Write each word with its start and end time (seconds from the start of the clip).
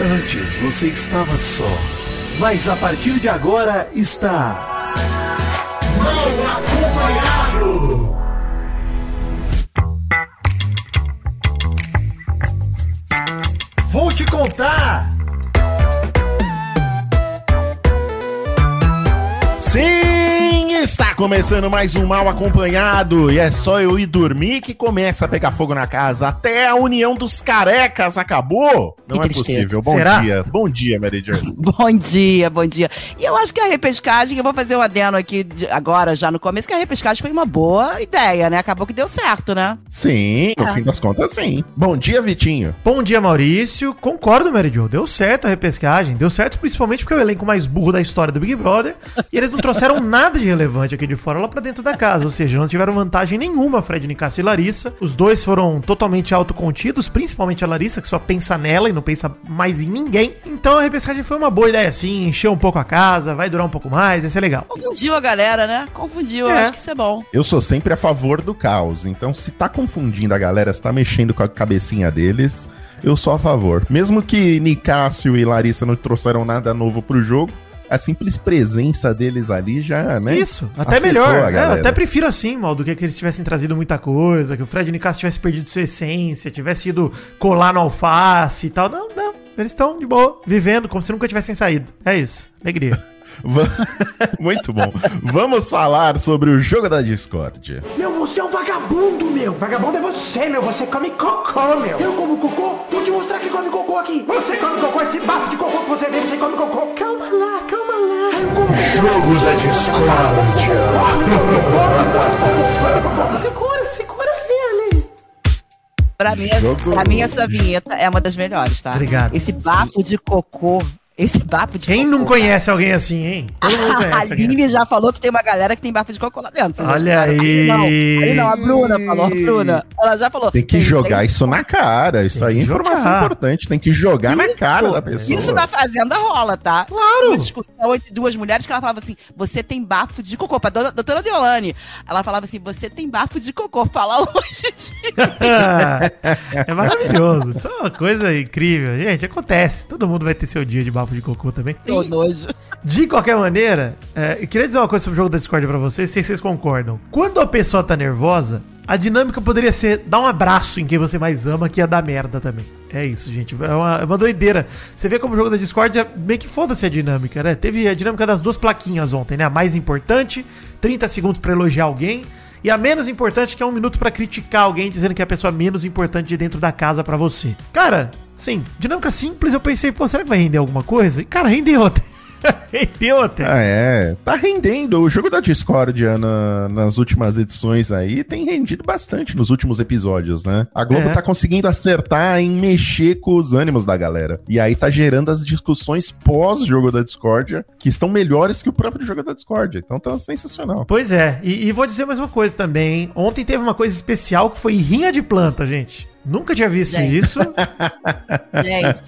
Antes 0.00 0.56
você 0.56 0.88
estava 0.88 1.38
só, 1.38 1.68
mas 2.40 2.68
a 2.68 2.74
partir 2.74 3.20
de 3.20 3.28
agora 3.28 3.88
está. 3.94 4.92
Mal 5.98 6.28
acompanhado! 6.56 8.16
Vou 13.90 14.12
te 14.12 14.24
contar! 14.26 15.14
Sim, 19.60 20.72
começando 21.16 21.70
mais 21.70 21.94
um 21.94 22.06
Mal 22.06 22.28
Acompanhado 22.28 23.30
e 23.30 23.38
é 23.38 23.48
só 23.50 23.80
eu 23.80 23.96
ir 23.98 24.06
dormir 24.06 24.60
que 24.60 24.74
começa 24.74 25.24
a 25.24 25.28
pegar 25.28 25.52
fogo 25.52 25.72
na 25.74 25.86
casa. 25.86 26.26
Até 26.28 26.66
a 26.66 26.74
união 26.74 27.14
dos 27.14 27.40
carecas 27.40 28.18
acabou? 28.18 28.96
Não 29.06 29.18
Que 29.20 29.26
é 29.26 29.28
tristeza. 29.28 29.58
possível. 29.58 29.82
Bom 29.82 29.92
Será? 29.96 30.20
dia. 30.20 30.44
Bom 30.50 30.68
dia, 30.68 30.98
Mary 30.98 31.22
Jo. 31.24 31.34
Bom 31.56 31.92
dia, 31.92 32.50
bom 32.50 32.66
dia. 32.66 32.90
E 33.18 33.24
eu 33.24 33.36
acho 33.36 33.54
que 33.54 33.60
a 33.60 33.66
repescagem, 33.68 34.36
eu 34.36 34.44
vou 34.44 34.52
fazer 34.52 34.76
um 34.76 34.80
adeno 34.80 35.16
aqui 35.16 35.46
agora, 35.70 36.14
já 36.16 36.30
no 36.30 36.40
começo, 36.40 36.66
que 36.66 36.74
a 36.74 36.78
repescagem 36.78 37.20
foi 37.22 37.30
uma 37.30 37.44
boa 37.46 38.00
ideia, 38.02 38.50
né? 38.50 38.58
Acabou 38.58 38.86
que 38.86 38.92
deu 38.92 39.06
certo, 39.08 39.54
né? 39.54 39.78
Sim, 39.88 40.52
no 40.58 40.66
Ah. 40.66 40.74
fim 40.74 40.82
das 40.82 40.98
contas, 40.98 41.30
sim. 41.30 41.62
Bom 41.76 41.96
dia, 41.96 42.20
Vitinho. 42.20 42.74
Bom 42.84 43.02
dia, 43.02 43.20
Maurício. 43.20 43.94
Concordo, 43.94 44.52
Mary 44.52 44.70
Jo. 44.72 44.88
Deu 44.88 45.06
certo 45.06 45.46
a 45.46 45.48
repescagem. 45.48 46.16
Deu 46.16 46.28
certo 46.30 46.58
principalmente 46.58 47.04
porque 47.04 47.14
é 47.14 47.16
o 47.18 47.20
elenco 47.20 47.46
mais 47.46 47.66
burro 47.66 47.92
da 47.92 48.00
história 48.00 48.32
do 48.32 48.40
Big 48.40 48.54
Brother. 48.56 48.96
e 49.32 49.36
eles 49.36 49.50
não 49.50 49.58
trouxeram 49.58 50.00
nada 50.04 50.38
de 50.38 50.44
relevante 50.46 50.94
aqui 50.94 51.03
de 51.06 51.16
fora 51.16 51.38
lá 51.38 51.48
pra 51.48 51.60
dentro 51.60 51.82
da 51.82 51.96
casa. 51.96 52.24
Ou 52.24 52.30
seja, 52.30 52.58
não 52.58 52.68
tiveram 52.68 52.92
vantagem 52.92 53.38
nenhuma, 53.38 53.82
Fred 53.82 54.06
Nicasso 54.06 54.40
e 54.40 54.42
Larissa. 54.42 54.94
Os 55.00 55.14
dois 55.14 55.42
foram 55.44 55.80
totalmente 55.80 56.34
autocontidos, 56.34 57.08
principalmente 57.08 57.64
a 57.64 57.66
Larissa, 57.66 58.00
que 58.00 58.08
só 58.08 58.18
pensa 58.18 58.56
nela 58.58 58.88
e 58.88 58.92
não 58.92 59.02
pensa 59.02 59.30
mais 59.48 59.80
em 59.80 59.88
ninguém. 59.88 60.34
Então 60.46 60.78
a 60.78 60.82
repescagem 60.82 61.22
foi 61.22 61.36
uma 61.36 61.50
boa 61.50 61.68
ideia, 61.68 61.90
sim. 61.92 62.26
Encheu 62.28 62.52
um 62.52 62.58
pouco 62.58 62.78
a 62.78 62.84
casa, 62.84 63.34
vai 63.34 63.48
durar 63.50 63.66
um 63.66 63.70
pouco 63.70 63.88
mais, 63.90 64.22
vai 64.22 64.30
ser 64.30 64.40
legal. 64.40 64.64
Confundiu 64.68 65.14
a 65.14 65.20
galera, 65.20 65.66
né? 65.66 65.88
Confundiu, 65.92 66.46
eu 66.48 66.52
É. 66.54 66.62
acho 66.62 66.72
que 66.72 66.78
isso 66.78 66.90
é 66.90 66.94
bom. 66.94 67.22
Eu 67.32 67.44
sou 67.44 67.60
sempre 67.60 67.92
a 67.92 67.96
favor 67.96 68.40
do 68.40 68.54
caos, 68.54 69.04
então 69.06 69.32
se 69.34 69.50
tá 69.50 69.68
confundindo 69.68 70.34
a 70.34 70.38
galera, 70.38 70.72
se 70.72 70.80
tá 70.82 70.92
mexendo 70.92 71.32
com 71.34 71.42
a 71.42 71.48
cabecinha 71.48 72.10
deles, 72.10 72.68
eu 73.02 73.16
sou 73.16 73.32
a 73.34 73.38
favor. 73.38 73.84
Mesmo 73.90 74.22
que 74.22 74.58
Nicásio 74.60 75.36
e 75.36 75.44
Larissa 75.44 75.84
não 75.84 75.94
trouxeram 75.96 76.44
nada 76.44 76.72
novo 76.72 77.02
pro 77.02 77.20
jogo, 77.22 77.52
a 77.94 77.98
simples 77.98 78.36
presença 78.36 79.14
deles 79.14 79.50
ali 79.50 79.82
já, 79.82 80.18
né? 80.20 80.36
Isso, 80.36 80.70
até 80.76 81.00
melhor. 81.00 81.44
a 81.44 81.50
É, 81.50 81.64
eu 81.64 81.72
até 81.72 81.92
prefiro 81.92 82.26
assim, 82.26 82.56
mal, 82.56 82.74
do 82.74 82.84
que 82.84 82.94
que 82.94 83.04
eles 83.04 83.16
tivessem 83.16 83.44
trazido 83.44 83.76
muita 83.76 83.98
coisa, 83.98 84.56
que 84.56 84.62
o 84.62 84.66
Fred 84.66 84.90
Nicasso 84.90 85.18
tivesse 85.18 85.38
perdido 85.38 85.70
sua 85.70 85.82
essência, 85.82 86.50
tivesse 86.50 86.88
ido 86.88 87.12
colar 87.38 87.72
no 87.72 87.80
alface 87.80 88.66
e 88.66 88.70
tal. 88.70 88.88
Não, 88.88 89.08
não. 89.16 89.34
Eles 89.56 89.70
estão 89.70 89.98
de 89.98 90.06
boa, 90.06 90.40
vivendo 90.46 90.88
como 90.88 91.02
se 91.02 91.12
nunca 91.12 91.28
tivessem 91.28 91.54
saído. 91.54 91.92
É 92.04 92.16
isso. 92.16 92.50
Alegria. 92.62 92.98
Muito 94.38 94.72
bom. 94.72 94.92
Vamos 95.22 95.68
falar 95.70 96.18
sobre 96.18 96.50
o 96.50 96.60
jogo 96.60 96.88
da 96.88 97.00
Discord. 97.00 97.82
Meu, 97.96 98.12
você 98.12 98.40
é 98.40 98.44
um 98.44 98.48
vagabundo, 98.48 99.26
meu. 99.26 99.52
Vagabundo 99.54 99.98
é 99.98 100.00
você, 100.00 100.48
meu. 100.48 100.62
Você 100.62 100.86
come 100.86 101.10
cocô, 101.10 101.76
meu. 101.80 101.98
Eu 101.98 102.12
como 102.14 102.38
cocô? 102.38 102.78
Vou 102.90 103.02
te 103.02 103.10
mostrar 103.10 103.38
que 103.38 103.50
come 103.50 103.70
cocô 103.70 103.98
aqui. 103.98 104.22
Você 104.26 104.56
come 104.56 104.80
cocô, 104.80 105.02
esse 105.02 105.20
bafo 105.20 105.50
de 105.50 105.56
cocô 105.56 105.78
que 105.78 105.90
você 105.90 106.08
vê, 106.08 106.20
você 106.20 106.36
come 106.36 106.56
cocô. 106.56 106.86
Calma 106.94 107.26
lá, 107.26 107.60
calma 107.68 107.83
Jogos 108.54 109.42
da 109.42 109.52
discórdia. 109.54 110.74
Segura, 113.40 113.84
segura 113.86 114.28
ali. 114.30 115.04
Pra 116.16 116.36
mim, 116.36 116.48
Jogo- 116.60 116.92
pra 116.92 117.04
mim, 117.04 117.20
essa 117.22 117.46
vinheta 117.46 117.94
é 117.94 118.08
uma 118.08 118.20
das 118.20 118.36
melhores, 118.36 118.80
tá? 118.80 118.92
Obrigado. 118.92 119.34
Esse 119.34 119.52
bafo 119.52 120.02
de 120.02 120.16
cocô. 120.18 120.80
Esse 121.16 121.38
bafo 121.44 121.78
de 121.78 121.86
Quem 121.86 122.04
cocô. 122.06 122.18
não 122.18 122.24
conhece 122.24 122.68
alguém 122.68 122.90
assim, 122.90 123.24
hein? 123.24 123.46
Todo 123.60 123.70
mundo 123.70 123.92
A 123.92 123.94
conhece 123.96 124.14
alguém 124.32 124.46
Aline 124.46 124.64
assim. 124.64 124.72
já 124.72 124.84
falou 124.84 125.12
que 125.12 125.20
tem 125.20 125.30
uma 125.30 125.42
galera 125.42 125.76
que 125.76 125.82
tem 125.82 125.92
bafo 125.92 126.12
de 126.12 126.18
cocô 126.18 126.40
lá 126.40 126.50
dentro. 126.50 126.74
Vocês 126.74 126.88
Olha 126.88 127.20
aí. 127.20 127.66
Não, 127.68 127.82
aí 127.84 128.34
não, 128.34 128.48
a 128.48 128.56
Bruna 128.56 128.98
falou, 128.98 129.26
a 129.26 129.30
Bruna. 129.30 129.86
Ela 129.96 130.16
já 130.16 130.28
falou. 130.28 130.50
Tem 130.50 130.64
que 130.64 130.80
jogar 130.80 131.24
isso 131.24 131.46
na 131.46 131.62
cara. 131.62 132.24
Isso 132.24 132.40
Tem 132.40 132.48
aí 132.48 132.58
é 132.58 132.62
informação 132.64 132.96
jogar. 133.04 133.16
importante. 133.26 133.68
Tem 133.68 133.78
que 133.78 133.92
jogar 133.92 134.34
na 134.34 134.44
Isso, 134.44 134.56
cara 134.58 134.90
da 134.90 135.00
pessoa. 135.00 135.38
Isso 135.38 135.54
na 135.54 135.68
fazenda 135.68 136.16
rola, 136.16 136.56
tá? 136.56 136.84
Claro. 136.86 137.28
Uma 137.28 137.38
discussão 137.38 137.94
entre 137.94 138.12
duas 138.12 138.34
mulheres 138.34 138.66
que 138.66 138.72
ela 138.72 138.80
falava 138.80 138.98
assim: 138.98 139.14
você 139.36 139.62
tem 139.62 139.84
bafo 139.84 140.20
de 140.20 140.36
cocô. 140.36 140.58
Pra 140.58 140.70
dona, 140.70 140.90
doutora 140.90 141.22
Deolane. 141.22 141.76
Ela 142.08 142.24
falava 142.24 142.44
assim: 142.46 142.58
você 142.58 142.90
tem 142.90 143.08
bafo 143.08 143.38
de 143.38 143.52
cocô. 143.52 143.86
Fala 143.86 144.18
longe 144.18 144.62
de. 144.62 145.14
é 146.66 146.74
maravilhoso. 146.74 147.50
Isso 147.52 147.68
é 147.68 147.70
uma 147.82 147.90
coisa 147.90 148.36
incrível. 148.36 148.96
Gente, 148.98 149.24
acontece. 149.24 149.84
Todo 149.84 150.08
mundo 150.08 150.24
vai 150.24 150.34
ter 150.34 150.46
seu 150.46 150.64
dia 150.64 150.82
de 150.82 150.90
bafo 150.90 151.03
de 151.12 151.20
cocô 151.20 151.50
também. 151.50 151.74
Tô 151.86 152.02
nojo. 152.02 152.46
De 152.84 153.06
qualquer 153.06 153.36
maneira, 153.36 153.96
é, 154.14 154.38
eu 154.40 154.46
queria 154.46 154.66
dizer 154.66 154.78
uma 154.78 154.88
coisa 154.88 155.02
sobre 155.02 155.14
o 155.14 155.16
jogo 155.16 155.30
da 155.30 155.38
Discord 155.38 155.66
pra 155.66 155.78
vocês, 155.78 156.10
se 156.10 156.22
vocês 156.22 156.40
concordam. 156.40 157.00
Quando 157.10 157.40
a 157.40 157.46
pessoa 157.46 157.82
tá 157.82 157.96
nervosa, 157.96 158.62
a 158.86 158.96
dinâmica 158.96 159.40
poderia 159.40 159.72
ser 159.72 160.02
dar 160.06 160.20
um 160.20 160.26
abraço 160.26 160.78
em 160.78 160.86
quem 160.86 160.98
você 160.98 161.18
mais 161.18 161.46
ama, 161.46 161.68
que 161.68 161.80
ia 161.80 161.86
dar 161.86 162.04
merda 162.04 162.38
também. 162.40 162.64
É 162.92 163.04
isso, 163.04 163.32
gente. 163.32 163.56
É 163.58 163.74
uma, 163.74 163.96
é 164.02 164.04
uma 164.04 164.18
doideira. 164.18 164.66
Você 164.94 165.08
vê 165.08 165.18
como 165.18 165.32
o 165.32 165.36
jogo 165.36 165.48
da 165.48 165.56
Discord 165.56 165.98
é 165.98 166.06
meio 166.16 166.38
que 166.38 166.46
foda-se 166.46 166.84
a 166.84 166.88
dinâmica, 166.90 167.42
né? 167.42 167.54
Teve 167.54 167.88
a 167.88 167.94
dinâmica 167.94 168.26
das 168.26 168.42
duas 168.42 168.56
plaquinhas 168.58 169.14
ontem, 169.14 169.38
né? 169.38 169.44
A 169.44 169.50
mais 169.50 169.74
importante, 169.74 170.44
30 170.80 171.08
segundos 171.08 171.40
pra 171.40 171.52
elogiar 171.52 171.84
alguém. 171.84 172.24
E 172.62 172.70
a 172.70 172.76
menos 172.76 173.08
importante, 173.08 173.56
que 173.56 173.62
é 173.62 173.66
um 173.66 173.72
minuto 173.72 173.98
pra 173.98 174.10
criticar 174.10 174.62
alguém, 174.62 174.90
dizendo 174.90 175.14
que 175.14 175.20
é 175.20 175.24
a 175.24 175.26
pessoa 175.26 175.50
menos 175.50 175.84
importante 175.84 176.28
de 176.28 176.36
dentro 176.36 176.60
da 176.60 176.72
casa 176.72 177.02
pra 177.02 177.16
você. 177.16 177.56
Cara, 177.72 178.10
sim, 178.36 178.62
dinâmica 178.78 179.10
simples, 179.10 179.54
eu 179.54 179.60
pensei, 179.60 179.92
pô, 179.92 180.06
será 180.08 180.22
que 180.22 180.28
vai 180.28 180.38
render 180.38 180.58
alguma 180.58 180.82
coisa? 180.82 181.22
E, 181.22 181.24
cara, 181.24 181.48
rendeu 181.48 181.84
até. 181.84 182.02
rendeu 182.70 183.22
até. 183.22 183.42
Ah, 183.46 183.58
é. 183.62 184.16
Tá 184.22 184.36
rendendo. 184.36 185.00
O 185.00 185.08
jogo 185.08 185.30
da 185.30 185.40
Discordia 185.40 186.18
na- 186.18 186.68
nas 186.68 186.98
últimas 186.98 187.38
edições 187.38 187.90
aí 187.90 188.22
tem 188.22 188.44
rendido 188.44 188.84
bastante 188.84 189.34
nos 189.34 189.48
últimos 189.48 189.80
episódios, 189.80 190.44
né? 190.44 190.66
A 190.74 190.84
Globo 190.84 191.08
É. 191.08 191.12
tá 191.14 191.22
conseguindo 191.22 191.66
acertar 191.66 192.38
em 192.40 192.50
mexer 192.50 193.14
com 193.14 193.36
os 193.36 193.54
ânimos 193.54 193.86
da 193.86 193.96
galera. 193.96 194.42
E 194.46 194.60
aí 194.60 194.76
tá 194.76 194.90
gerando 194.90 195.30
as 195.30 195.42
discussões 195.42 196.10
pós-jogo 196.12 196.92
da 196.92 197.02
Discordia, 197.02 197.64
que 197.78 197.88
estão 197.88 198.10
melhores 198.10 198.62
que 198.62 198.68
o 198.68 198.74
próprio 198.74 199.06
jogo 199.06 199.22
da 199.22 199.32
Discordia. 199.32 199.80
Então 199.82 199.98
tá 199.98 200.18
sensacional. 200.18 200.84
Pois 200.84 201.12
é, 201.12 201.40
e, 201.42 201.66
e 201.66 201.72
vou 201.72 201.86
dizer 201.86 202.04
mais 202.04 202.18
uma 202.18 202.28
coisa 202.28 202.54
também. 202.54 203.00
hein? 203.04 203.10
Ontem 203.14 203.42
teve 203.42 203.62
uma 203.62 203.72
coisa 203.74 203.94
especial 203.94 204.50
que 204.50 204.58
foi 204.58 204.74
rinha 204.74 205.10
de 205.10 205.22
planta, 205.22 205.66
gente. 205.66 206.06
Nunca 206.24 206.54
tinha 206.54 206.68
visto 206.68 206.92
Gente. 206.92 207.16
isso. 207.18 207.38
Gente, 208.62 209.02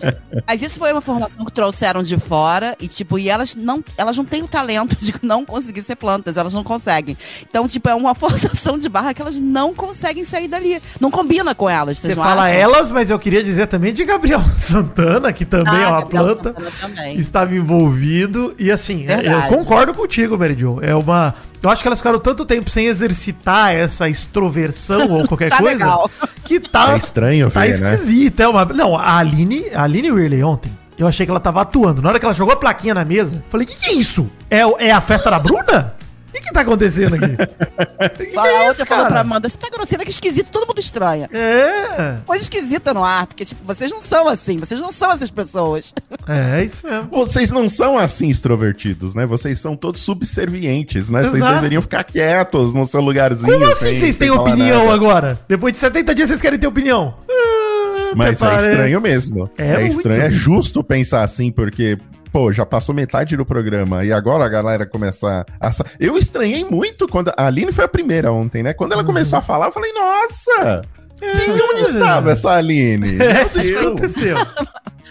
mas 0.47 0.61
isso 0.63 0.79
foi 0.79 0.93
uma 0.93 1.01
formação 1.01 1.45
que 1.45 1.53
trouxeram 1.53 2.03
de 2.03 2.19
fora 2.19 2.77
e, 2.81 2.89
tipo, 2.89 3.19
e 3.19 3.29
elas 3.29 3.55
não, 3.55 3.83
elas 3.97 4.17
não 4.17 4.25
têm 4.25 4.43
o 4.43 4.49
talento 4.49 4.97
de 4.97 5.15
não 5.23 5.45
conseguir 5.45 5.83
ser 5.83 5.97
plantas, 5.97 6.37
elas 6.37 6.53
não 6.53 6.65
conseguem. 6.65 7.17
Então, 7.49 7.67
tipo, 7.69 7.89
é 7.89 7.95
uma 7.95 8.15
forçação 8.17 8.77
de 8.79 8.89
barra 8.89 9.15
que 9.15 9.23
elas 9.23 9.37
não 9.39 9.75
conseguem 9.75 10.25
sair 10.25 10.49
dali. 10.49 10.81
Não 11.01 11.11
combina 11.11 11.55
com 11.55 11.69
elas, 11.71 11.99
Você 11.99 12.15
fala 12.15 12.43
acham? 12.43 12.55
elas, 12.59 12.91
mas 12.91 13.09
eu 13.11 13.19
queria 13.19 13.43
dizer 13.43 13.67
também 13.67 13.93
de 13.93 14.05
Gabriel 14.05 14.43
Santana, 14.57 15.33
que 15.33 15.45
também 15.45 15.75
Ah, 15.75 15.83
é 15.83 15.89
uma 15.89 16.01
Gabriel 16.03 16.37
planta. 16.37 16.55
Estava 17.15 17.55
envolvido. 17.55 18.55
E 18.59 18.71
assim, 18.71 19.07
é, 19.09 19.13
eu 19.13 19.17
Verdade. 19.23 19.49
concordo 19.55 19.95
contigo, 19.95 20.37
Mary 20.39 20.57
Jo. 20.59 20.79
É 20.83 20.95
uma. 20.95 21.35
Eu 21.67 21.71
acho 21.71 21.83
que 21.83 21.89
elas 21.89 21.99
ficaram 21.99 22.19
tanto 22.19 22.45
tempo 22.45 22.71
sem 22.71 22.87
exercitar 22.87 23.75
essa 23.75 24.09
extroversão 24.09 25.11
ou 25.11 25.27
qualquer 25.29 25.51
Tá 25.51 25.59
coisa. 25.59 25.73
legal. 25.85 26.11
Que 26.45 26.61
tá. 26.61 26.95
É 26.95 26.97
estranho 26.97 27.51
Tá 27.51 27.61
né? 27.61 27.69
esquisito. 27.69 28.41
É 28.41 28.49
uma... 28.49 28.65
Não, 28.67 28.97
a 28.97 29.17
Aline, 29.19 29.65
a 29.75 29.83
Aline 29.83 30.11
Whirley 30.13 30.43
ontem, 30.45 30.71
eu 30.97 31.07
achei 31.09 31.27
que 31.27 31.31
ela 31.31 31.41
tava 31.41 31.61
atuando. 31.63 32.01
Na 32.01 32.09
hora 32.11 32.19
que 32.21 32.25
ela 32.25 32.33
jogou 32.35 32.55
a 32.55 32.57
plaquinha 32.57 32.95
na 32.95 33.05
mesa, 33.05 33.43
falei, 33.51 33.67
o 33.67 33.69
que, 33.69 33.77
que 33.77 33.87
é 33.87 33.93
isso? 33.95 34.31
É, 34.49 34.61
é 34.87 34.93
a 34.93 35.01
festa 35.01 35.29
da 35.31 35.39
Bruna? 35.41 35.96
O 36.37 36.39
que, 36.39 36.49
que 36.49 36.53
tá 36.53 36.61
acontecendo 36.61 37.15
aqui? 37.15 37.27
Que 38.17 38.27
que 38.27 38.33
Fala, 38.35 38.49
é 38.49 38.51
a 38.51 38.61
isso, 38.61 38.69
outra 38.69 38.87
falou 38.87 39.03
cara? 39.05 39.15
pra 39.15 39.21
Amanda, 39.23 39.49
você 39.49 39.57
tá 39.57 39.69
grosseira, 39.71 40.05
que 40.05 40.11
esquisito, 40.11 40.49
todo 40.51 40.67
mundo 40.67 40.79
estranha. 40.79 41.29
É, 41.33 42.17
Coisa 42.27 42.43
esquisita 42.45 42.93
no 42.93 43.03
ar, 43.03 43.27
porque, 43.27 43.45
tipo, 43.45 43.61
vocês 43.65 43.91
não 43.91 44.01
são 44.03 44.29
assim, 44.29 44.59
vocês 44.59 44.79
não 44.81 44.93
são 44.93 45.11
essas 45.13 45.31
pessoas. 45.31 45.95
é, 46.29 46.61
é 46.61 46.65
isso 46.65 46.87
mesmo. 46.87 47.09
Vocês 47.11 47.51
não 47.51 47.69
são 47.69 47.97
assim 47.97 48.29
extrovertidos, 48.29 49.15
né? 49.15 49.25
Vocês 49.25 49.59
são 49.59 49.75
todos 49.77 50.03
subservientes, 50.03 51.09
né? 51.11 51.23
Vocês 51.23 51.43
deveriam 51.43 51.81
ficar 51.83 52.05
quietos 52.05 52.75
no 52.75 52.85
seu 52.87 53.01
lugarzinho. 53.01 53.51
Como 53.53 53.65
assim 53.65 53.87
sem- 53.87 53.95
vocês 54.01 54.17
têm 54.17 54.31
opinião 54.31 54.81
nada. 54.85 54.95
agora? 54.95 55.41
Depois 55.49 55.73
de 55.73 55.79
70 55.79 56.15
dias 56.15 56.29
vocês 56.29 56.41
querem 56.41 56.59
ter 56.59 56.67
opinião? 56.67 57.15
Ah, 57.31 58.13
Mas 58.15 58.43
até 58.43 58.47
é 58.47 58.49
parece. 58.57 58.69
estranho 58.71 59.01
mesmo. 59.01 59.51
É 59.57 59.67
É, 59.67 59.79
muito. 59.81 59.93
estranho, 59.97 60.23
é 60.23 60.31
justo 60.31 60.85
pensar 60.85 61.23
assim, 61.23 61.51
porque, 61.51 61.97
pô, 62.37 62.53
já 62.53 62.67
passou 62.67 62.95
metade 62.95 63.35
do 63.35 63.47
programa 63.47 64.05
e 64.05 64.13
agora 64.13 64.45
a 64.45 64.49
galera 64.49 64.85
começa 64.85 65.47
a. 65.59 65.71
Eu 65.99 66.19
estranhei 66.19 66.67
muito 66.67 67.09
quando. 67.09 67.33
A 67.35 67.47
Aline 67.47 67.73
foi 67.73 67.87
a 67.87 67.89
primeira 67.89 68.31
ontem, 68.31 68.63
né? 68.63 68.75
Quando 68.75 68.93
ela 68.93 69.01
Uhum. 69.01 69.07
começu 69.07 69.35
a 69.37 69.41
falar, 69.41 69.67
eu 69.69 69.73
falei, 69.73 69.91
nossa! 69.95 70.83
E 71.23 71.51
onde 71.51 71.85
estava 71.85 72.33
essa 72.33 72.51
Aline? 72.51 73.17
É, 73.25 73.33
Meu 73.33 73.47
o 73.47 73.49
que 73.49 73.63
Deus. 73.63 73.87
aconteceu? 73.87 74.37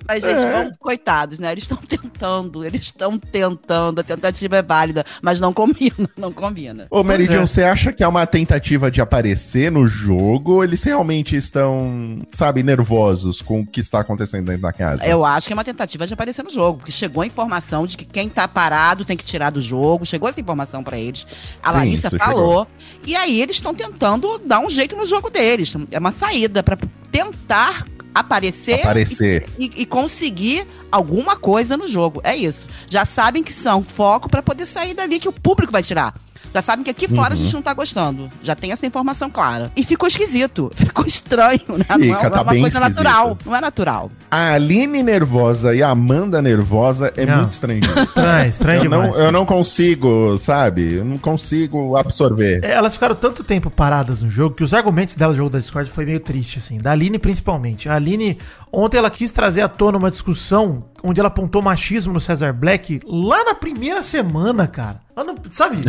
Mas, 0.07 0.21
gente, 0.23 0.43
É. 0.43 0.51
vamos, 0.51 0.77
coitados, 0.77 1.39
né? 1.39 1.51
Eles 1.51 1.63
estão 1.63 1.77
tentando, 1.77 2.63
eles 2.65 2.81
estão 2.81 3.17
tentando, 3.17 3.99
a 3.99 4.03
tentativa 4.03 4.57
é 4.57 4.61
válida, 4.61 5.03
mas 5.21 5.39
não 5.39 5.51
combina, 5.53 6.09
não 6.17 6.31
combina. 6.31 6.87
Ô, 6.89 7.03
Meridian, 7.03 7.41
é. 7.41 7.45
você 7.45 7.63
acha 7.63 7.91
que 7.91 8.03
é 8.03 8.07
uma 8.07 8.25
tentativa 8.25 8.89
de 8.91 9.01
aparecer 9.01 9.71
no 9.71 9.87
jogo 9.87 10.53
ou 10.53 10.63
eles 10.63 10.83
realmente 10.83 11.35
estão, 11.35 12.21
sabe, 12.31 12.63
nervosos 12.63 13.41
com 13.41 13.61
o 13.61 13.65
que 13.65 13.79
está 13.79 13.99
acontecendo 14.01 14.45
dentro 14.45 14.61
da 14.61 14.73
casa? 14.73 15.05
Eu 15.05 15.25
acho 15.25 15.47
que 15.47 15.53
é 15.53 15.55
uma 15.55 15.63
tentativa 15.63 16.05
de 16.05 16.13
aparecer 16.13 16.43
no 16.43 16.49
jogo, 16.49 16.79
porque 16.79 16.91
chegou 16.91 17.23
a 17.23 17.27
informação 17.27 17.85
de 17.85 17.97
que 17.97 18.05
quem 18.05 18.29
tá 18.29 18.47
parado 18.47 19.05
tem 19.05 19.17
que 19.17 19.23
tirar 19.23 19.49
do 19.51 19.61
jogo, 19.61 20.05
chegou 20.05 20.29
essa 20.29 20.39
informação 20.39 20.83
pra 20.83 20.97
eles. 20.97 21.25
A 21.63 21.71
Sim, 21.71 21.77
Larissa 21.77 22.09
falou. 22.17 22.67
E 23.05 23.15
aí 23.15 23.41
eles 23.41 23.55
estão 23.55 23.73
tentando 23.73 24.37
dar 24.39 24.59
um 24.59 24.69
jeito 24.69 24.95
no 24.95 25.05
jogo 25.05 25.29
deles. 25.29 25.75
É 25.91 25.99
uma 25.99 26.11
saída 26.11 26.61
pra 26.63 26.77
tentar 27.11 27.85
aparecer, 28.15 28.79
Aparecer. 28.79 29.45
E, 29.59 29.81
e 29.81 29.85
conseguir 29.85 30.65
alguma 30.91 31.35
coisa 31.35 31.75
no 31.75 31.87
jogo. 31.87 32.21
É 32.23 32.35
isso. 32.35 32.65
Já 32.89 33.05
sabem 33.05 33.43
que 33.43 33.51
são 33.51 33.83
foco 33.83 34.29
pra 34.29 34.41
poder 34.41 34.65
sair 34.65 34.93
dali 34.93 35.19
que 35.19 35.27
o 35.27 35.33
público 35.33 35.71
vai 35.71 35.83
tirar. 35.83 36.15
Já 36.55 36.61
sabem 36.61 36.85
que 36.85 36.89
aqui 36.89 37.05
fora 37.09 37.33
a 37.33 37.35
gente 37.37 37.53
não 37.53 37.61
tá 37.61 37.73
gostando. 37.73 38.31
Já 38.41 38.55
tem 38.55 38.71
essa 38.71 38.85
informação 38.85 39.29
clara. 39.29 39.69
E 39.75 39.83
ficou 39.83 40.07
esquisito. 40.07 40.71
Ficou 40.85 41.05
estranho, 41.05 41.59
né? 41.77 41.85
não 41.89 41.95
é, 41.97 41.99
Fica, 41.99 42.13
não 42.13 42.19
é 42.21 42.29
tá 42.29 42.41
uma 42.43 42.51
bem 42.53 42.61
coisa 42.61 42.77
esquisito. 42.79 43.03
natural. 43.03 43.37
Não 43.45 43.55
é 43.57 43.59
natural. 43.59 44.11
A 44.31 44.53
Aline 44.53 45.03
nervosa 45.03 45.75
e 45.75 45.83
a 45.83 45.89
Amanda 45.89 46.41
nervosa 46.41 47.11
é 47.17 47.25
Não. 47.25 47.39
muito 47.39 47.51
estranho. 47.53 47.81
Estranho, 48.01 48.47
estranho 48.47 48.83
Eu 48.85 48.89
não, 48.89 49.01
demais. 49.01 49.19
eu 49.19 49.31
não 49.33 49.45
consigo, 49.45 50.37
sabe? 50.37 50.93
Eu 50.93 51.03
não 51.03 51.17
consigo 51.17 51.97
absorver. 51.97 52.63
É, 52.63 52.71
Elas 52.71 52.93
ficaram 52.93 53.15
tanto 53.15 53.43
tempo 53.43 53.69
paradas 53.69 54.21
no 54.21 54.29
jogo 54.29 54.55
que 54.55 54.63
os 54.63 54.73
argumentos 54.73 55.15
dela 55.15 55.33
no 55.33 55.37
jogo 55.37 55.49
da 55.49 55.59
Discord 55.59 55.91
foi 55.91 56.05
meio 56.05 56.21
triste, 56.21 56.59
assim. 56.59 56.77
Da 56.77 56.91
Aline, 56.91 57.19
principalmente. 57.19 57.89
A 57.89 57.95
Aline, 57.95 58.37
ontem 58.71 58.97
ela 58.97 59.09
quis 59.09 59.29
trazer 59.31 59.59
à 59.61 59.67
tona 59.67 59.97
uma 59.97 60.09
discussão 60.09 60.85
onde 61.03 61.19
ela 61.19 61.27
apontou 61.27 61.61
machismo 61.61 62.13
no 62.13 62.21
Cesar 62.21 62.53
Black 62.53 63.01
lá 63.05 63.43
na 63.43 63.53
primeira 63.55 64.01
semana, 64.01 64.67
cara. 64.67 65.01
Lá 65.15 65.23
no- 65.25 65.35
sabe? 65.49 65.79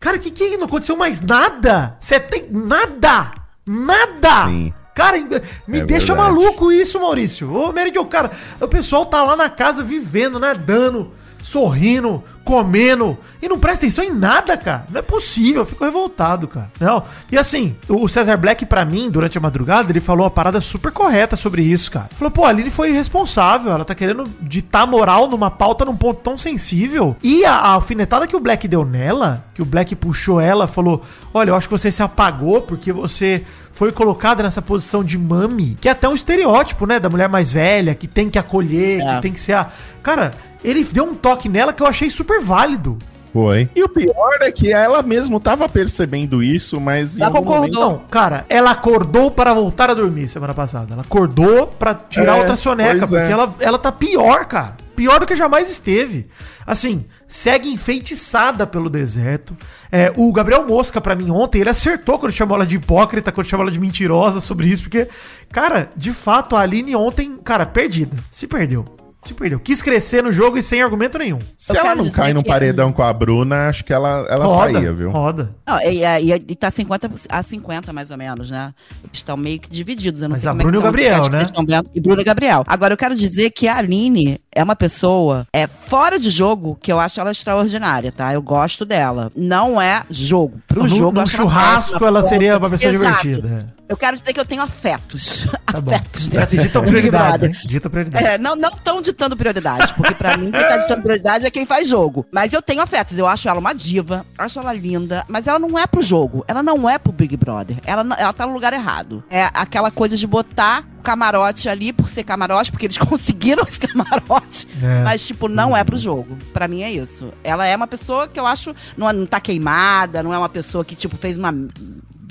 Cara, 0.00 0.18
que 0.18 0.30
que 0.30 0.56
não 0.56 0.66
aconteceu 0.66 0.96
mais 0.96 1.20
nada? 1.20 1.96
Você 2.00 2.20
tem 2.20 2.46
nada! 2.50 3.32
Nada! 3.66 4.46
Sim. 4.46 4.72
Cara, 4.94 5.18
me 5.66 5.78
É 5.80 5.84
deixa 5.84 6.14
verdade. 6.14 6.34
maluco 6.34 6.72
isso, 6.72 6.98
Maurício. 6.98 7.52
Ô, 7.52 7.70
Meridio, 7.72 8.04
cara, 8.06 8.30
o 8.60 8.66
pessoal 8.66 9.04
tá 9.04 9.22
lá 9.22 9.36
na 9.36 9.50
casa 9.50 9.82
vivendo, 9.82 10.38
nadando, 10.38 11.12
sorrindo, 11.46 12.24
comendo 12.44 13.16
e 13.40 13.48
não 13.48 13.56
presta 13.56 13.86
atenção 13.86 14.02
em 14.02 14.12
nada, 14.12 14.56
cara. 14.56 14.84
Não 14.90 14.98
é 14.98 15.02
possível, 15.02 15.62
eu 15.62 15.66
fico 15.66 15.84
revoltado, 15.84 16.48
cara. 16.48 16.72
Não. 16.80 17.04
E 17.30 17.38
assim, 17.38 17.76
o 17.88 18.08
Cesar 18.08 18.36
Black, 18.36 18.66
pra 18.66 18.84
mim, 18.84 19.08
durante 19.08 19.38
a 19.38 19.40
madrugada, 19.40 19.92
ele 19.92 20.00
falou 20.00 20.24
uma 20.24 20.30
parada 20.30 20.60
super 20.60 20.90
correta 20.90 21.36
sobre 21.36 21.62
isso, 21.62 21.88
cara. 21.88 22.08
Falou, 22.10 22.32
pô, 22.32 22.44
a 22.44 22.48
Aline 22.48 22.68
foi 22.68 22.90
irresponsável, 22.90 23.70
ela 23.70 23.84
tá 23.84 23.94
querendo 23.94 24.24
ditar 24.40 24.88
moral 24.88 25.28
numa 25.28 25.48
pauta 25.48 25.84
num 25.84 25.96
ponto 25.96 26.20
tão 26.20 26.36
sensível. 26.36 27.14
E 27.22 27.44
a, 27.44 27.52
a 27.52 27.68
alfinetada 27.70 28.26
que 28.26 28.34
o 28.34 28.40
Black 28.40 28.66
deu 28.66 28.84
nela, 28.84 29.44
que 29.54 29.62
o 29.62 29.66
Black 29.66 29.94
puxou 29.94 30.40
ela, 30.40 30.66
falou: 30.66 31.04
Olha, 31.32 31.50
eu 31.50 31.54
acho 31.54 31.68
que 31.68 31.78
você 31.78 31.92
se 31.92 32.02
apagou 32.02 32.62
porque 32.62 32.92
você 32.92 33.44
foi 33.76 33.92
colocada 33.92 34.42
nessa 34.42 34.60
posição 34.62 35.04
de 35.04 35.16
mami, 35.18 35.76
que 35.80 35.86
é 35.88 35.92
até 35.92 36.08
um 36.08 36.14
estereótipo, 36.14 36.86
né, 36.86 36.98
da 36.98 37.08
mulher 37.10 37.28
mais 37.28 37.52
velha, 37.52 37.94
que 37.94 38.08
tem 38.08 38.28
que 38.30 38.38
acolher, 38.38 39.00
É. 39.02 39.14
que 39.16 39.22
tem 39.22 39.32
que 39.32 39.38
ser 39.40 39.52
a. 39.52 39.68
Cara, 40.02 40.32
ele 40.64 40.82
deu 40.82 41.04
um 41.04 41.14
toque 41.14 41.46
nela 41.48 41.72
que 41.74 41.82
eu 41.82 41.86
achei 41.86 42.08
super 42.10 42.40
válido. 42.40 42.96
Foi. 43.34 43.68
E 43.76 43.82
o 43.82 43.88
pior 43.88 44.38
é 44.40 44.50
que 44.50 44.72
ela 44.72 45.02
mesmo 45.02 45.38
tava 45.38 45.68
percebendo 45.68 46.42
isso, 46.42 46.80
mas 46.80 47.18
Ela 47.20 47.30
concordou. 47.30 47.56
momento... 47.60 47.74
Não, 47.78 47.98
cara, 48.10 48.46
ela 48.48 48.70
acordou 48.70 49.30
para 49.30 49.52
voltar 49.52 49.90
a 49.90 49.94
dormir 49.94 50.26
semana 50.26 50.54
passada. 50.54 50.94
Ela 50.94 51.02
acordou 51.02 51.66
pra 51.66 51.92
tirar 51.94 52.36
É, 52.36 52.40
outra 52.40 52.56
soneca, 52.56 53.06
porque 53.06 53.14
é. 53.20 53.30
ela, 53.30 53.54
ela 53.60 53.78
tá 53.78 53.92
pior, 53.92 54.46
cara. 54.46 54.74
Pior 54.96 55.20
do 55.20 55.26
que 55.26 55.36
jamais 55.36 55.70
esteve. 55.70 56.26
Assim, 56.66 57.04
segue 57.28 57.68
enfeitiçada 57.72 58.66
pelo 58.66 58.90
deserto. 58.90 59.56
É, 59.92 60.12
o 60.16 60.32
Gabriel 60.32 60.66
Mosca, 60.66 61.00
pra 61.00 61.14
mim, 61.14 61.30
ontem, 61.30 61.60
ele 61.60 61.70
acertou 61.70 62.18
quando 62.18 62.32
chamou 62.32 62.56
ela 62.56 62.66
de 62.66 62.76
hipócrita, 62.76 63.30
quando 63.30 63.46
chamou 63.46 63.64
ela 63.64 63.72
de 63.72 63.78
mentirosa 63.80 64.40
sobre 64.40 64.66
isso, 64.68 64.82
porque, 64.82 65.06
cara, 65.52 65.90
de 65.96 66.12
fato, 66.12 66.56
a 66.56 66.60
Aline 66.60 66.96
ontem, 66.96 67.36
cara, 67.44 67.64
perdida. 67.66 68.16
Se 68.32 68.46
perdeu. 68.46 68.84
Se 69.22 69.34
perdeu. 69.34 69.58
Quis 69.58 69.82
crescer 69.82 70.22
no 70.22 70.32
jogo 70.32 70.56
e 70.56 70.62
sem 70.62 70.80
argumento 70.80 71.18
nenhum. 71.18 71.40
Se 71.58 71.72
Eu 71.76 71.80
ela 71.80 71.96
não 71.96 72.08
cai 72.10 72.32
no 72.32 72.44
que- 72.44 72.48
paredão 72.48 72.92
com 72.92 73.02
a 73.02 73.12
Bruna, 73.12 73.68
acho 73.68 73.84
que 73.84 73.92
ela, 73.92 74.24
ela 74.30 74.46
roda, 74.46 74.74
saía, 74.74 74.92
viu? 74.92 75.10
roda. 75.10 75.52
Não, 75.66 75.80
e, 75.80 76.04
e, 76.04 76.32
e 76.32 76.54
tá 76.54 76.70
50 76.70 77.10
a 77.28 77.42
50, 77.42 77.92
mais 77.92 78.12
ou 78.12 78.16
menos, 78.16 78.50
né? 78.52 78.72
Eles 79.02 79.10
estão 79.14 79.36
meio 79.36 79.58
que 79.58 79.68
divididos. 79.68 80.20
Eu 80.22 80.28
não 80.28 80.34
Mas 80.34 80.42
sei 80.42 80.48
a 80.48 80.52
como 80.52 80.62
Bruna 80.62 80.76
e 80.76 80.78
é 80.78 80.78
o 80.78 80.82
que 80.82 80.86
Gabriel, 80.86 81.10
estão, 81.10 81.20
acho 81.22 81.30
que 81.30 81.36
né? 81.56 81.78
estão. 81.78 81.90
E 81.92 82.00
Bruna 82.00 82.20
e 82.20 82.24
Gabriel. 82.24 82.62
Agora, 82.68 82.92
eu 82.94 82.96
quero 82.96 83.16
dizer 83.16 83.50
que 83.50 83.66
a 83.66 83.76
Aline 83.78 84.38
é 84.56 84.62
uma 84.64 84.74
pessoa, 84.74 85.46
é 85.52 85.66
fora 85.66 86.18
de 86.18 86.30
jogo, 86.30 86.76
que 86.80 86.90
eu 86.90 86.98
acho 86.98 87.20
ela 87.20 87.30
extraordinária, 87.30 88.10
tá? 88.10 88.32
Eu 88.32 88.40
gosto 88.42 88.84
dela. 88.84 89.30
Não 89.36 89.80
é 89.80 90.02
jogo. 90.10 90.60
Pro 90.66 90.82
No- 90.82 90.88
jogo, 90.88 91.20
no 91.20 91.26
churrasco, 91.26 92.04
ela 92.04 92.20
ponto. 92.20 92.28
seria 92.30 92.56
uma 92.58 92.70
pessoa 92.70 92.92
Exato. 92.92 93.22
divertida. 93.22 93.76
Eu 93.88 93.96
quero 93.96 94.16
dizer 94.16 94.32
que 94.32 94.40
eu 94.40 94.44
tenho 94.44 94.62
afetos. 94.62 95.46
Tá 95.66 95.80
bom. 95.80 95.94
afetos 95.94 96.28
dentro 96.28 96.56
Ditam 96.56 96.82
do 96.82 96.90
Big 96.90 97.08
prioridades? 97.10 97.60
Ditam 97.66 97.90
prioridades. 97.90 98.26
É, 98.26 98.38
não, 98.38 98.56
não 98.56 98.70
tão 98.70 99.02
ditando 99.02 99.36
prioridade, 99.36 99.92
porque 99.94 100.14
pra 100.14 100.36
mim 100.36 100.50
quem 100.50 100.62
tá 100.66 100.76
ditando 100.78 101.02
prioridade 101.02 101.44
é 101.44 101.50
quem 101.50 101.66
faz 101.66 101.88
jogo. 101.88 102.24
Mas 102.32 102.52
eu 102.52 102.62
tenho 102.62 102.80
afetos, 102.80 103.18
eu 103.18 103.26
acho 103.26 103.46
ela 103.48 103.58
uma 103.60 103.74
diva, 103.74 104.24
acho 104.38 104.58
ela 104.58 104.72
linda, 104.72 105.22
mas 105.28 105.46
ela 105.46 105.58
não 105.58 105.76
é 105.78 105.86
pro 105.86 106.00
jogo, 106.00 106.44
ela 106.48 106.62
não 106.62 106.88
é 106.88 106.98
pro 106.98 107.12
Big 107.12 107.36
Brother, 107.36 107.76
ela, 107.84 108.06
ela 108.16 108.32
tá 108.32 108.46
no 108.46 108.54
lugar 108.54 108.72
errado. 108.72 109.22
É 109.28 109.50
aquela 109.52 109.90
coisa 109.90 110.16
de 110.16 110.26
botar 110.26 110.84
camarote 111.06 111.68
ali 111.68 111.92
por 111.92 112.08
ser 112.08 112.24
camarote, 112.24 112.72
porque 112.72 112.86
eles 112.86 112.98
conseguiram 113.10 113.62
esse 113.62 113.78
camarote, 113.78 114.66
É. 114.82 115.04
mas 115.04 115.24
tipo, 115.24 115.46
não 115.48 115.76
é 115.76 115.84
pro 115.84 115.96
jogo. 115.96 116.36
Pra 116.52 116.66
mim 116.66 116.82
é 116.82 116.90
isso. 116.90 117.32
Ela 117.44 117.64
é 117.66 117.76
uma 117.76 117.86
pessoa 117.86 118.26
que 118.26 118.40
eu 118.40 118.46
acho, 118.46 118.74
não, 118.96 119.08
é- 119.08 119.12
não 119.12 119.24
tá 119.26 119.38
queimada, 119.40 120.22
não 120.22 120.34
é 120.34 120.38
uma 120.38 120.48
pessoa 120.48 120.84
que 120.84 120.96
tipo 120.96 121.16
fez 121.16 121.38
uma 121.38 121.52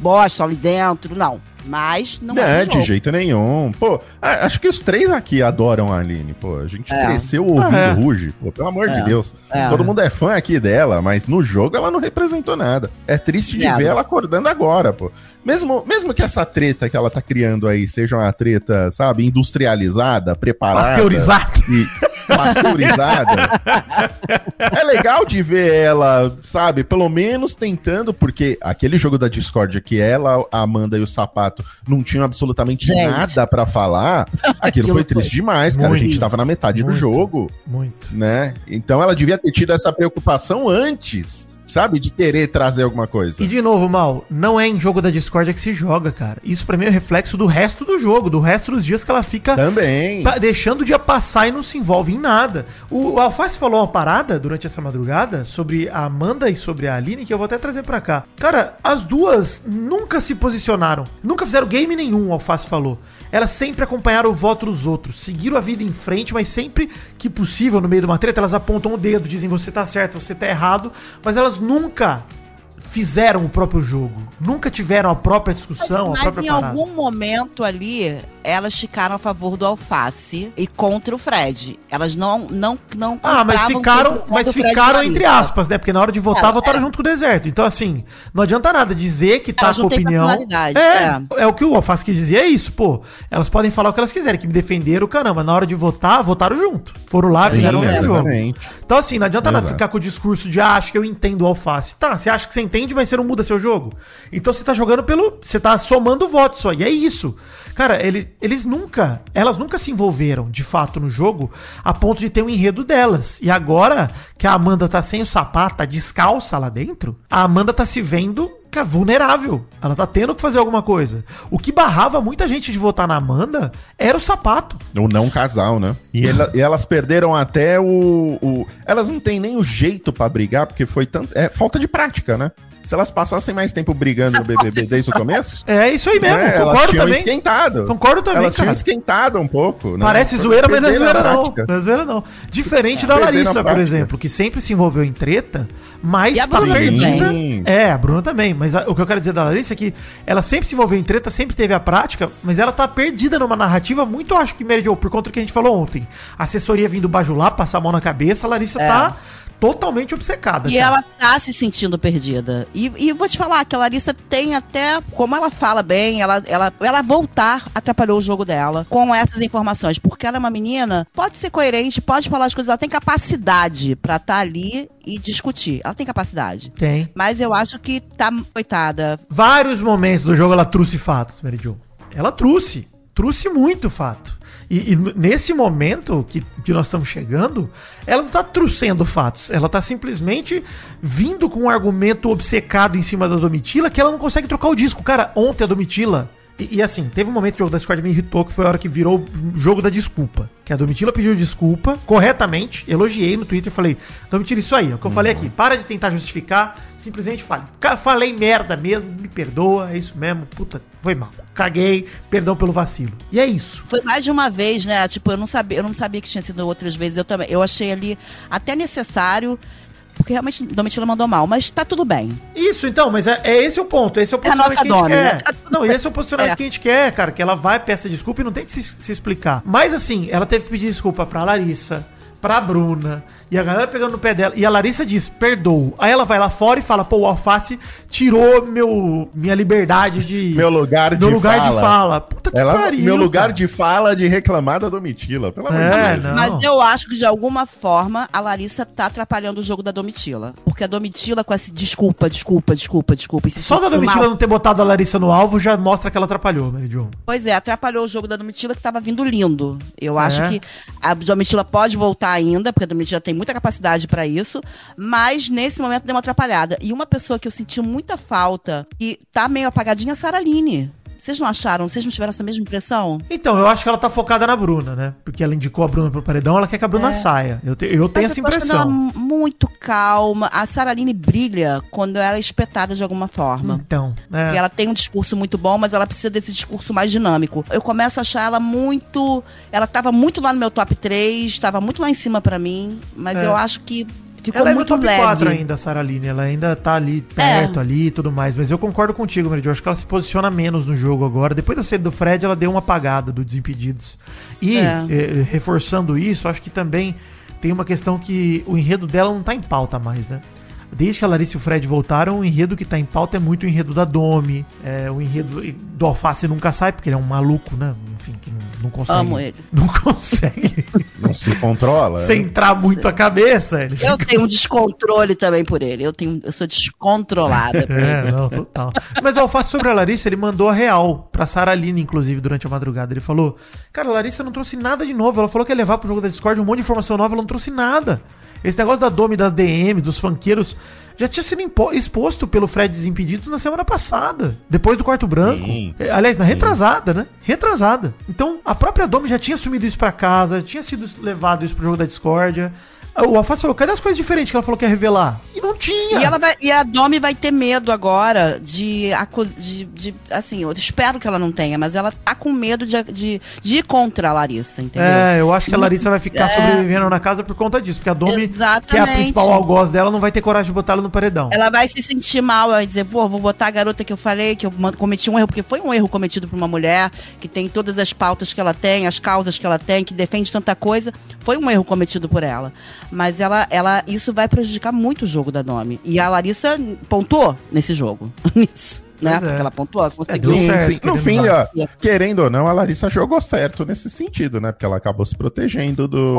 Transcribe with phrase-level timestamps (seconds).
[0.01, 1.41] bosta ali dentro, não.
[1.67, 2.85] Mas não, Não, é de jogo.
[2.85, 3.71] jeito nenhum.
[3.79, 6.33] Pô, acho que os três aqui adoram a Aline.
[6.33, 7.05] Pô, a gente É.
[7.07, 7.91] cresceu ouvindo É.
[7.91, 8.33] Ruge.
[8.41, 8.99] Pô, pelo amor É.
[8.99, 9.33] de Deus.
[9.49, 9.67] É.
[9.67, 12.89] Todo mundo é fã aqui dela, mas no jogo ela não representou nada.
[13.07, 15.11] É triste de ver ela acordando agora, pô.
[15.43, 20.35] Mesmo, mesmo que essa treta que ela tá criando aí seja uma treta, sabe, industrializada,
[20.35, 20.87] preparada.
[20.89, 21.51] Pasteurizado.
[21.69, 21.85] E
[22.27, 23.61] pasteurizada.
[24.59, 29.99] é legal de ver ela, sabe, pelo menos tentando, porque aquele jogo da Discord que
[29.99, 33.07] ela, a Amanda e o Sapato não tinham absolutamente Gente.
[33.09, 34.27] nada pra falar,
[34.59, 35.89] aquilo, foi foi triste demais, cara.
[35.89, 36.01] muito.
[36.01, 36.95] a gente tava na metade Muito.
[36.95, 38.07] do jogo, Muito.
[38.11, 38.53] né?
[38.67, 43.43] Então ela devia ter tido essa preocupação antes, sabe, de querer trazer alguma coisa.
[43.43, 46.37] E de novo, Mal, não é em jogo da Discord que se joga, cara.
[46.41, 49.21] Isso pra mim é reflexo do resto do jogo, do resto dos dias que ela
[49.21, 50.23] fica Também.
[50.39, 52.65] deixando o dia passar e não se envolve em nada.
[52.89, 56.95] O, o Alface falou uma parada durante essa madrugada sobre a Amanda e sobre a
[56.95, 58.23] Aline, que eu vou até trazer pra cá.
[58.37, 62.97] Cara, as duas nunca se posicionaram, nunca fizeram game nenhum, o Alface falou.
[63.35, 67.29] Elas sempre acompanharam o voto dos outros, seguiram a vida em frente, mas sempre que
[67.29, 70.33] possível, no meio de uma treta, elas apontam o dedo, dizem você tá certo, você
[70.33, 70.89] tá errado,
[71.21, 72.23] mas elas nunca
[72.77, 74.15] fizeram o próprio jogo.
[74.39, 76.67] Nunca tiveram a própria discussão, a Mas própria em parada.
[76.67, 81.79] algum momento ali, elas ficaram a favor do Alface e contra o Fred.
[81.89, 85.77] Elas não não não Ah, mas ficaram, mas ficaram entre aspas, né?
[85.77, 86.81] Porque na hora de votar, É, votaram é.
[86.81, 87.47] junto com o deserto.
[87.47, 90.25] Então, assim, não adianta nada dizer que tá Elas com opinião.
[90.27, 93.01] personalidade, É, é, o que o Alface quis dizer, é isso, pô.
[93.31, 95.43] Elas podem falar o que elas quiserem, que me defenderam, caramba.
[95.43, 96.93] Na hora de votar, votaram junto.
[97.07, 98.29] Foram lá, fizeram o Sim, jogo.
[98.85, 99.73] Então, assim, não adianta nada Exato.
[99.73, 101.95] ficar com o discurso de, ah, acho que eu entendo o Alface.
[101.95, 103.93] Tá, você acha que você entende, mas você não muda seu jogo.
[104.31, 105.39] Então você tá jogando pelo.
[105.41, 106.73] Você tá somando votos só.
[106.73, 107.35] E é isso.
[107.73, 108.34] Cara, ele.
[108.41, 111.51] Eles nunca, elas nunca se envolveram de fato no jogo
[111.83, 113.39] a ponto de ter um enredo delas.
[113.41, 117.73] E agora que a Amanda tá sem o sapato, tá descalça lá dentro, a Amanda
[117.73, 119.65] tá se vendo cara, vulnerável.
[119.81, 121.23] Ela tá tendo que fazer alguma coisa.
[121.49, 124.77] O que barrava muita gente de votar na Amanda era o sapato.
[124.95, 125.95] O não casal, né?
[126.13, 130.27] E, ela- e elas perderam até o, o- Elas não têm nem o jeito pra
[130.27, 131.29] brigar, porque foi tanto.
[131.37, 132.51] É falta de prática, né?
[132.85, 135.63] Se elas passassem mais tempo brigando no BBB desde o começo.
[135.67, 137.17] É isso aí mesmo, né, elas concordo tinham também.
[137.19, 137.85] esquentado.
[137.85, 138.77] Concordo também, Elas tinham cara.
[138.77, 139.97] esquentado um pouco.
[139.97, 140.05] né?
[140.05, 141.53] Parece zoeira, mas não é a zoeira não.
[141.67, 142.23] Não é zoeira não.
[142.49, 145.67] Diferente da Perderam a Larissa, por exemplo, que sempre se envolveu em treta,
[146.03, 147.25] mas a tá Bruna perdida.
[147.25, 147.63] também.
[147.65, 148.53] É, a Bruna também.
[148.53, 149.93] Mas a- o que eu quero dizer da Larissa é que
[150.25, 153.55] ela sempre se envolveu em treta, sempre teve a prática, mas ela tá perdida numa
[153.55, 156.07] narrativa muito, acho que, Mary Jo, por conta do que a gente falou ontem.
[156.37, 158.87] Assessoria vindo bajular, passar a mão na cabeça, a Larissa É.
[158.87, 159.15] tá
[159.59, 160.69] totalmente obcecada.
[160.69, 160.85] E cara.
[160.85, 162.67] ela tá se sentindo perdida.
[162.73, 166.41] E, e vou te falar que a Larissa tem até, como ela fala bem, ela,
[166.45, 169.99] ela, ela voltar atrapalhou o jogo dela com essas informações.
[169.99, 173.95] Porque ela é uma menina, pode ser coerente, pode falar as coisas, ela tem capacidade
[173.95, 175.81] pra estar ali e discutir.
[175.83, 176.71] Ela tem capacidade.
[176.71, 177.09] Tem.
[177.15, 179.19] Mas eu acho que tá, coitada.
[179.29, 181.77] Vários momentos do jogo ela trouxe fatos, Mary Jo.
[182.13, 182.87] Ela trouxe.
[183.13, 184.34] Trouxe muito fato.
[184.69, 187.69] E, e nesse momento que, que nós estamos chegando,
[188.05, 189.51] ela não tá trouxendo fatos.
[189.51, 190.63] Ela tá simplesmente
[191.01, 194.75] vindo com um argumento obcecado em cima da Domitila que ela não consegue trocar o
[194.75, 195.03] disco.
[195.03, 196.29] Cara, ontem a Domitila.
[196.57, 198.65] E, e assim, teve um momento do jogo da Discord que me irritou, que foi
[198.65, 200.49] a hora que virou o jogo da desculpa.
[200.63, 203.97] Que a Domitila pediu desculpa, corretamente, elogiei no Twitter e falei,
[204.31, 207.63] Domitila, isso aí, é o que eu falei aqui, para de tentar justificar, simplesmente fale.
[208.01, 211.29] Falei merda mesmo, me perdoa, é isso mesmo, puta, foi mal.
[211.53, 213.13] Caguei, perdão pelo vacilo.
[213.31, 213.83] E é isso.
[213.87, 215.07] Foi mais de uma vez, né?
[215.07, 217.17] Tipo, eu não sabia, eu não sabia que tinha sido outras vezes.
[217.17, 217.47] Eu também.
[217.49, 218.17] Eu achei ali
[218.49, 219.57] até necessário.
[220.25, 222.31] Porque realmente Domitila mandou mal, mas tá tudo bem.
[222.55, 224.19] Isso, então, mas é, é esse o ponto.
[224.19, 225.23] Esse é o É posicionamento que a gente Domi, quer.
[225.35, 225.39] né?
[225.39, 226.55] Tá Não, esse é o posicionamento É.
[226.55, 227.31] que a gente quer, cara.
[227.31, 229.61] Que ela vai, peça desculpa e não tem que se, se explicar.
[229.63, 232.03] Mas assim, ela teve que pedir desculpa pra Larissa,
[232.41, 233.23] pra Bruna.
[233.51, 234.53] E a galera pegando no pé dela.
[234.57, 235.93] E a Larissa diz, perdoo.
[235.99, 240.53] Aí ela vai lá fora e fala, pô, o Alface tirou meu, minha liberdade de...
[240.57, 241.69] Meu lugar de meu lugar fala.
[241.75, 242.21] de fala.
[242.21, 243.53] Puta que Ela, pariu, meu lugar cara.
[243.53, 245.51] de fala de reclamar da Domitila.
[245.51, 246.23] Pelo amor É, de Deus.
[246.23, 246.35] não.
[246.35, 250.53] Mas eu acho que de alguma forma a Larissa tá atrapalhando o jogo da Domitila.
[250.65, 253.47] Porque a Domitila com esse desculpa, desculpa, desculpa, desculpa.
[253.47, 256.17] esse Só da Domitila mal- não ter botado a Larissa no alvo já mostra que
[256.17, 257.09] ela atrapalhou, Mary Jo.
[257.25, 259.77] Pois é, atrapalhou o jogo da Domitila que tava vindo lindo.
[260.01, 260.49] Eu acho É.
[260.49, 260.61] que
[261.01, 264.61] a Domitila pode voltar ainda, porque a Domitila tem muita capacidade pra isso,
[264.95, 266.77] mas nesse momento deu uma atrapalhada.
[266.81, 270.91] E uma pessoa que eu senti muita falta e tá meio apagadinha é a Saraline.
[271.25, 271.89] Vocês não acharam?
[271.89, 273.17] Vocês não tiveram essa mesma impressão?
[273.31, 275.13] Então, eu acho que ela tá focada na Bruna, né?
[275.25, 277.13] Porque ela indicou a Bruna pro paredão, ela quer que a Bruna É.
[277.15, 277.59] saia.
[277.65, 278.91] Eu, te- eu tenho Mas essa eu ela impressão.
[278.91, 280.51] mu- muito calma.
[280.53, 283.81] A Saraline brilha quando ela é espetada de alguma forma.
[283.83, 284.43] Então, é.
[284.43, 287.65] Porque ela tem um discurso muito bom, mas ela precisa desse discurso mais dinâmico.
[287.71, 289.43] Eu começo a achar ela muito.
[289.71, 292.99] Ela tava muito lá no meu top 3, tava muito lá em cima pra mim,
[293.17, 293.47] mas É.
[293.47, 294.05] eu acho que
[294.51, 295.21] ficou ela é muito top leve.
[295.21, 296.27] 4 ainda, a Sarah Line.
[296.27, 298.55] Ela ainda tá ali perto ali e tudo mais.
[298.55, 299.71] Mas eu concordo contigo, Meridio.
[299.71, 301.53] Acho que ela se posiciona menos no jogo agora.
[301.55, 304.17] Depois da saída do Fred, ela deu uma apagada do Desimpedidos.
[304.61, 305.05] E, É.
[305.09, 307.15] eh, reforçando isso, acho que também
[307.61, 310.39] tem uma questão que o enredo dela não tá em pauta mais, né?
[310.91, 313.39] Desde que a Larissa e o Fred voltaram, o enredo que tá em pauta é
[313.39, 314.65] muito o enredo da Domi.
[314.83, 315.61] É, o enredo
[315.93, 317.93] do Alface nunca sai, porque ele é um maluco, né?
[318.19, 319.19] Enfim, que não, não consegue.
[319.19, 319.55] Amo ele.
[319.73, 320.85] Não consegue
[321.19, 322.19] Não se controla.
[322.19, 322.25] né?
[322.25, 323.83] centrar muito a cabeça.
[323.83, 326.03] Ele Eu tenho um descontrole também por ele.
[326.03, 328.31] Eu, tenho, eu sou descontrolada por É, ele.
[328.31, 328.91] não, total.
[329.21, 332.65] Mas o Alface sobre a Larissa, ele mandou a real pra Sara Aline, inclusive, durante
[332.65, 333.13] a madrugada.
[333.13, 333.57] Ele falou:
[333.91, 335.39] Cara, a Larissa não trouxe nada de novo.
[335.39, 337.41] Ela falou que ia levar pro jogo da Discord um monte de informação nova, ela
[337.41, 338.21] não trouxe nada.
[338.67, 340.75] Esse negócio da Domi, das DM, dos funkeiros,
[341.17, 341.61] já tinha sido
[341.93, 345.65] exposto pelo Fred Desimpedidos na semana passada, depois do quarto branco.
[345.65, 345.95] Sim.
[345.97, 347.27] É, Aliás, na retrasada, né?
[347.41, 348.13] Retrasada.
[348.27, 351.85] Então, a própria Domi já tinha assumido isso pra casa, tinha sido levado isso pro
[351.85, 352.73] jogo da Discordia.
[353.17, 355.39] O Alface falou: cadê as coisas diferentes que ela falou que ia revelar?
[355.55, 356.19] E não tinha.
[356.19, 359.09] E, ela vai, e a Domi vai ter medo agora de,
[359.57, 363.01] de, de- Assim, eu espero que ela não tenha, mas ela tá com medo de,
[363.03, 365.07] de, de ir contra a Larissa, entendeu?
[365.07, 366.55] É, eu acho que a Larissa vai ficar É.
[366.55, 367.99] sobrevivendo na casa por conta disso.
[367.99, 369.13] Porque a Domi, que é a Exatamente.
[369.15, 371.49] principal algoz dela, não vai ter coragem de botar ela no paredão.
[371.53, 374.55] Ela vai se sentir mal, vai dizer, pô, vou botar a garota que eu falei,
[374.57, 377.69] que eu cometi um erro, porque foi um erro cometido por uma mulher, que tem
[377.69, 381.13] todas as pautas que ela tem, as causas que ela tem, que defende tanta coisa.
[381.39, 382.73] Foi um erro cometido por ela.
[383.11, 385.99] Mas ela, ela isso vai prejudicar muito o jogo da Domi.
[386.03, 388.31] E a Larissa pontuou nesse jogo.
[388.55, 389.03] Nisso.
[389.21, 389.31] Né?
[389.31, 389.47] Pois é.
[389.47, 390.53] Porque ela pontuou, deu conseguiu.
[390.53, 390.99] Sim, certo, sim.
[391.03, 391.65] No fim, ó,
[391.99, 394.71] querendo ou não, a Larissa jogou certo nesse sentido, né?
[394.71, 396.35] Porque ela acabou se protegendo do.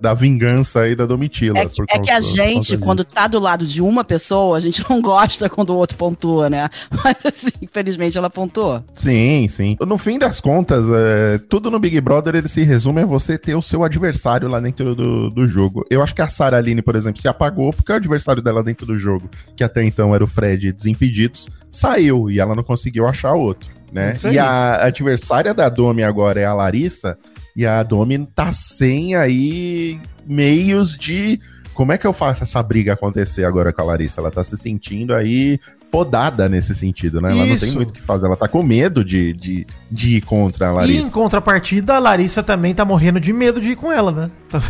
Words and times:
Da 0.00 0.14
vingança 0.14 0.80
aí 0.80 0.96
da 0.96 1.04
Domitila. 1.04 1.58
É 1.58 1.66
que, 1.66 1.76
por 1.76 1.86
é 1.90 1.98
que 1.98 2.10
a 2.10 2.20
gente, 2.20 2.78
quando 2.78 3.04
tá 3.04 3.26
do 3.26 3.38
lado 3.38 3.66
de 3.66 3.82
uma 3.82 4.02
pessoa, 4.02 4.56
a 4.56 4.60
gente 4.60 4.82
não 4.88 5.00
gosta 5.00 5.48
quando 5.48 5.70
o 5.70 5.76
outro 5.76 5.96
pontua, 5.96 6.48
né? 6.48 6.68
Mas 7.04 7.16
assim, 7.24 7.52
infelizmente 7.60 8.16
ela 8.16 8.30
pontuou. 8.30 8.82
Sim, 8.92 9.46
sim. 9.48 9.76
No 9.80 9.98
fim 9.98 10.18
das 10.18 10.40
contas, 10.40 10.86
é, 10.88 11.38
tudo 11.38 11.70
no 11.70 11.78
Big 11.78 12.00
Brother 12.00 12.34
ele 12.34 12.48
se 12.48 12.62
resume 12.62 13.02
a 13.02 13.06
você 13.06 13.36
ter 13.36 13.54
o 13.54 13.62
seu 13.62 13.84
adversário 13.84 14.48
lá 14.48 14.58
dentro 14.60 14.94
do, 14.94 15.30
do 15.30 15.46
jogo. 15.46 15.84
Eu 15.90 16.02
acho 16.02 16.14
que 16.14 16.22
a 16.22 16.28
Sarah 16.28 16.58
Aline, 16.58 16.82
por 16.82 16.96
exemplo, 16.96 17.20
se 17.20 17.28
apagou 17.28 17.72
porque 17.72 17.92
o 17.92 17.96
adversário 17.96 18.42
dela 18.42 18.62
dentro 18.62 18.86
do 18.86 18.96
jogo, 18.96 19.28
que 19.56 19.62
até 19.62 19.84
então 19.84 20.14
era 20.14 20.24
o 20.24 20.26
Fred 20.26 20.72
Desimpedidos, 20.72 21.48
saiu 21.70 22.30
e 22.30 22.40
ela 22.40 22.54
não 22.54 22.62
conseguiu 22.62 23.06
achar 23.06 23.34
outro. 23.34 23.68
Né? 23.92 24.12
E 24.32 24.38
a 24.38 24.86
adversária 24.86 25.52
da 25.52 25.68
Domi 25.68 26.04
agora 26.04 26.38
é 26.38 26.44
a 26.44 26.54
Larissa, 26.54 27.18
e 27.60 27.66
a 27.66 27.82
Domi 27.82 28.26
tá 28.26 28.50
sem 28.52 29.14
aí 29.14 30.00
meios 30.26 30.96
de. 30.96 31.38
Como 31.74 31.92
é 31.92 31.98
que 31.98 32.06
eu 32.06 32.12
faço 32.14 32.42
essa 32.42 32.62
briga 32.62 32.94
acontecer 32.94 33.44
agora 33.44 33.70
com 33.70 33.82
a 33.82 33.84
Larissa? 33.84 34.22
Ela 34.22 34.30
tá 34.30 34.42
se 34.42 34.56
sentindo 34.56 35.14
aí 35.14 35.60
podada 35.90 36.48
nesse 36.48 36.74
sentido, 36.74 37.20
né? 37.20 37.32
Ela 37.32 37.46
não 37.46 37.56
tem 37.56 37.72
muito 37.72 37.90
o 37.90 37.92
que 37.92 38.00
fazer. 38.00 38.26
Ela 38.26 38.36
tá 38.36 38.46
com 38.48 38.62
medo 38.62 39.04
de, 39.04 39.32
de, 39.32 39.66
de 39.90 40.16
ir 40.16 40.20
contra 40.22 40.66
a 40.66 40.70
E 40.70 40.72
em 40.72 40.76
Larissa. 40.76 41.10
contrapartida, 41.10 41.96
a 41.96 41.98
Larissa 41.98 42.42
também 42.42 42.74
tá 42.74 42.84
morrendo 42.84 43.18
de 43.20 43.32
medo 43.32 43.60
de 43.60 43.70
ir 43.72 43.76
com 43.76 43.90
ela, 43.92 44.12
né? 44.12 44.30
Tá 44.50 44.60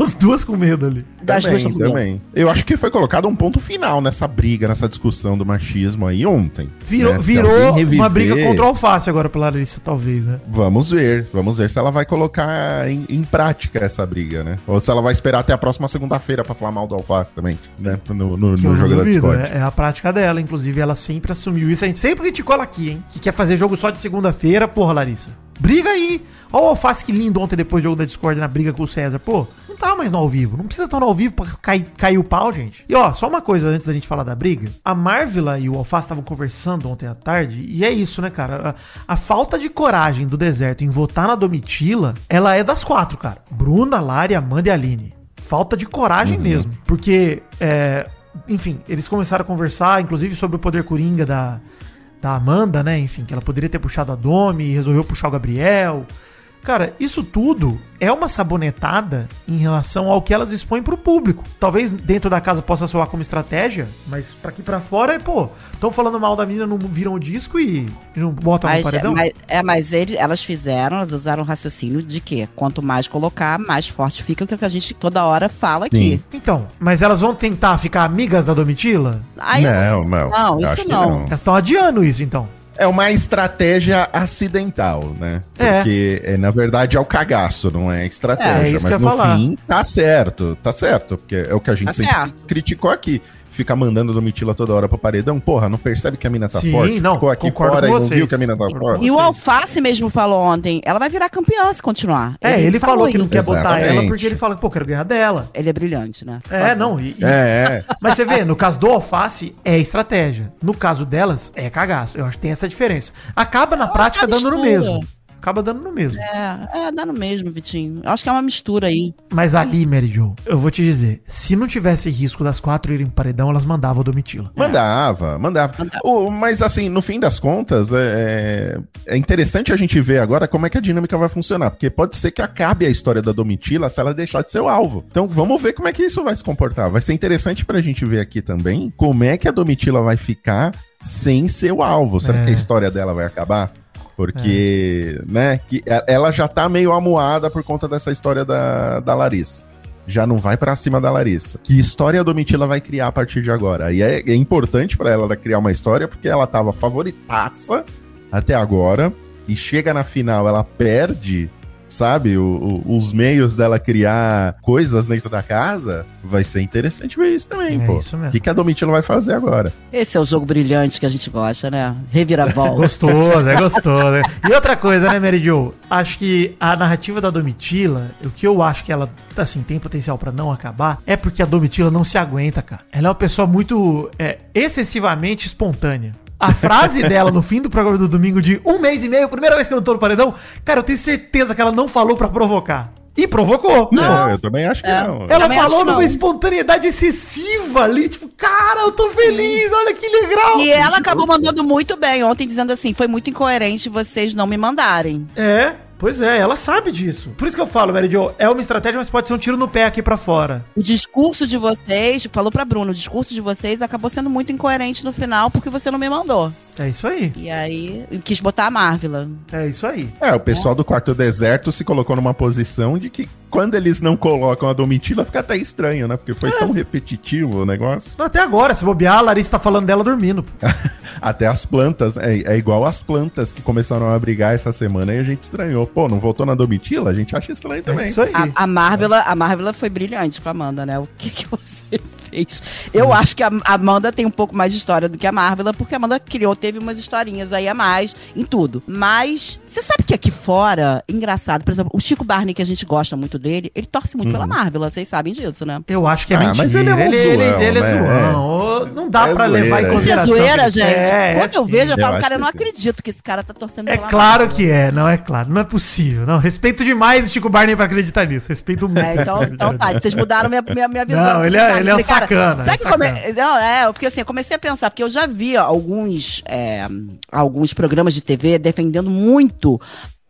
As 0.00 0.12
duas 0.14 0.44
com 0.44 0.56
medo 0.56 0.86
ali. 0.86 1.04
Também, 1.24 1.72
também. 1.78 2.22
Eu 2.34 2.50
acho 2.50 2.64
que 2.64 2.76
foi 2.76 2.90
colocado 2.90 3.28
um 3.28 3.36
ponto 3.36 3.60
final 3.60 4.00
nessa 4.00 4.26
briga, 4.26 4.66
nessa 4.66 4.88
discussão 4.88 5.38
do 5.38 5.46
machismo 5.46 6.06
aí 6.06 6.26
ontem. 6.26 6.68
Virou, 6.86 7.12
né? 7.12 7.18
Virou 7.20 7.50
alguém 7.50 7.68
uma 7.68 7.76
reviver, 7.76 8.10
briga 8.10 8.42
contra 8.42 8.62
o 8.64 8.66
alface 8.66 9.08
agora 9.08 9.28
pela 9.28 9.46
Larissa, 9.50 9.80
talvez, 9.84 10.24
né? 10.24 10.40
Vamos 10.48 10.90
ver, 10.90 11.26
vamos 11.32 11.58
ver 11.58 11.70
se 11.70 11.78
ela 11.78 11.90
vai 11.92 12.04
colocar 12.04 12.90
em, 12.90 13.06
em 13.08 13.22
prática 13.22 13.78
essa 13.84 14.04
briga, 14.04 14.42
né? 14.42 14.58
Ou 14.66 14.80
se 14.80 14.90
ela 14.90 15.00
vai 15.00 15.12
esperar 15.12 15.38
até 15.40 15.52
a 15.52 15.58
próxima 15.58 15.86
segunda-feira 15.86 16.42
pra 16.42 16.54
falar 16.54 16.72
mal 16.72 16.86
do 16.88 16.94
Alface 16.96 17.30
também, 17.32 17.56
né? 17.78 17.98
No, 18.08 18.36
no, 18.36 18.50
no 18.50 18.56
jogo 18.76 18.88
não 18.88 18.96
da 18.98 19.04
duvido, 19.04 19.10
Discord. 19.28 19.42
é, 19.52 19.58
é 19.58 19.62
a 19.62 19.70
prática 19.70 20.12
dela, 20.12 20.40
inclusive 20.40 20.59
ela 20.80 20.94
sempre 20.94 21.32
assumiu 21.32 21.70
isso. 21.70 21.84
A 21.84 21.86
gente 21.86 21.98
sempre 21.98 22.22
criticou 22.22 22.54
ela 22.54 22.64
aqui, 22.64 22.90
hein? 22.90 23.04
Que 23.08 23.18
quer 23.18 23.32
fazer 23.32 23.56
jogo 23.56 23.76
só 23.76 23.90
de 23.90 24.00
segunda-feira, 24.00 24.66
porra, 24.66 24.92
Larissa. 24.92 25.30
Briga 25.60 25.90
aí. 25.90 26.24
Olha 26.52 26.64
o 26.64 26.68
Alface 26.68 27.04
que 27.04 27.12
lindo 27.12 27.40
ontem 27.40 27.54
depois 27.54 27.82
do 27.82 27.84
jogo 27.84 27.96
da 27.96 28.04
Discord 28.04 28.40
na 28.40 28.48
briga 28.48 28.72
com 28.72 28.82
o 28.82 28.88
César. 28.88 29.18
Pô, 29.18 29.46
não 29.68 29.76
tá 29.76 29.94
mais 29.94 30.10
no 30.10 30.18
ao 30.18 30.28
vivo. 30.28 30.56
Não 30.56 30.64
precisa 30.64 30.86
estar 30.86 30.98
no 30.98 31.06
ao 31.06 31.14
vivo 31.14 31.34
pra 31.34 31.46
cair, 31.60 31.84
cair 31.96 32.18
o 32.18 32.24
pau, 32.24 32.50
gente. 32.50 32.84
E 32.88 32.94
ó, 32.94 33.12
só 33.12 33.28
uma 33.28 33.42
coisa 33.42 33.68
antes 33.68 33.86
da 33.86 33.92
gente 33.92 34.08
falar 34.08 34.24
da 34.24 34.34
briga. 34.34 34.68
A 34.84 34.94
Marvila 34.94 35.58
e 35.58 35.68
o 35.68 35.76
Alface 35.76 36.06
estavam 36.06 36.24
conversando 36.24 36.88
ontem 36.88 37.06
à 37.06 37.14
tarde. 37.14 37.62
E 37.68 37.84
é 37.84 37.90
isso, 37.90 38.22
né, 38.22 38.30
cara? 38.30 38.74
A, 39.06 39.12
a 39.12 39.16
falta 39.16 39.58
de 39.58 39.68
coragem 39.68 40.26
do 40.26 40.36
deserto 40.36 40.82
em 40.82 40.88
votar 40.88 41.28
na 41.28 41.34
Domitila, 41.34 42.14
ela 42.28 42.56
é 42.56 42.64
das 42.64 42.82
quatro, 42.82 43.18
cara. 43.18 43.42
Bruna, 43.50 44.00
Lari, 44.00 44.34
Amanda 44.34 44.68
e 44.68 44.72
Aline. 44.72 45.14
Falta 45.36 45.76
de 45.76 45.84
coragem 45.84 46.38
mesmo. 46.38 46.72
Porque, 46.86 47.42
é, 47.60 48.08
enfim, 48.48 48.80
eles 48.88 49.08
começaram 49.08 49.42
a 49.42 49.46
conversar, 49.46 50.00
inclusive, 50.02 50.34
sobre 50.34 50.56
o 50.56 50.58
poder 50.58 50.84
coringa 50.84 51.26
da, 51.26 51.60
da 52.20 52.34
Amanda, 52.34 52.82
né? 52.82 52.98
Enfim, 52.98 53.24
que 53.24 53.32
ela 53.32 53.42
poderia 53.42 53.68
ter 53.68 53.78
puxado 53.78 54.12
a 54.12 54.14
Domi 54.14 54.64
e 54.64 54.72
resolveu 54.72 55.04
puxar 55.04 55.28
o 55.28 55.30
Gabriel. 55.30 56.06
Cara, 56.62 56.94
isso 57.00 57.22
tudo 57.24 57.80
é 57.98 58.10
uma 58.12 58.28
sabonetada 58.28 59.28
em 59.48 59.56
relação 59.56 60.10
ao 60.10 60.20
que 60.22 60.32
elas 60.32 60.52
expõem 60.52 60.82
pro 60.82 60.96
público. 60.96 61.42
Talvez 61.58 61.90
dentro 61.90 62.28
da 62.30 62.40
casa 62.40 62.60
possa 62.62 62.86
soar 62.86 63.06
como 63.08 63.22
estratégia, 63.22 63.88
mas 64.06 64.28
pra 64.40 64.50
aqui 64.50 64.62
pra 64.62 64.80
fora 64.80 65.14
é, 65.14 65.18
pô, 65.18 65.48
estão 65.72 65.90
falando 65.90 66.18
mal 66.20 66.36
da 66.36 66.44
menina, 66.46 66.66
não 66.66 66.78
viram 66.78 67.14
o 67.14 67.18
disco 67.20 67.58
e, 67.58 67.86
e 68.16 68.20
não 68.20 68.30
botam 68.30 68.68
no 68.68 68.76
Mas, 68.76 68.84
paredão? 68.84 69.12
mas- 69.14 69.32
é, 69.48 69.62
mas 69.62 69.92
ele, 69.92 70.16
elas 70.16 70.42
fizeram, 70.42 70.98
elas 70.98 71.12
usaram 71.12 71.42
o 71.42 71.46
raciocínio 71.46 72.02
de 72.02 72.20
que 72.20 72.46
quanto 72.56 72.84
mais 72.84 73.08
colocar, 73.08 73.58
mais 73.58 73.88
forte 73.88 74.22
fica 74.22 74.44
o 74.44 74.46
que 74.46 74.64
a 74.64 74.68
gente 74.68 74.94
toda 74.94 75.24
hora 75.24 75.48
fala 75.48 75.86
aqui. 75.86 76.22
Então, 76.32 76.66
mas 76.78 77.02
elas 77.02 77.20
vão 77.20 77.34
tentar 77.34 77.78
ficar 77.78 78.04
amigas 78.04 78.46
da 78.46 78.54
Domitila? 78.54 79.22
Aí, 79.38 79.62
não, 79.62 80.02
não. 80.02 80.30
não, 80.30 80.60
eu 80.60 80.66
isso 80.72 80.82
que 80.82 80.88
não. 80.88 81.20
Elas 81.26 81.40
estão 81.40 81.54
adiando 81.54 82.04
isso, 82.04 82.22
então. 82.22 82.59
É 82.80 82.86
uma 82.86 83.10
estratégia 83.10 84.08
acidental, 84.10 85.14
né? 85.20 85.42
É. 85.58 85.76
Porque, 85.76 86.22
é, 86.24 86.36
na 86.38 86.50
verdade, 86.50 86.96
é 86.96 87.00
o 87.00 87.04
cagaço, 87.04 87.70
não 87.70 87.92
é 87.92 88.04
É, 88.04 88.06
estratégia. 88.06 88.62
é 88.62 88.70
isso 88.70 88.86
que 88.86 88.92
Mas 88.92 89.00
no 89.02 89.08
falar. 89.10 89.36
fim, 89.36 89.58
tá 89.68 89.82
certo, 89.84 90.56
tá 90.62 90.72
certo. 90.72 91.18
Porque 91.18 91.46
é 91.48 91.54
o 91.54 91.60
que 91.60 91.70
a 91.70 91.74
gente 91.74 92.02
Tá 92.02 92.30
criticou 92.46 92.90
aqui. 92.90 93.20
Fica 93.60 93.76
mandando 93.76 94.14
Domitila 94.14 94.54
toda 94.54 94.72
hora 94.72 94.88
pro 94.88 94.96
paredão. 94.96 95.38
Porra, 95.38 95.68
não 95.68 95.76
percebe 95.76 96.16
que 96.16 96.26
a 96.26 96.30
mina 96.30 96.48
tá 96.48 96.60
Sim, 96.60 96.72
forte? 96.72 96.98
não, 96.98 97.14
Ficou 97.14 97.28
aqui 97.28 97.50
concordo 97.50 97.74
fora 97.74 97.88
e 97.88 97.90
não 97.90 98.00
viu 98.00 98.26
que 98.26 98.34
a 98.34 98.38
mina 98.38 98.56
tá 98.56 98.64
Concordo 98.64 98.80
forte? 98.86 99.04
E 99.04 99.10
o. 99.10 99.18
Alface 99.20 99.82
mesmo 99.82 100.08
falou 100.08 100.40
ontem, 100.40 100.80
ela 100.82 100.98
vai 100.98 101.10
virar 101.10 101.28
campeã 101.28 101.70
se 101.74 101.82
continuar. 101.82 102.36
É, 102.40 102.58
ele, 102.58 102.78
falou 102.78 103.06
que 103.06 103.18
não 103.18 103.26
isso. 103.26 103.32
quer 103.32 103.42
botar 103.42 103.78
ela 103.80 104.02
porque 104.06 104.24
ele 104.24 104.34
fala, 104.34 104.56
pô, 104.56 104.70
quero 104.70 104.86
ganhar 104.86 105.04
dela. 105.04 105.50
Ele 105.52 105.68
é 105.68 105.72
brilhante, 105.74 106.24
né? 106.24 106.40
É, 106.50 106.74
não. 106.74 106.98
E, 106.98 107.14
e- 107.18 107.22
É, 107.24 107.26
é. 107.28 107.84
Mas 108.00 108.16
você 108.16 108.24
vê, 108.24 108.46
no 108.46 108.56
caso 108.56 108.78
do 108.78 108.86
alface, 108.86 109.54
é 109.62 109.78
estratégia. 109.78 110.50
No 110.62 110.72
caso 110.72 111.04
delas, 111.04 111.52
é 111.54 111.68
cagaço. 111.68 112.16
Eu 112.16 112.24
acho 112.24 112.38
que 112.38 112.42
tem 112.42 112.50
essa 112.50 112.66
diferença. 112.66 113.12
Acaba 113.36 113.76
na 113.76 113.88
prática 113.88 114.24
uma 114.26 114.34
dando 114.40 114.50
no 114.56 114.62
mesmo. 114.62 115.00
Acaba 115.40 115.62
dando 115.62 115.80
no 115.82 115.90
mesmo. 115.90 116.20
É, 116.20 116.68
é, 116.88 116.92
dá 116.92 117.06
no 117.06 117.14
mesmo, 117.14 117.50
Vitinho. 117.50 118.02
Eu 118.04 118.10
acho 118.10 118.22
que 118.22 118.28
é 118.28 118.32
uma 118.32 118.42
mistura 118.42 118.88
aí. 118.88 119.14
Mas 119.32 119.54
ali, 119.54 119.86
Mary 119.86 120.06
Jo, 120.12 120.34
eu 120.44 120.58
vou 120.58 120.70
te 120.70 120.82
dizer, 120.82 121.22
se 121.26 121.56
não 121.56 121.66
tivesse 121.66 122.10
risco 122.10 122.44
das 122.44 122.60
quatro 122.60 122.92
irem 122.92 123.06
pro 123.06 123.14
paredão, 123.16 123.48
elas 123.48 123.64
mandavam 123.64 124.02
a 124.02 124.04
Domitila. 124.04 124.50
Mandava, 124.54 125.38
mandava. 125.38 125.74
O- 126.04 126.30
mas 126.30 126.60
assim, 126.60 126.88
no 126.88 127.00
fim 127.00 127.18
das 127.18 127.40
contas, 127.40 127.90
é, 127.92 128.78
é 129.06 129.16
interessante 129.16 129.72
a 129.72 129.76
gente 129.76 129.98
ver 130.00 130.18
agora 130.20 130.46
como 130.46 130.66
é 130.66 130.70
que 130.70 130.76
a 130.78 130.80
dinâmica 130.80 131.16
vai 131.16 131.28
funcionar. 131.28 131.70
Porque 131.70 131.88
pode 131.88 132.16
ser 132.16 132.30
que 132.30 132.42
acabe 132.42 132.84
a 132.84 132.90
história 132.90 133.22
da 133.22 133.32
Domitila 133.32 133.88
se 133.88 133.98
ela 134.00 134.12
deixar 134.12 134.42
de 134.42 134.50
ser 134.52 134.60
o 134.60 134.68
alvo. 134.68 135.04
Então 135.10 135.26
vamos 135.26 135.60
ver 135.62 135.72
como 135.72 135.88
é 135.88 135.92
que 135.92 136.02
isso 136.04 136.22
vai 136.22 136.36
se 136.36 136.44
comportar. 136.44 136.90
Vai 136.90 137.00
ser 137.00 137.12
interessante 137.14 137.64
pra 137.64 137.80
gente 137.80 138.04
ver 138.04 138.20
aqui 138.20 138.42
também 138.42 138.92
como 138.96 139.24
é 139.24 139.38
que 139.38 139.48
a 139.48 139.52
Domitila 139.52 140.02
vai 140.02 140.16
ficar 140.16 140.72
sem 141.02 141.48
ser 141.48 141.72
o 141.72 141.82
alvo. 141.82 142.20
Será 142.20 142.40
É. 142.40 142.44
que 142.44 142.50
a 142.50 142.54
história 142.54 142.90
dela 142.90 143.14
vai 143.14 143.24
acabar? 143.24 143.72
Porque, 144.26 145.20
né, 145.26 145.58
que 145.68 145.78
e- 145.78 145.82
ela 146.06 146.30
já 146.30 146.46
tá 146.46 146.68
meio 146.68 146.92
amuada 146.92 147.50
por 147.50 147.62
conta 147.62 147.88
dessa 147.88 148.10
história 148.12 148.44
da, 148.44 149.00
da 149.00 149.14
Larissa 149.14 149.68
já 150.06 150.26
não 150.26 150.38
vai 150.38 150.56
pra 150.56 150.74
cima 150.74 151.00
da 151.00 151.08
Larissa. 151.10 151.58
Que 151.62 151.78
história 151.78 152.18
a 152.20 152.22
Domitila 152.24 152.66
vai 152.66 152.80
criar 152.80 153.06
a 153.06 153.12
partir 153.12 153.42
de 153.42 153.50
agora? 153.50 153.92
E 153.92 154.02
é, 154.02 154.20
é 154.26 154.34
importante 154.34 154.96
pra 154.96 155.08
ela 155.10 155.36
criar 155.36 155.58
uma 155.58 155.70
história 155.70 156.08
porque 156.08 156.26
ela 156.28 156.48
tava 156.48 156.72
favoritaça 156.72 157.84
até 158.32 158.54
agora 158.54 159.12
e 159.46 159.54
chega 159.56 159.94
na 159.94 160.02
final, 160.02 160.48
ela 160.48 160.64
perde, 160.64 161.48
sabe, 161.90 162.38
o- 162.38 162.82
o- 162.86 162.96
os 162.96 163.12
meios 163.12 163.54
dela 163.54 163.78
criar 163.78 164.56
coisas 164.62 165.06
dentro 165.06 165.28
da 165.28 165.42
casa. 165.42 166.06
Vai 166.24 166.44
ser 166.44 166.62
interessante 166.62 167.18
ver 167.18 167.34
isso 167.34 167.48
também, 167.48 167.82
É 167.82 167.86
pô. 167.86 167.98
isso 167.98 168.16
mesmo. 168.16 168.28
O 168.28 168.32
que, 168.32 168.40
que 168.40 168.48
a 168.48 168.52
Domitila 168.52 168.92
vai 168.92 169.02
fazer 169.02 169.34
agora? 169.34 169.72
Esse 169.92 170.16
é 170.16 170.20
o 170.20 170.24
jogo 170.24 170.46
brilhante 170.46 170.98
que 171.00 171.04
a 171.06 171.08
gente 171.08 171.28
gosta, 171.28 171.70
né? 171.70 171.94
Reviravolta. 172.10 172.76
Gostoso, 172.76 173.30
é 173.48 173.56
gostoso. 173.60 174.10
né? 174.10 174.22
E 174.48 174.52
outra 174.54 174.76
coisa, 174.76 175.10
né, 175.10 175.18
Mary 175.18 175.42
Jo? 175.42 175.74
Acho 175.90 176.16
que 176.18 176.56
a 176.60 176.76
narrativa 176.76 177.20
da 177.20 177.30
Domitila, 177.30 178.10
o 178.24 178.30
que 178.30 178.46
eu 178.46 178.62
acho 178.62 178.84
que 178.84 178.92
ela, 178.92 179.10
assim, 179.36 179.62
tem 179.62 179.78
potencial 179.78 180.16
pra 180.16 180.30
não 180.30 180.52
acabar, 180.52 180.98
é 181.06 181.16
porque 181.16 181.42
a 181.42 181.46
Domitila 181.46 181.90
não 181.90 182.04
se 182.04 182.16
aguenta, 182.16 182.62
cara. 182.62 182.82
Ela 182.92 183.08
é 183.08 183.10
uma 183.10 183.14
pessoa 183.14 183.46
muito, 183.46 184.08
é, 184.18 184.38
excessivamente 184.54 185.46
espontânea. 185.46 186.14
A 186.40 186.54
frase 186.54 187.02
dela 187.02 187.30
no 187.30 187.42
fim 187.42 187.60
do 187.60 187.68
programa 187.68 187.98
do 187.98 188.08
domingo 188.08 188.40
de 188.40 188.60
um 188.64 188.78
mês 188.78 189.04
e 189.04 189.08
meio, 189.08 189.28
primeira 189.28 189.54
vez 189.54 189.68
que 189.68 189.74
eu 189.74 189.76
não 189.76 189.84
tô 189.84 189.92
no 189.92 189.98
paredão, 189.98 190.34
cara, 190.64 190.80
eu 190.80 190.84
tenho 190.84 190.96
certeza 190.98 191.54
que 191.54 191.60
ela 191.60 191.70
não 191.70 191.86
falou 191.86 192.16
pra 192.16 192.28
provocar. 192.28 192.92
E 193.16 193.26
provocou. 193.26 193.90
Não, 193.92 194.30
eu 194.30 194.38
também 194.38 194.64
acho 194.66 194.82
que 194.82 194.88
É. 194.88 195.02
não. 195.02 195.26
Ela 195.28 195.50
falou 195.50 195.84
não. 195.84 195.94
numa 195.94 196.04
espontaneidade 196.04 196.86
excessiva 196.86 197.82
ali, 197.84 198.08
tipo, 198.08 198.28
cara, 198.28 198.80
eu 198.82 198.92
tô 198.92 199.08
feliz, 199.10 199.70
olha 199.72 199.92
que 199.92 200.08
legal. 200.08 200.58
E 200.60 200.70
ela 200.70 200.96
acabou 200.98 201.26
mandando 201.26 201.62
muito 201.62 201.96
bem 201.96 202.22
ontem, 202.24 202.46
dizendo 202.46 202.72
assim: 202.72 202.94
foi 202.94 203.06
muito 203.08 203.28
incoerente 203.28 203.88
vocês 203.90 204.32
não 204.32 204.46
me 204.46 204.56
mandarem. 204.56 205.28
É, 205.36 205.72
pois 206.00 206.20
é, 206.20 206.38
ela 206.38 206.56
sabe 206.56 206.90
disso. 206.90 207.32
Por 207.36 207.46
isso 207.46 207.56
que 207.56 207.62
eu 207.62 207.66
falo, 207.66 207.92
Mary 207.92 208.10
Jo, 208.10 208.32
é 208.38 208.48
uma 208.48 208.60
estratégia, 208.60 208.98
mas 208.98 209.08
pode 209.08 209.28
ser 209.28 209.34
um 209.34 209.38
tiro 209.38 209.56
no 209.56 209.68
pé 209.68 209.84
aqui 209.84 210.02
pra 210.02 210.16
fora. 210.16 210.64
O 210.74 210.82
discurso 210.82 211.46
de 211.46 211.56
vocês, 211.56 212.26
falou 212.32 212.50
pra 212.50 212.64
Bruno, 212.64 212.90
o 212.90 212.94
discurso 212.94 213.32
de 213.32 213.40
vocês 213.40 213.82
acabou 213.82 214.10
sendo 214.10 214.30
muito 214.30 214.50
incoerente 214.50 215.04
no 215.04 215.12
final 215.12 215.50
porque 215.50 215.70
você 215.70 215.90
não 215.90 215.98
me 215.98 216.08
mandou. 216.08 216.52
É 216.80 216.88
isso 216.88 217.06
aí. 217.06 217.30
E 217.36 217.50
aí, 217.50 218.06
quis 218.24 218.40
botar 218.40 218.66
a 218.66 218.70
Marvila. 218.70 219.28
É 219.52 219.66
isso 219.66 219.86
aí. 219.86 220.08
É, 220.18 220.32
o 220.32 220.40
pessoal 220.40 220.74
do 220.74 220.82
quarto 220.82 221.14
deserto 221.14 221.70
se 221.70 221.84
colocou 221.84 222.16
numa 222.16 222.32
posição 222.32 222.98
de 222.98 223.10
que 223.10 223.28
quando 223.50 223.74
eles 223.74 224.00
não 224.00 224.16
colocam 224.16 224.66
a 224.66 224.72
Domitila 224.72 225.22
fica 225.26 225.40
até 225.40 225.58
estranho, 225.58 226.08
né? 226.08 226.16
Porque 226.16 226.34
foi 226.34 226.50
tão 226.52 226.72
repetitivo 226.72 227.58
o 227.62 227.66
negócio. 227.66 228.14
Até 228.18 228.40
agora, 228.40 228.72
se 228.74 228.82
bobear, 228.82 229.18
a 229.18 229.20
Larissa 229.20 229.50
tá 229.50 229.58
falando 229.58 229.84
dela 229.84 230.02
dormindo. 230.02 230.42
Até 231.20 231.46
as 231.46 231.66
plantas, 231.66 232.16
é, 232.16 232.38
é 232.46 232.56
igual 232.56 232.86
as 232.86 233.02
plantas 233.02 233.52
que 233.52 233.60
começaram 233.60 234.08
a 234.14 234.18
brigar 234.18 234.54
essa 234.54 234.72
semana 234.72 235.12
e 235.12 235.18
a 235.18 235.22
gente 235.24 235.42
estranhou. 235.42 235.86
Pô, 235.86 236.08
não 236.08 236.18
voltou 236.18 236.46
na 236.46 236.54
Domitila? 236.54 237.10
A 237.10 237.14
gente 237.14 237.36
acha 237.36 237.52
estranho 237.52 237.80
É 237.80 237.82
também. 237.82 238.06
isso 238.06 238.22
aí. 238.22 238.30
A, 238.32 238.48
a 238.54 238.66
Marvila, 238.66 239.20
a 239.20 239.34
Marvila 239.34 239.74
foi 239.74 239.90
brilhante 239.90 240.40
com 240.40 240.48
a 240.48 240.52
Amanda, 240.52 240.86
né? 240.86 240.98
O 240.98 241.06
que, 241.18 241.28
que 241.28 241.46
você 241.46 242.00
fez. 242.30 242.62
Eu 242.94 243.12
acho 243.12 243.34
que 243.36 243.42
a 243.42 243.50
Amanda 243.66 244.10
tem 244.12 244.24
um 244.26 244.30
pouco 244.30 244.56
mais 244.56 244.72
de 244.72 244.78
história 244.78 245.08
do 245.08 245.18
que 245.18 245.26
a 245.26 245.32
Marvel, 245.32 245.72
porque 245.74 245.94
a 245.94 245.96
Amanda 245.98 246.18
criou, 246.20 246.54
teve 246.56 246.78
umas 246.78 246.98
historinhas 246.98 247.52
aí 247.52 247.68
a 247.68 247.74
mais 247.74 248.14
em 248.36 248.44
tudo. 248.44 248.82
Mas 248.86 249.60
você 249.66 249.82
sabe 249.82 250.02
que 250.04 250.14
aqui 250.14 250.30
fora, 250.30 251.02
engraçado, 251.08 251.64
por 251.64 251.70
exemplo, 251.72 251.90
o 251.94 252.00
Chico 252.00 252.24
Barney, 252.24 252.54
que 252.54 252.62
a 252.62 252.66
gente 252.66 252.84
gosta 252.86 253.16
muito 253.16 253.38
dele, 253.38 253.70
ele 253.74 253.86
torce 253.86 254.16
muito 254.16 254.32
pela 254.32 254.46
Marvel, 254.46 254.80
vocês 254.80 255.06
sabem 255.08 255.32
disso, 255.32 255.64
né? 255.66 255.80
Eu 255.88 256.06
acho 256.06 256.26
que 256.26 256.34
é 256.34 256.36
Ah, 256.36 256.40
mentira. 256.40 256.56
mas 256.64 256.74
ele 256.74 256.88
é 256.90 256.94
um 256.94 256.98
ele, 257.00 257.16
ele, 257.16 257.44
zoão, 257.44 257.60
ele 257.62 257.78
é 257.78 257.82
né? 257.82 257.90
zoão. 258.30 258.50
Ô, 258.50 258.86
Não 258.86 259.10
dá 259.10 259.28
É 259.28 259.34
pra 259.34 259.46
zoeira. 259.48 259.64
levar 259.64 259.82
em 259.82 259.84
Isso 259.84 259.90
é 259.90 259.90
Isso 259.90 259.90
é 259.90 259.92
consideração. 260.16 260.34
zoeira, 260.36 260.70
gente. 260.70 261.10
É, 261.10 261.34
Quando 261.38 261.54
eu 261.54 261.66
sim. 261.66 261.72
vejo, 261.72 261.92
eu 261.92 261.96
eu 261.96 262.04
falo, 262.06 262.20
cara, 262.20 262.34
eu 262.34 262.38
não 262.38 262.46
acredito 262.48 263.02
que 263.02 263.10
esse 263.10 263.22
cara 263.22 263.42
tá 263.42 263.52
torcendo 263.52 263.88
É 263.88 263.96
pela 263.96 264.08
claro 264.08 264.40
Marvel. 264.44 264.56
que 264.56 264.70
é, 264.70 264.90
não 264.90 265.06
é 265.08 265.16
claro. 265.18 265.50
Não 265.50 265.60
é 265.60 265.64
possível. 265.64 266.24
Não, 266.26 266.38
respeito 266.38 266.84
demais 266.84 267.28
o 267.28 267.32
Chico 267.32 267.48
Barney 267.48 267.76
pra 267.76 267.84
acreditar 267.84 268.24
nisso. 268.26 268.48
Respeito 268.48 268.88
muito. 268.88 269.00
É, 269.00 269.16
então, 269.22 269.42
então 269.44 269.76
tá, 269.78 269.92
vocês 269.92 270.14
mudaram 270.14 270.48
minha, 270.48 270.62
minha, 270.62 270.88
minha 270.88 271.04
visão. 271.04 271.24
Não, 271.34 271.44
ele 271.44 271.56
é- 271.58 271.78
ele 271.78 271.90
é 271.90 271.94
um 271.96 271.98
cara, 272.26 272.56
sacana, 272.56 272.64
Sabe 272.64 272.74
é 272.74 272.78
que 272.78 272.90
come... 272.90 273.06
sacana. 273.06 273.34
Não, 273.34 273.56
é, 273.58 273.92
porque 273.92 274.06
assim, 274.06 274.20
eu 274.20 274.26
comecei 274.26 274.56
a 274.56 274.58
pensar, 274.58 274.90
porque 274.90 275.02
eu 275.02 275.08
já 275.08 275.26
vi 275.26 275.56
alguns, 275.56 276.42
é, 276.46 276.86
alguns 277.30 277.72
programas 277.72 278.14
de 278.14 278.20
TV 278.20 278.58
defendendo 278.58 279.10
muito 279.10 279.80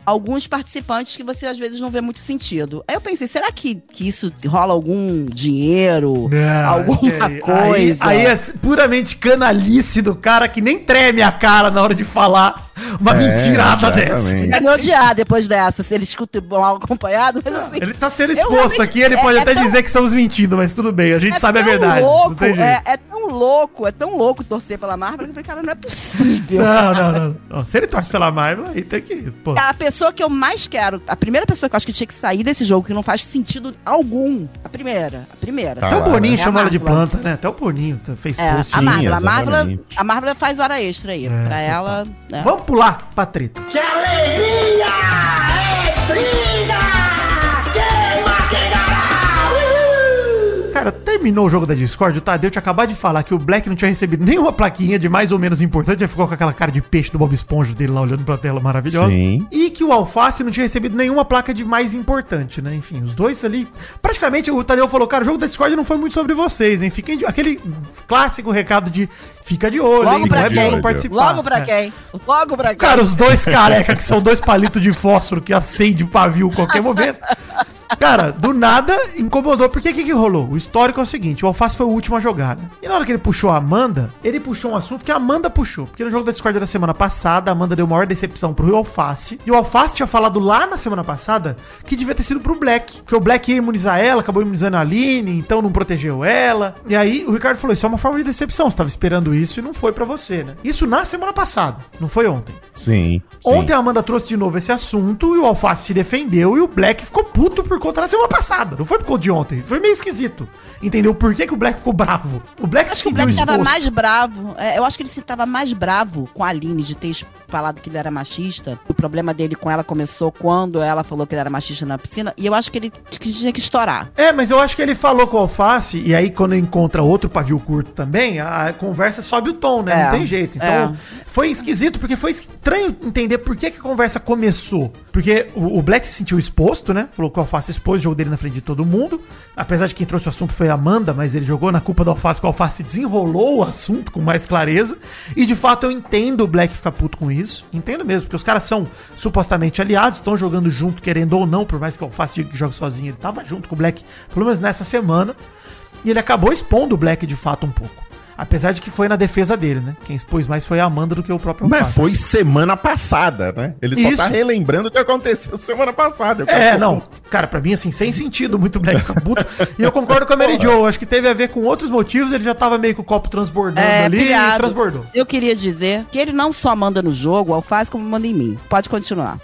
alguns 0.04 0.46
participantes 0.46 1.16
que 1.16 1.22
você 1.22 1.46
às 1.46 1.58
vezes 1.58 1.80
não 1.80 1.90
vê 1.90 2.00
muito 2.00 2.20
sentido. 2.20 2.82
Aí 2.88 2.94
eu 2.94 3.00
pensei, 3.00 3.28
será 3.28 3.50
que, 3.52 3.76
que 3.92 4.08
isso 4.08 4.32
rola 4.46 4.72
algum 4.72 5.26
dinheiro? 5.26 6.28
Não, 6.30 6.68
alguma 6.68 7.26
aí- 7.26 7.40
coisa? 7.40 8.04
Aí, 8.06 8.26
aí 8.26 8.26
é 8.26 8.36
puramente 8.60 9.16
canalice 9.16 10.00
do 10.02 10.14
cara 10.14 10.48
que 10.48 10.60
nem 10.60 10.78
treme 10.78 11.22
a 11.22 11.30
cara 11.32 11.70
na 11.70 11.82
hora 11.82 11.94
de 11.94 12.04
falar 12.04 12.70
uma 13.00 13.12
É, 13.14 13.14
mentirada 13.28 13.86
exatamente. 13.88 14.08
dessa. 14.10 14.36
Ele 14.36 14.48
vai 14.50 14.60
me 14.60 14.68
odiar 14.70 15.14
depois 15.14 15.46
dessa, 15.46 15.82
se 15.82 15.94
ele 15.94 16.04
escuta 16.04 16.40
mal 16.40 16.76
acompanhado, 16.76 17.40
mas 17.44 17.54
assim. 17.54 17.78
Ele 17.80 17.92
tá 17.94 18.08
sendo 18.08 18.32
exposto 18.32 18.80
aqui, 18.80 19.00
ele 19.02 19.14
é- 19.14 19.20
pode 19.22 19.38
é 19.38 19.42
até 19.42 19.54
tão- 19.54 19.62
dizer 19.64 19.82
que 19.82 19.88
estamos 19.88 20.12
mentindo, 20.12 20.56
mas 20.56 20.72
tudo 20.72 20.90
bem, 20.92 21.12
a 21.12 21.18
gente 21.18 21.38
sabe 21.38 21.58
a 21.58 21.62
verdade. 21.62 22.00
Louco, 22.02 22.42
é, 22.44 22.82
é 22.84 22.96
tão 22.96 23.28
louco, 23.28 23.86
é 23.86 23.92
tão 23.92 24.16
louco 24.16 24.42
torcer 24.42 24.78
pela 24.78 24.96
Marvel 24.96 25.18
que 25.26 25.30
eu 25.30 25.34
falei, 25.34 25.44
cara, 25.44 25.62
não 25.62 25.72
é 25.72 25.74
possível. 25.74 26.62
Não, 26.64 26.94
não, 26.94 27.12
não, 27.12 27.36
não. 27.50 27.64
Se 27.64 27.76
ele 27.76 27.86
torce 27.86 28.10
pela 28.10 28.30
Marvel, 28.30 28.64
aí 28.74 28.82
tem 28.82 29.00
que. 29.00 29.30
Pô. 29.44 29.54
A 29.58 29.74
pessoa 29.74 29.89
que 30.14 30.22
eu 30.22 30.28
mais 30.28 30.66
quero, 30.66 31.02
a 31.06 31.16
primeira 31.16 31.46
pessoa 31.46 31.68
que 31.68 31.74
eu 31.74 31.76
acho 31.76 31.86
que 31.86 31.92
tinha 31.92 32.06
que 32.06 32.14
sair 32.14 32.42
desse 32.42 32.64
jogo, 32.64 32.86
que 32.86 32.92
não 32.94 33.02
faz 33.02 33.22
sentido 33.22 33.74
algum. 33.84 34.46
A 34.64 34.68
primeira. 34.68 35.26
A 35.32 35.36
primeira. 35.36 35.80
Tá 35.80 35.86
Até 35.88 35.96
o 35.96 36.02
Boninho 36.04 36.36
né? 36.36 36.42
É 36.42 36.46
ela 36.48 36.70
de 36.70 36.78
planta, 36.78 37.16
né? 37.18 37.32
Até 37.34 37.48
o 37.48 37.52
Boninho 37.52 38.00
tá- 38.04 38.14
fez 38.16 38.38
É, 38.38 38.54
post. 38.54 38.74
a 38.76 38.82
Marvel. 38.82 39.14
A 39.14 39.20
Marvel, 39.20 39.78
a 39.96 40.04
Marvel 40.04 40.34
faz 40.34 40.58
hora 40.58 40.80
extra 40.80 41.12
aí. 41.12 41.26
É, 41.26 41.44
pra 41.46 41.58
ela. 41.60 42.06
né? 42.30 42.42
Vamos 42.44 42.62
pular 42.62 43.10
pra 43.14 43.26
treta. 43.26 43.60
Que 43.70 43.78
alegria! 43.78 44.86
É! 46.36 46.39
Cara, 50.80 50.92
terminou 50.92 51.46
o 51.46 51.50
jogo 51.50 51.66
da 51.66 51.74
Discord, 51.74 52.16
o 52.16 52.22
Tadeu 52.22 52.50
tinha 52.50 52.58
acabado 52.60 52.88
de 52.88 52.94
falar 52.94 53.22
que 53.22 53.34
o 53.34 53.38
Black 53.38 53.68
não 53.68 53.76
tinha 53.76 53.90
recebido 53.90 54.24
nenhuma 54.24 54.50
plaquinha 54.50 54.98
de 54.98 55.10
mais 55.10 55.30
ou 55.30 55.38
menos 55.38 55.60
importante, 55.60 56.00
ele 56.02 56.08
ficou 56.08 56.26
com 56.26 56.32
aquela 56.32 56.54
cara 56.54 56.72
de 56.72 56.80
peixe 56.80 57.12
do 57.12 57.18
Bob 57.18 57.34
Esponja 57.34 57.74
dele 57.74 57.92
lá 57.92 58.00
olhando 58.00 58.24
pra 58.24 58.38
tela 58.38 58.58
maravilhosa. 58.60 59.08
Sim. 59.08 59.46
E 59.52 59.68
que 59.68 59.84
o 59.84 59.92
Alface 59.92 60.42
não 60.42 60.50
tinha 60.50 60.64
recebido 60.64 60.96
nenhuma 60.96 61.22
placa 61.22 61.52
de 61.52 61.66
mais 61.66 61.92
importante, 61.92 62.62
né? 62.62 62.74
Enfim, 62.74 63.02
os 63.02 63.12
dois 63.12 63.44
ali. 63.44 63.68
Praticamente 64.00 64.50
o 64.50 64.64
Tadeu 64.64 64.88
falou, 64.88 65.06
cara, 65.06 65.20
o 65.22 65.26
jogo 65.26 65.36
da 65.36 65.46
Discord 65.46 65.76
não 65.76 65.84
foi 65.84 65.98
muito 65.98 66.14
sobre 66.14 66.32
vocês, 66.32 66.80
hein? 66.82 66.88
Fiquem 66.88 67.18
de... 67.18 67.26
Aquele 67.26 67.60
clássico 68.08 68.50
recado 68.50 68.90
de 68.90 69.06
fica 69.42 69.70
de 69.70 69.80
olho, 69.80 70.04
Logo 70.04 70.18
hein? 70.20 70.28
pra 70.28 70.40
Não 70.40 70.46
é 70.46 70.50
quem? 70.50 70.70
não 70.70 70.80
participar. 70.80 71.14
Logo 71.30 71.42
pra 71.42 71.58
É. 71.58 71.60
quem? 71.60 71.92
Logo 72.26 72.56
pra 72.56 72.68
quem? 72.70 72.78
Cara, 72.78 73.02
os 73.02 73.14
dois 73.14 73.44
careca, 73.46 73.94
que 73.94 74.02
são 74.02 74.22
dois 74.22 74.40
palitos 74.40 74.80
de 74.80 74.92
fósforo 74.92 75.42
que 75.42 75.52
acende 75.52 76.04
o 76.04 76.08
pavio 76.08 76.48
a 76.50 76.54
qualquer 76.54 76.80
momento. 76.80 77.18
Cara, 77.98 78.30
do 78.30 78.52
nada 78.52 78.96
incomodou. 79.16 79.68
Porque 79.68 79.90
o 79.90 79.94
que, 79.94 80.04
que 80.04 80.12
rolou? 80.12 80.48
O 80.48 80.56
histórico 80.56 81.00
é 81.00 81.02
o 81.02 81.06
seguinte: 81.06 81.44
o 81.44 81.48
Alface 81.48 81.76
foi 81.76 81.86
o 81.86 81.90
último 81.90 82.16
a 82.16 82.20
jogar, 82.20 82.56
né? 82.56 82.64
E 82.82 82.88
na 82.88 82.94
hora 82.94 83.04
que 83.04 83.12
ele 83.12 83.18
puxou 83.18 83.50
a 83.50 83.56
Amanda, 83.56 84.12
ele 84.22 84.40
puxou 84.40 84.72
um 84.72 84.76
assunto 84.76 85.04
que 85.04 85.12
a 85.12 85.16
Amanda 85.16 85.50
puxou. 85.50 85.86
Porque 85.86 86.04
no 86.04 86.10
jogo 86.10 86.24
da 86.24 86.32
Discord 86.32 86.58
da 86.58 86.66
semana 86.66 86.94
passada, 86.94 87.50
a 87.50 87.52
Amanda 87.52 87.76
deu 87.76 87.86
maior 87.86 88.06
decepção 88.06 88.54
pro 88.54 88.74
Alface. 88.74 89.40
E 89.44 89.50
o 89.50 89.54
Alface 89.54 89.96
tinha 89.96 90.06
falado 90.06 90.40
lá 90.40 90.66
na 90.66 90.76
semana 90.76 91.04
passada 91.04 91.56
que 91.84 91.96
devia 91.96 92.14
ter 92.14 92.22
sido 92.22 92.40
pro 92.40 92.58
Black. 92.58 93.02
Que 93.02 93.14
o 93.14 93.20
Black 93.20 93.50
ia 93.50 93.58
imunizar 93.58 93.98
ela, 93.98 94.20
acabou 94.20 94.42
imunizando 94.42 94.76
a 94.76 94.80
Aline, 94.80 95.38
então 95.38 95.60
não 95.60 95.72
protegeu 95.72 96.24
ela. 96.24 96.74
E 96.86 96.94
aí 96.94 97.24
o 97.26 97.32
Ricardo 97.32 97.58
falou: 97.58 97.74
Isso 97.74 97.86
é 97.86 97.88
uma 97.88 97.98
forma 97.98 98.18
de 98.18 98.24
decepção. 98.24 98.70
Você 98.70 98.76
tava 98.76 98.88
esperando 98.88 99.34
isso 99.34 99.60
e 99.60 99.62
não 99.62 99.74
foi 99.74 99.92
pra 99.92 100.04
você, 100.04 100.44
né? 100.44 100.54
Isso 100.62 100.86
na 100.86 101.04
semana 101.04 101.32
passada, 101.32 101.78
não 101.98 102.08
foi 102.08 102.26
ontem. 102.26 102.54
Sim. 102.72 103.20
Ontem 103.44 103.68
sim. 103.68 103.74
a 103.74 103.78
Amanda 103.78 104.02
trouxe 104.02 104.28
de 104.28 104.36
novo 104.36 104.56
esse 104.58 104.70
assunto 104.70 105.34
e 105.34 105.38
o 105.38 105.46
Alface 105.46 105.84
se 105.86 105.94
defendeu 105.94 106.56
e 106.56 106.60
o 106.60 106.68
Black 106.68 107.04
ficou 107.04 107.24
puto 107.24 107.62
por 107.62 107.79
conta 107.80 108.02
da 108.02 108.08
semana 108.08 108.28
passada. 108.28 108.76
Não 108.76 108.84
foi 108.84 108.98
por 108.98 109.06
conta 109.06 109.22
de 109.22 109.30
ontem. 109.30 109.62
Foi 109.62 109.80
meio 109.80 109.92
esquisito. 109.92 110.48
Entendeu? 110.82 111.14
Por 111.14 111.34
que, 111.34 111.46
que 111.46 111.52
o 111.52 111.56
Black 111.56 111.78
ficou 111.78 111.92
bravo? 111.92 112.42
O 112.60 112.66
Black 112.66 112.90
Acho 112.90 113.02
que 113.02 113.08
o 113.08 113.12
Black 113.12 113.34
tava 113.34 113.58
mais 113.58 113.88
bravo. 113.88 114.54
é, 114.58 114.78
eu 114.78 114.84
acho 114.84 114.96
que 114.96 115.02
ele 115.02 115.10
se 115.10 115.20
tava 115.22 115.44
mais 115.44 115.72
bravo 115.72 116.28
com 116.32 116.44
a 116.44 116.48
Aline 116.48 116.82
de 116.82 116.94
ter 116.94 117.12
falado 117.48 117.80
que 117.80 117.90
ele 117.90 117.98
era 117.98 118.10
machista. 118.10 118.78
O 118.88 118.94
problema 118.94 119.34
dele 119.34 119.54
com 119.54 119.70
ela 119.70 119.82
começou 119.82 120.30
quando 120.30 120.80
ela 120.80 121.02
falou 121.02 121.26
que 121.26 121.34
ele 121.34 121.40
era 121.40 121.50
machista 121.50 121.84
na 121.84 121.98
piscina. 121.98 122.32
E 122.36 122.46
eu 122.46 122.54
acho 122.54 122.70
que 122.70 122.78
ele 122.78 122.90
que 122.90 123.18
tinha 123.18 123.52
que 123.52 123.60
estourar. 123.60 124.10
É, 124.16 124.32
mas 124.32 124.50
eu 124.50 124.60
acho 124.60 124.76
que 124.76 124.82
ele 124.82 124.94
falou 124.94 125.26
com 125.26 125.36
o 125.36 125.40
Alface 125.40 125.98
e 125.98 126.14
aí 126.14 126.30
quando 126.30 126.54
encontra 126.54 127.02
outro 127.02 127.28
pavio 127.28 127.58
curto 127.58 127.92
também, 127.92 128.40
a 128.40 128.72
conversa 128.72 129.20
sobe 129.22 129.50
o 129.50 129.54
tom, 129.54 129.82
né? 129.82 130.00
É, 130.00 130.04
Não 130.04 130.10
tem 130.12 130.26
jeito. 130.26 130.56
Então, 130.56 130.68
é. 130.68 130.92
foi 131.26 131.50
esquisito 131.50 131.98
porque 131.98 132.16
foi 132.16 132.30
estranho 132.30 132.96
entender 133.02 133.38
por 133.38 133.56
que, 133.56 133.70
que 133.70 133.78
a 133.78 133.82
conversa 133.82 134.20
começou. 134.20 134.92
Porque 135.12 135.48
o, 135.56 135.82
Black 135.82 136.06
se 136.06 136.14
sentiu 136.14 136.38
exposto, 136.38 136.94
né? 136.94 137.08
Falou 137.10 137.30
que 137.30 137.38
o 137.38 137.40
Alface 137.40 137.70
expôs 137.70 138.00
o 138.00 138.04
jogo 138.04 138.14
dele 138.14 138.30
na 138.30 138.36
frente 138.36 138.54
de 138.54 138.60
todo 138.60 138.84
mundo. 138.84 139.20
Apesar 139.56 139.88
de 139.88 139.94
quem 139.94 140.06
trouxe 140.06 140.26
o 140.26 140.28
assunto 140.28 140.52
foi 140.52 140.68
a 140.68 140.74
Amanda, 140.74 141.12
mas 141.12 141.34
ele 141.34 141.44
jogou 141.44 141.72
na 141.72 141.80
culpa 141.80 142.04
do 142.04 142.10
Alface, 142.10 142.40
que 142.40 142.46
o 142.46 142.48
Alface 142.48 142.82
desenrolou 142.82 143.58
o 143.58 143.62
assunto 143.62 144.12
com 144.12 144.20
mais 144.20 144.46
clareza. 144.46 144.98
E 145.36 145.44
de 145.44 145.56
fato 145.56 145.86
eu 145.86 145.90
entendo 145.90 146.42
o 146.42 146.46
Black 146.46 146.76
ficar 146.76 146.92
puto 146.92 147.18
com 147.18 147.30
isso. 147.30 147.66
Entendo 147.72 148.04
mesmo, 148.04 148.26
porque 148.26 148.36
os 148.36 148.44
caras 148.44 148.62
são 148.62 148.86
supostamente 149.16 149.82
aliados, 149.82 150.20
estão 150.20 150.36
jogando 150.36 150.70
junto, 150.70 151.02
querendo 151.02 151.36
ou 151.36 151.46
não, 151.46 151.64
por 151.64 151.80
mais 151.80 151.96
que 151.96 152.04
o 152.04 152.06
Alface 152.06 152.36
diga 152.36 152.50
que 152.50 152.56
joga 152.56 152.72
sozinho, 152.72 153.08
ele 153.08 153.16
tava 153.16 153.44
junto 153.44 153.68
com 153.68 153.74
o 153.74 153.78
Black, 153.78 154.04
pelo 154.32 154.46
menos 154.46 154.60
nessa 154.60 154.84
semana. 154.84 155.34
E 156.04 156.10
ele 156.10 156.18
acabou 156.18 156.52
expondo 156.52 156.94
o 156.94 156.98
Black 156.98 157.26
de 157.26 157.36
fato 157.36 157.66
um 157.66 157.70
pouco. 157.70 158.09
Apesar 158.40 158.72
de 158.72 158.80
que 158.80 158.90
foi 158.90 159.06
na 159.06 159.16
defesa 159.16 159.54
dele, 159.54 159.80
né? 159.80 159.94
Quem 160.06 160.16
expôs 160.16 160.46
mais 160.46 160.64
foi 160.64 160.80
a 160.80 160.84
Amanda 160.86 161.14
do 161.14 161.22
que 161.22 161.30
o 161.30 161.38
próprio 161.38 161.68
Mas 161.68 161.80
Alface. 161.80 162.00
foi 162.00 162.14
semana 162.14 162.74
passada, 162.74 163.52
né? 163.52 163.74
Ele 163.82 163.94
só 164.00 164.08
Isso. 164.08 164.16
tá 164.16 164.28
relembrando 164.28 164.88
o 164.88 164.90
que 164.90 164.96
aconteceu 164.96 165.58
semana 165.58 165.92
passada. 165.92 166.44
É, 166.50 166.78
não. 166.78 167.02
Cara, 167.28 167.46
pra 167.46 167.60
mim, 167.60 167.74
assim, 167.74 167.90
sem 167.90 168.10
sentido, 168.12 168.58
muito 168.58 168.80
Black 168.80 169.00
ficar 169.00 169.20
puto. 169.20 169.44
E 169.78 169.82
eu 169.82 169.92
concordo 169.92 170.24
com 170.24 170.32
a 170.32 170.36
Mary 170.36 170.58
Jo. 170.58 170.86
Acho 170.86 170.98
que 170.98 171.04
teve 171.04 171.28
a 171.28 171.34
ver 171.34 171.48
com 171.48 171.60
outros 171.60 171.90
motivos. 171.90 172.32
Ele 172.32 172.42
já 172.42 172.54
tava 172.54 172.78
meio 172.78 172.94
com 172.94 173.02
o 173.02 173.04
copo 173.04 173.28
transbordando 173.28 173.78
É, 173.86 174.06
ali 174.06 174.18
pilhado. 174.20 174.54
e 174.54 174.58
transbordou. 174.58 175.04
Eu 175.14 175.26
queria 175.26 175.54
dizer 175.54 176.06
que 176.10 176.18
ele 176.18 176.32
não 176.32 176.50
só 176.50 176.74
manda 176.74 177.02
no 177.02 177.12
jogo, 177.12 177.52
o 177.52 177.54
Alface, 177.54 177.90
como 177.90 178.02
manda 178.04 178.26
em 178.26 178.32
mim. 178.32 178.58
Pode 178.70 178.88
continuar. 178.88 179.38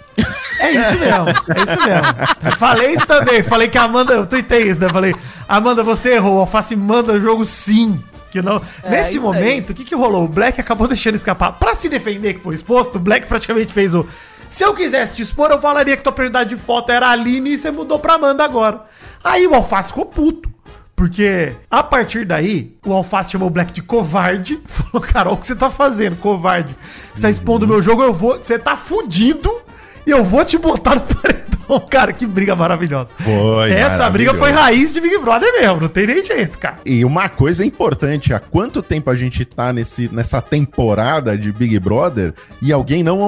É 0.59 0.71
isso 0.71 0.97
mesmo, 0.97 1.29
é 1.29 1.63
isso 1.63 1.87
mesmo. 1.87 2.51
Falei 2.57 2.93
isso 2.95 3.05
também. 3.05 3.43
Falei 3.43 3.67
que 3.67 3.77
a 3.77 3.83
Amanda, 3.83 4.13
eu 4.13 4.25
tuitei 4.25 4.63
isso, 4.71 4.81
né? 4.81 4.89
Falei, 4.89 5.13
Amanda, 5.47 5.83
você 5.83 6.15
errou. 6.15 6.37
O 6.37 6.39
Alface 6.39 6.75
manda 6.75 7.13
no 7.13 7.21
jogo 7.21 7.45
sim. 7.45 8.03
Que 8.37 8.41
não... 8.41 8.61
É, 8.83 8.89
Nesse 8.89 9.19
momento, 9.19 9.71
o 9.71 9.73
que, 9.73 9.83
que 9.83 9.95
rolou? 9.95 10.25
O 10.25 10.27
Black 10.27 10.61
acabou 10.61 10.87
deixando 10.87 11.15
escapar. 11.15 11.53
Pra 11.53 11.73
se 11.73 11.89
defender 11.89 12.35
que 12.35 12.39
foi 12.39 12.53
exposto, 12.53 12.95
o 12.95 12.99
Black 12.99 13.25
praticamente 13.27 13.73
fez 13.73 13.95
o. 13.95 14.05
Se 14.49 14.63
eu 14.63 14.73
quisesse 14.73 15.15
te 15.15 15.23
expor, 15.23 15.49
eu 15.51 15.59
falaria 15.59 15.97
que 15.97 16.03
tua 16.03 16.11
prioridade 16.11 16.51
de 16.51 16.55
foto 16.55 16.91
era 16.91 17.07
a 17.07 17.11
Aline 17.11 17.53
e 17.53 17.57
você 17.57 17.71
mudou 17.71 17.99
pra 17.99 18.13
Amanda 18.13 18.43
agora. 18.43 18.85
Aí 19.23 19.45
o 19.47 19.55
Alface 19.55 19.89
ficou 19.89 20.05
puto. 20.05 20.49
Porque 20.95 21.53
a 21.69 21.83
partir 21.83 22.25
daí, 22.25 22.75
o 22.85 22.93
Alface 22.93 23.31
chamou 23.31 23.47
o 23.47 23.51
Black 23.51 23.73
de 23.73 23.81
covarde. 23.81 24.61
Falou, 24.65 25.01
Carol, 25.01 25.33
o 25.33 25.37
que 25.37 25.45
você 25.45 25.55
tá 25.55 25.69
fazendo, 25.69 26.15
covarde? 26.15 26.75
Você 27.13 27.21
tá 27.21 27.29
expondo 27.29 27.65
o 27.65 27.67
meu 27.67 27.81
jogo, 27.81 28.03
eu 28.03 28.13
vou. 28.13 28.37
Você 28.37 28.57
tá 28.57 28.77
fudido 28.77 29.61
eu 30.11 30.23
vou 30.23 30.43
te 30.45 30.57
botar 30.57 30.95
no 30.95 31.01
paredão. 31.15 31.47
Cara, 31.89 32.13
que 32.13 32.25
briga 32.25 32.55
maravilhosa. 32.55 33.09
Foi 33.17 33.71
Essa 33.71 34.09
briga 34.09 34.33
foi 34.33 34.51
raiz 34.51 34.93
de 34.93 35.01
Big 35.01 35.17
Brother 35.17 35.51
mesmo, 35.59 35.81
não 35.81 35.89
tem 35.89 36.07
nem 36.07 36.23
jeito, 36.23 36.57
cara. 36.57 36.77
E 36.85 37.03
uma 37.03 37.27
coisa 37.27 37.65
importante, 37.65 38.33
há 38.33 38.39
quanto 38.39 38.81
tempo 38.81 39.09
a 39.09 39.15
gente 39.17 39.43
tá 39.43 39.73
nesse, 39.73 40.07
nessa 40.13 40.41
temporada 40.41 41.37
de 41.37 41.51
Big 41.51 41.77
Brother 41.79 42.33
e 42.61 42.71
alguém 42.71 43.03
não 43.03 43.19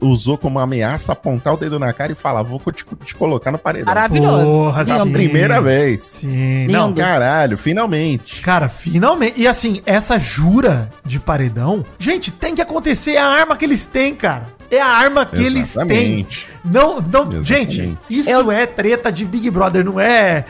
usou 0.00 0.36
como 0.36 0.58
ameaça 0.58 1.12
apontar 1.12 1.54
o 1.54 1.56
dedo 1.56 1.78
na 1.78 1.92
cara 1.92 2.10
e 2.10 2.16
falar, 2.16 2.42
vou 2.42 2.60
te, 2.72 2.84
te 3.04 3.14
colocar 3.14 3.52
no 3.52 3.58
paredão. 3.58 3.94
Maravilhoso. 3.94 4.44
Porra, 4.44 4.84
Pela 4.84 5.04
sim. 5.04 5.12
primeira 5.12 5.60
vez. 5.60 6.02
Sim, 6.02 6.66
Lindo. 6.66 6.72
não, 6.72 6.92
Caralho, 6.94 7.56
finalmente. 7.56 8.40
Cara, 8.42 8.68
finalmente. 8.68 9.40
E 9.40 9.46
assim, 9.46 9.80
essa 9.86 10.18
jura 10.18 10.90
de 11.04 11.20
paredão, 11.20 11.84
gente, 11.98 12.32
tem 12.32 12.56
que 12.56 12.62
acontecer. 12.62 13.12
É 13.12 13.18
a 13.18 13.26
arma 13.26 13.56
que 13.56 13.64
eles 13.64 13.84
têm, 13.84 14.14
cara. 14.16 14.48
É 14.74 14.80
a 14.80 14.86
arma 14.86 15.24
que 15.26 15.36
eles 15.42 15.72
têm. 15.74 15.82
Exatamente. 15.82 16.48
Não, 16.64 17.00
não, 17.00 17.32
Exatamente. 17.32 17.42
gente, 17.44 17.98
isso 18.08 18.30
Eu- 18.30 18.50
é 18.50 18.66
treta 18.66 19.12
de 19.12 19.24
Big 19.26 19.50
Brother, 19.50 19.84
não 19.84 20.00
é, 20.00 20.44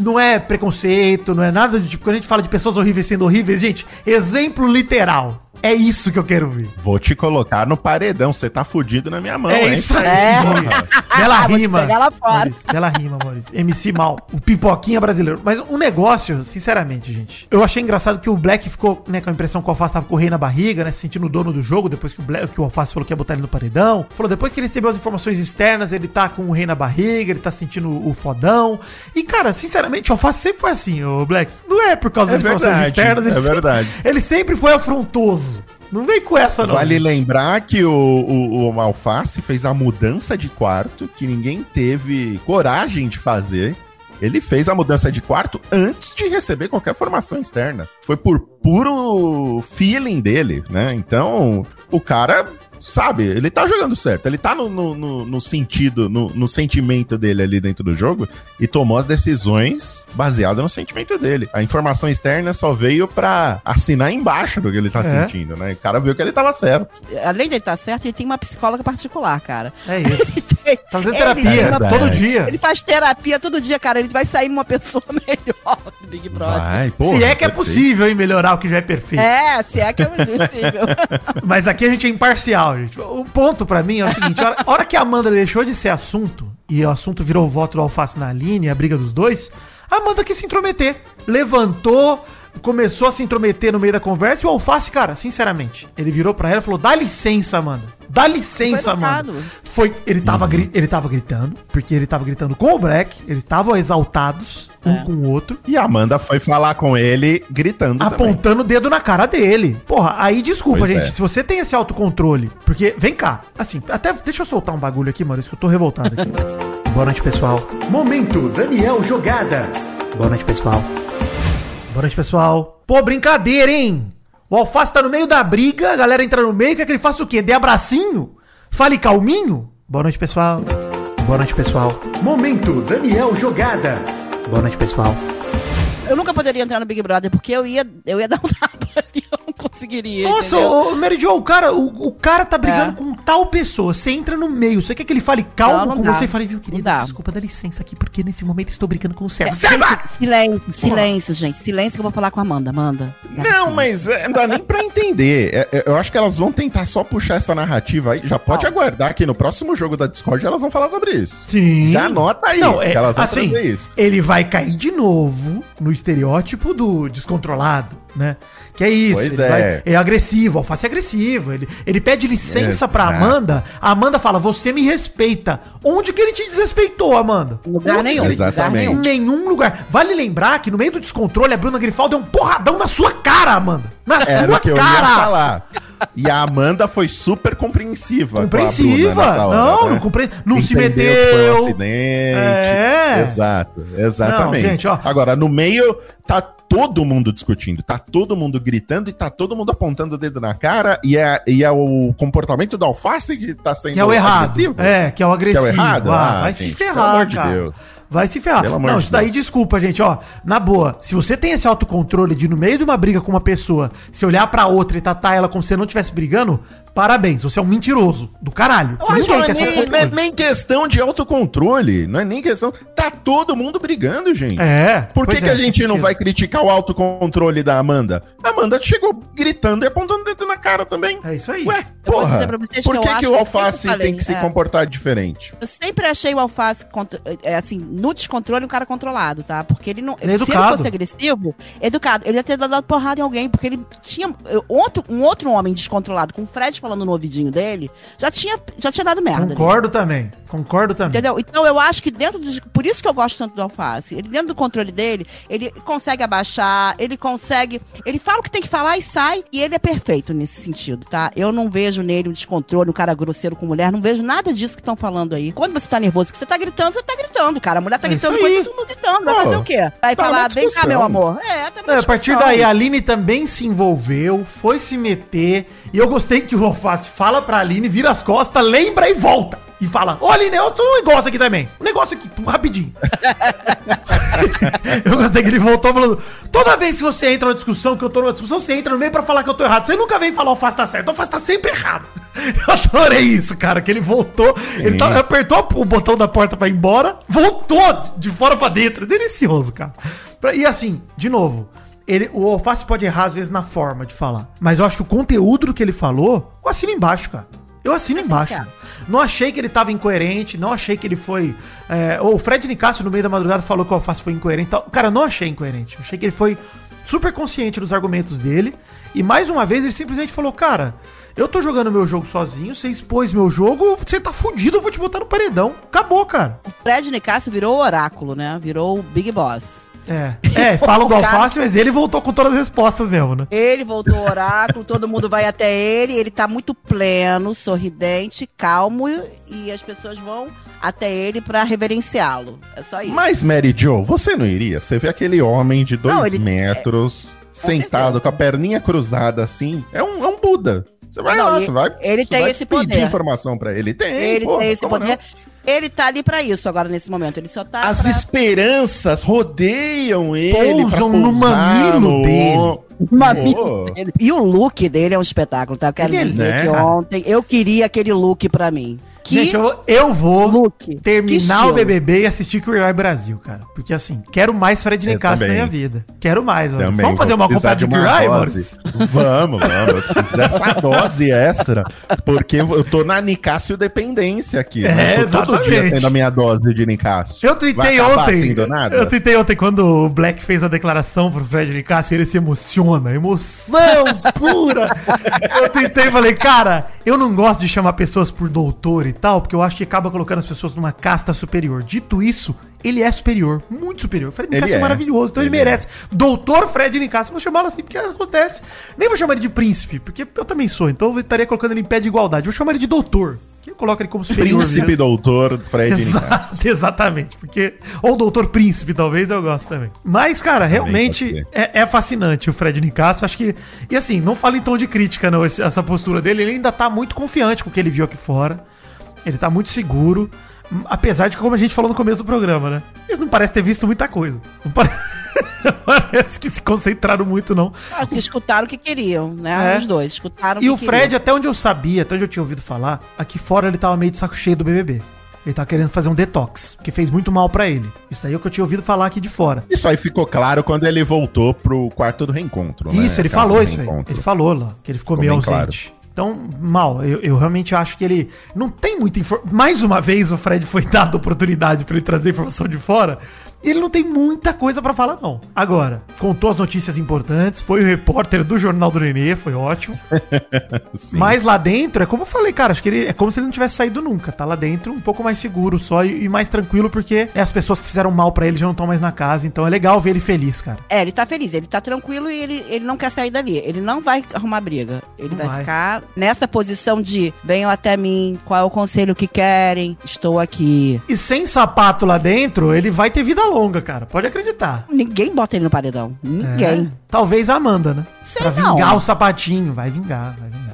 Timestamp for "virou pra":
96.10-96.48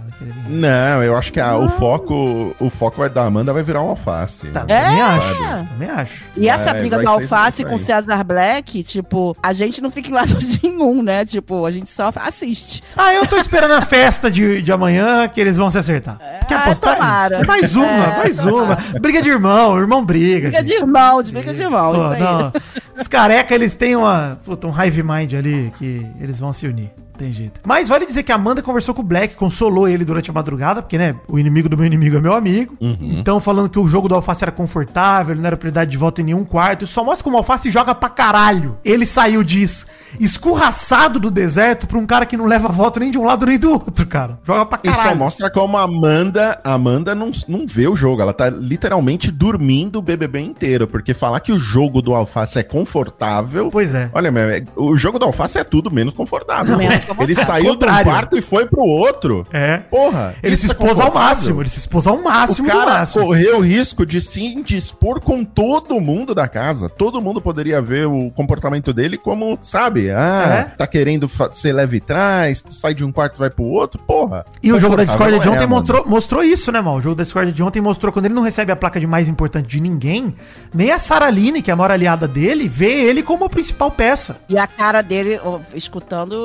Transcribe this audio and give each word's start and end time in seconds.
Não, 0.48 1.02
eu 1.02 1.16
acho 1.16 1.32
que 1.32 1.40
a- 1.40 1.56
o 1.56 1.68
foco 1.68 2.54
o 2.58 2.70
foco 2.70 2.98
vai 2.98 3.10
da 3.10 3.24
Amanda 3.24 3.52
vai 3.52 3.62
virar 3.62 3.82
um 3.82 3.90
alface. 3.90 4.46
Tá, 4.48 4.64
É. 4.68 4.84
também 4.84 5.02
acho. 5.02 5.34
Também 5.68 5.90
acho. 5.90 6.24
E 6.36 6.48
essa 6.48 6.70
É, 6.70 6.80
briga 6.80 6.98
do 6.98 7.08
Alface 7.08 7.64
com 7.64 7.72
aí. 7.74 7.78
César 7.78 8.24
Black, 8.24 8.82
tipo, 8.82 9.36
a 9.42 9.52
gente 9.52 9.80
não 9.82 9.90
fica 9.90 10.08
em 10.08 10.12
lado 10.12 10.36
nenhum, 10.62 11.02
né? 11.02 11.24
Tipo, 11.24 11.66
a 11.66 11.70
gente 11.70 11.90
só 11.90 12.10
assiste. 12.16 12.82
Ah, 12.96 13.12
eu 13.14 13.26
tô 13.26 13.36
esperando 13.36 13.72
a 13.74 13.82
festa 13.82 14.30
de, 14.30 14.62
de 14.62 14.72
amanhã 14.72 15.28
que 15.28 15.40
eles 15.40 15.56
vão 15.56 15.70
se 15.70 15.78
acertar. 15.78 16.18
Quer 16.48 16.54
ah, 16.54 16.58
apostar? 16.60 16.96
tomara. 16.96 17.36
nisso? 17.38 17.48
Mais 17.48 17.76
uma, 17.76 17.86
É, 17.86 18.16
mais 18.18 18.38
uma. 18.44 18.78
Briga 19.00 19.20
de 19.20 19.28
irmão, 19.30 19.78
irmão 19.78 20.04
briga. 20.04 20.48
Briga 20.48 20.62
de 20.62 20.72
irmão, 20.74 21.22
de 21.22 21.32
briga 21.32 21.52
de 21.52 21.62
irmão, 21.62 21.92
Pô, 21.94 21.98
isso 22.04 22.12
aí. 22.14 22.20
não, 22.22 22.52
os 22.98 23.08
careca, 23.08 23.54
eles 23.54 23.74
têm 23.74 23.96
uma, 23.96 24.38
puta, 24.44 24.66
um 24.66 24.70
hive 24.84 25.02
mind 25.02 25.34
ali 25.34 25.72
que 25.78 26.06
eles 26.20 26.38
vão 26.38 26.52
se 26.52 26.66
unir. 26.66 26.90
Tem 27.16 27.32
jeito. 27.32 27.60
Mas 27.64 27.88
vale 27.88 28.04
dizer 28.06 28.22
que 28.22 28.32
a 28.32 28.34
Amanda 28.34 28.62
conversou 28.62 28.94
com 28.94 29.00
o 29.00 29.04
Black, 29.04 29.36
consolou 29.36 29.88
ele 29.88 30.04
durante 30.04 30.30
a 30.30 30.32
madrugada, 30.32 30.82
porque, 30.82 30.98
né, 30.98 31.14
o 31.28 31.38
inimigo 31.38 31.68
do 31.68 31.76
meu 31.76 31.86
inimigo 31.86 32.16
é 32.16 32.20
meu 32.20 32.34
amigo. 32.34 32.76
Então, 32.80 33.40
falando 33.40 33.68
que 33.68 33.78
o 33.78 33.88
jogo 33.88 34.08
do 34.08 34.14
Alface 34.14 34.44
era 34.44 34.52
confortável, 34.52 35.34
não 35.34 35.46
era 35.46 35.56
prioridade 35.56 35.90
de 35.90 35.96
voto 35.96 36.20
em 36.20 36.24
nenhum 36.24 36.44
quarto. 36.44 36.84
Isso 36.84 36.92
só 36.92 37.04
mostra 37.04 37.24
como 37.24 37.36
o 37.36 37.38
Alface 37.38 37.70
joga 37.70 37.94
pra 37.94 38.08
caralho. 38.08 38.76
Ele 38.84 39.06
saiu 39.06 39.42
disso, 39.42 39.86
escorraçado 40.20 41.18
do 41.18 41.30
deserto 41.30 41.86
pra 41.86 41.98
um 41.98 42.06
cara 42.06 42.26
que 42.26 42.36
não 42.36 42.46
leva 42.46 42.68
voto 42.68 43.00
nem 43.00 43.10
de 43.10 43.18
um 43.18 43.24
lado 43.24 43.46
nem 43.46 43.58
do 43.58 43.70
outro, 43.72 44.06
cara. 44.06 44.38
Joga 44.44 44.66
pra 44.66 44.78
E 44.82 44.88
caralho. 44.88 45.08
só 45.10 45.14
mostra 45.14 45.50
como 45.50 45.76
a 45.76 45.82
Amanda, 45.82 46.58
a 46.64 46.72
Amanda 46.74 47.14
não, 47.14 47.30
não 47.48 47.66
vê 47.66 47.86
o 47.88 47.96
jogo. 47.96 48.22
Ela 48.22 48.32
tá 48.32 48.48
literalmente 48.50 49.30
dormindo 49.30 49.98
o 49.98 50.02
BBB 50.02 50.40
inteiro. 50.40 50.86
Porque 50.86 51.14
falar 51.14 51.40
que 51.40 51.52
o 51.52 51.58
jogo 51.58 52.00
do 52.02 52.14
Alface 52.14 52.58
é 52.58 52.62
confortável. 52.62 53.70
Pois 53.70 53.94
é. 53.94 54.10
Olha, 54.12 54.30
meu, 54.30 54.48
é- 54.50 54.64
o 54.76 54.96
jogo 54.96 55.18
do 55.18 55.24
Alface 55.24 55.58
é 55.58 55.64
tudo 55.64 55.90
menos 55.90 56.14
confortável. 56.14 56.76
Confortável. 56.78 57.22
Ele 57.24 57.34
saiu 57.34 57.76
de 57.76 57.84
um 57.84 58.02
quarto 58.02 58.36
e 58.36 58.42
foi 58.42 58.66
pro 58.66 58.82
outro. 58.82 59.46
É. 59.52 59.78
Porra. 59.78 60.34
Ele 60.42 60.54
isso 60.54 60.62
se 60.62 60.68
é 60.68 60.72
expôs 60.72 60.98
ao 61.00 61.06
confortável. 61.06 61.28
máximo, 61.28 61.62
ele 61.62 61.68
se 61.68 61.78
expôs 61.78 62.06
ao 62.06 62.22
máximo 62.22 62.68
O 62.68 62.70
cara 62.72 62.90
máximo. 62.98 63.24
correu 63.26 63.58
o 63.58 63.60
risco 63.60 64.04
de 64.06 64.20
se 64.20 64.44
indispor 64.44 65.20
com 65.20 65.44
todo 65.44 66.00
mundo 66.00 66.34
da 66.34 66.48
casa. 66.48 66.88
Todo 66.88 67.20
mundo 67.20 67.40
poderia 67.40 67.80
ver 67.82 68.06
o 68.06 68.30
comportamento 68.30 68.92
dele 68.92 69.16
como, 69.18 69.58
sabe? 69.62 70.05
Ah, 70.10 70.54
É. 70.58 70.62
tá 70.76 70.86
querendo 70.86 71.30
ser 71.52 71.72
leve 71.72 72.00
trás, 72.00 72.64
sai 72.70 72.94
de 72.94 73.04
um 73.04 73.12
quarto 73.12 73.36
e 73.36 73.38
vai 73.38 73.50
pro 73.50 73.64
outro. 73.64 74.00
Porra. 74.00 74.44
E 74.62 74.72
o 74.72 74.78
jogo 74.80 74.96
da 74.96 75.04
Discord 75.04 75.38
de 75.38 75.46
não 75.46 75.52
é, 75.52 75.56
ontem 75.56 75.66
mano. 75.66 75.80
mostrou, 75.80 76.06
mostrou 76.06 76.44
isso, 76.44 76.70
né, 76.72 76.80
mal? 76.80 76.96
O 76.96 77.00
jogo 77.00 77.14
da 77.16 77.22
Discord 77.24 77.52
de 77.52 77.62
ontem 77.62 77.80
mostrou 77.80 78.12
quando 78.12 78.26
ele 78.26 78.34
não 78.34 78.42
recebe 78.42 78.70
a 78.72 78.76
placa 78.76 78.98
de 79.00 79.06
mais 79.06 79.28
importante 79.28 79.66
de 79.66 79.80
ninguém, 79.80 80.34
nem 80.74 80.90
a 80.92 80.98
Saraline, 80.98 81.62
que 81.62 81.70
é 81.70 81.74
a 81.74 81.76
maior 81.76 81.90
aliada 81.90 82.26
dele, 82.28 82.68
vê 82.68 82.90
ele 83.04 83.22
como 83.22 83.44
a 83.44 83.48
principal 83.48 83.90
peça. 83.90 84.36
E 84.48 84.56
a 84.58 84.66
cara 84.66 85.02
dele, 85.02 85.38
escutando, 85.74 86.36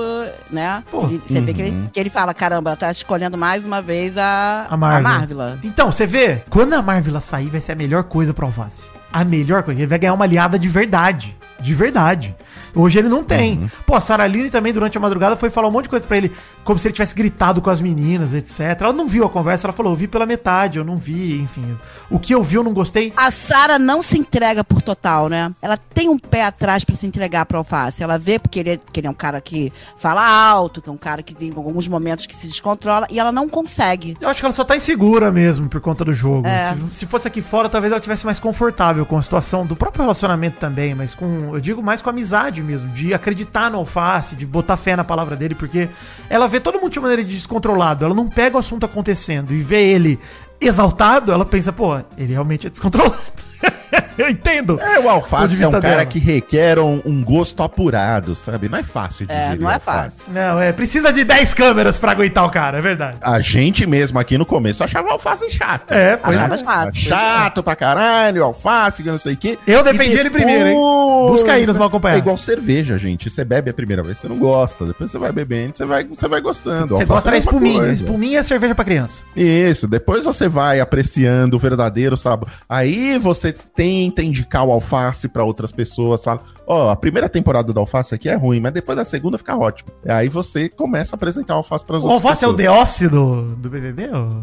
né? 0.50 0.84
Pô, 0.92 1.06
ele- 1.06 1.22
você 1.28 1.42
vê 1.42 1.54
que 1.54 1.62
uhum. 1.62 1.68
ele, 1.68 1.90
que 1.92 2.00
ele 2.00 2.10
fala: 2.10 2.34
caramba, 2.34 2.76
tá 2.76 2.92
escolhendo 2.92 3.38
mais 3.38 3.66
uma 3.66 3.82
vez 3.82 4.18
a, 4.18 4.66
A 4.70 4.78
Marvel. 4.78 5.04
Marvel. 5.04 5.58
Então, 5.64 5.92
você 5.92 6.06
vê, 6.06 6.44
quando 6.50 6.74
a 6.74 6.82
Marvel 6.82 7.20
sair, 7.22 7.48
vai 7.48 7.62
ser 7.62 7.74
a 7.74 7.76
melhor 7.76 8.04
coisa 8.04 8.34
pro 8.34 8.46
Alface. 8.46 8.84
A 9.12 9.24
melhor 9.26 9.64
coisa, 9.64 9.80
ele 9.82 9.88
vai 9.88 10.00
ganhar 10.00 10.14
uma 10.14 10.24
aliada 10.26 10.58
de 10.58 10.70
verdade. 10.70 11.36
De 11.62 11.74
verdade. 11.74 12.36
Hoje 12.76 13.00
ele 13.00 13.10
não 13.10 13.24
tem. 13.24 13.60
Uhum. 13.60 13.70
Pô, 13.86 13.96
a 13.96 14.02
Saraline 14.02 14.50
também, 14.50 14.74
durante 14.74 14.98
a 14.98 15.02
madrugada, 15.02 15.36
foi 15.36 15.50
falar 15.50 15.68
um 15.68 15.72
monte 15.72 15.84
de 15.84 15.90
coisa 15.90 16.08
pra 16.08 16.18
ele, 16.18 16.32
como 16.64 16.80
se 16.80 16.88
ele 16.88 16.94
tivesse 16.94 17.16
gritado 17.16 17.62
com 17.62 17.70
as 17.70 17.82
meninas, 17.82 18.34
etc. 18.34 18.82
Ela 18.82 18.94
não 18.94 19.08
viu 19.08 19.26
a 19.26 19.30
conversa, 19.30 19.68
ela 19.68 19.74
falou, 19.74 19.92
eu 19.92 19.96
vi 19.96 20.08
pela 20.08 20.26
metade, 20.26 20.78
eu 20.78 20.84
não 20.84 20.98
vi, 20.98 21.40
enfim. 21.42 21.78
O 22.10 22.20
que 22.20 22.34
eu 22.34 22.42
vi, 22.42 22.56
eu 22.56 22.64
não 22.64 22.74
gostei. 22.74 23.14
A 23.18 23.30
Sara 23.32 23.78
não 23.78 24.02
se 24.02 24.18
entrega 24.18 24.64
por 24.64 24.82
total, 24.82 25.28
né? 25.28 25.52
Ela 25.62 25.78
tem 25.78 26.10
um 26.10 26.18
pé 26.18 26.46
atrás 26.46 26.84
pra 26.84 26.96
se 26.96 27.06
entregar 27.06 27.46
pro 27.46 27.58
Alface. 27.58 28.04
Ela 28.04 28.18
vê 28.18 28.40
porque 28.40 28.60
ele, 28.60 28.70
é, 28.72 28.78
que 28.92 29.00
ele 29.00 29.08
é 29.08 29.10
um 29.10 29.16
cara 29.16 29.42
que 29.42 29.72
fala 29.98 30.26
alto, 30.26 30.82
que 30.82 30.90
é 30.90 30.92
um 30.92 30.98
cara 30.98 31.22
que 31.22 31.36
tem 31.36 31.52
alguns 31.56 31.88
momentos 31.88 32.26
que 32.26 32.36
se 32.36 32.48
descontrola, 32.48 33.06
e 33.10 33.20
ela 33.20 33.32
não 33.32 33.50
consegue. 33.50 34.16
Eu 34.22 34.30
acho 34.30 34.40
que 34.40 34.46
ela 34.46 34.56
só 34.56 34.64
tá 34.64 34.76
insegura 34.76 35.32
mesmo 35.32 35.68
por 35.68 35.82
conta 35.82 36.06
do 36.06 36.14
jogo. 36.14 36.48
É. 36.48 36.74
Se, 36.92 37.00
se 37.00 37.06
fosse 37.06 37.28
aqui 37.28 37.42
fora, 37.42 37.68
talvez 37.68 37.92
ela 37.92 38.02
tivesse 38.02 38.26
mais 38.26 38.40
confortável 38.40 39.06
com 39.06 39.18
a 39.18 39.22
situação 39.22 39.66
do 39.66 39.76
próprio 39.76 40.04
relacionamento 40.04 40.58
também, 40.58 40.96
mas 40.96 41.14
com, 41.14 41.51
eu 41.54 41.60
digo 41.62 41.82
mais 41.82 42.02
com 42.02 42.10
amizade 42.10 42.62
mesmo, 42.62 42.90
de 42.92 43.14
acreditar 43.14 43.70
no 43.70 43.78
alface, 43.78 44.36
de 44.36 44.46
botar 44.46 44.78
fé 44.78 44.96
na 44.96 45.04
palavra 45.04 45.36
dele, 45.36 45.56
porque 45.56 45.90
ela 46.30 46.48
vê 46.48 46.60
todo 46.60 46.80
mundo 46.80 46.92
de 46.92 47.00
maneira 47.00 47.24
de 47.24 47.34
descontrolado, 47.34 48.06
ela 48.06 48.14
não 48.14 48.28
pega 48.28 48.58
o 48.58 48.60
assunto 48.60 48.86
acontecendo 48.86 49.54
e 49.54 49.58
vê 49.58 49.82
ele 49.82 50.20
exaltado, 50.60 51.32
ela 51.32 51.46
pensa, 51.46 51.74
pô, 51.74 52.00
ele 52.18 52.34
realmente 52.34 52.68
é 52.68 52.70
descontrolado. 52.70 53.18
eu 54.18 54.30
entendo. 54.30 54.80
É, 54.80 55.00
o 55.00 55.10
alface 55.10 55.62
é 55.62 55.68
um 55.68 55.72
cara 55.72 55.82
dela. 55.82 56.06
que 56.06 56.20
requer 56.20 56.80
um, 56.80 57.02
um 57.06 57.24
gosto 57.24 57.62
apurado, 57.64 58.36
sabe? 58.36 58.70
Não 58.70 58.78
é 58.78 58.84
fácil 58.84 59.26
de 59.26 59.34
É, 59.34 59.56
não 59.56 59.70
é 59.70 59.80
fácil. 59.80 60.26
Não, 60.30 60.60
é, 60.60 60.72
precisa 60.72 61.12
de 61.12 61.24
10 61.24 61.54
câmeras 61.54 62.00
pra 62.00 62.12
aguentar 62.12 62.46
o 62.46 62.50
cara, 62.50 62.78
é 62.78 62.82
verdade. 62.82 63.18
A 63.22 63.40
gente 63.40 63.86
mesmo 63.86 64.20
aqui 64.20 64.38
no 64.38 64.46
começo 64.46 64.84
achava 64.84 65.08
o 65.10 65.12
alface 65.12 65.50
chato. 65.50 65.92
É, 65.92 66.16
pois 66.18 66.38
Achava 66.38 66.54
é. 66.54 66.58
chato. 66.58 66.96
Chato 66.96 67.64
pra 67.64 67.76
caralho, 67.76 68.44
alface, 68.44 69.04
que 69.04 69.10
não 69.10 69.18
sei 69.18 69.34
o 69.34 69.38
quê. 69.38 69.58
Eu 69.66 69.84
defendi 69.84 70.16
E 70.16 70.20
ele 70.20 70.30
primeiro, 70.30 70.68
hein? 70.70 70.76
Busca 70.76 71.54
aí 71.54 71.66
nos 71.66 71.78
mal 71.78 71.86
É 71.86 71.90
acompanhados. 71.90 72.22
igual 72.22 72.38
cerveja, 72.38 72.98
gente. 72.98 73.30
Você 73.30 73.44
bebe 73.44 73.70
a 73.70 73.74
primeira 73.74 74.04
vez, 74.04 74.18
você 74.18 74.28
não 74.28 74.38
gosta. 74.38 74.86
Depois 74.86 75.12
você 75.12 75.18
vai 75.18 75.32
bebendo, 75.32 75.78
você 75.78 75.86
vai, 75.86 76.04
você 76.04 76.28
vai 76.28 76.42
gostando. 76.42 76.96
Você 76.98 77.06
gosta 77.06 77.30
é 77.30 77.32
da 77.32 77.38
espuminha. 77.38 77.80
coisa. 77.80 77.94
Espuminha 77.94 78.40
é 78.40 78.44
cerveja 78.44 78.76
pra 78.76 78.86
criança. 78.86 79.24
Isso, 79.36 79.88
depois 79.88 80.26
você 80.26 80.48
vai 80.48 80.80
apreciando 80.80 81.56
o 81.56 81.60
verdadeiro 81.60 82.18
sabor. 82.18 82.50
Aí 82.70 83.18
você 83.18 83.54
tenta 83.82 84.22
indicar 84.22 84.64
o 84.64 84.72
alface 84.72 85.28
pra 85.28 85.44
outras 85.44 85.72
pessoas, 85.72 86.24
fala: 86.24 86.44
Ó, 86.72 86.90
a 86.90 86.96
primeira 86.96 87.28
temporada 87.28 87.74
do 87.74 87.80
alface 87.82 88.16
aqui 88.16 88.30
é 88.30 88.36
ruim, 88.36 88.62
mas 88.62 88.72
depois 88.72 88.98
da 88.98 89.04
segunda 89.04 89.38
fica 89.38 89.58
ótimo. 89.58 89.90
Aí 90.08 90.30
você 90.30 90.70
começa 90.70 91.14
a 91.14 91.18
apresentar 91.18 91.56
o 91.56 91.58
alface 91.58 91.86
pras 91.86 92.02
O 92.02 92.08
outras 92.08 92.24
alface 92.24 92.46
é 92.46 92.48
o 92.48 92.54
pessoas. 92.54 92.76
The 92.76 92.82
Office 92.82 93.10
do, 93.10 93.42
do 93.56 93.70
BBB? 93.70 94.10
ou- 94.14 94.42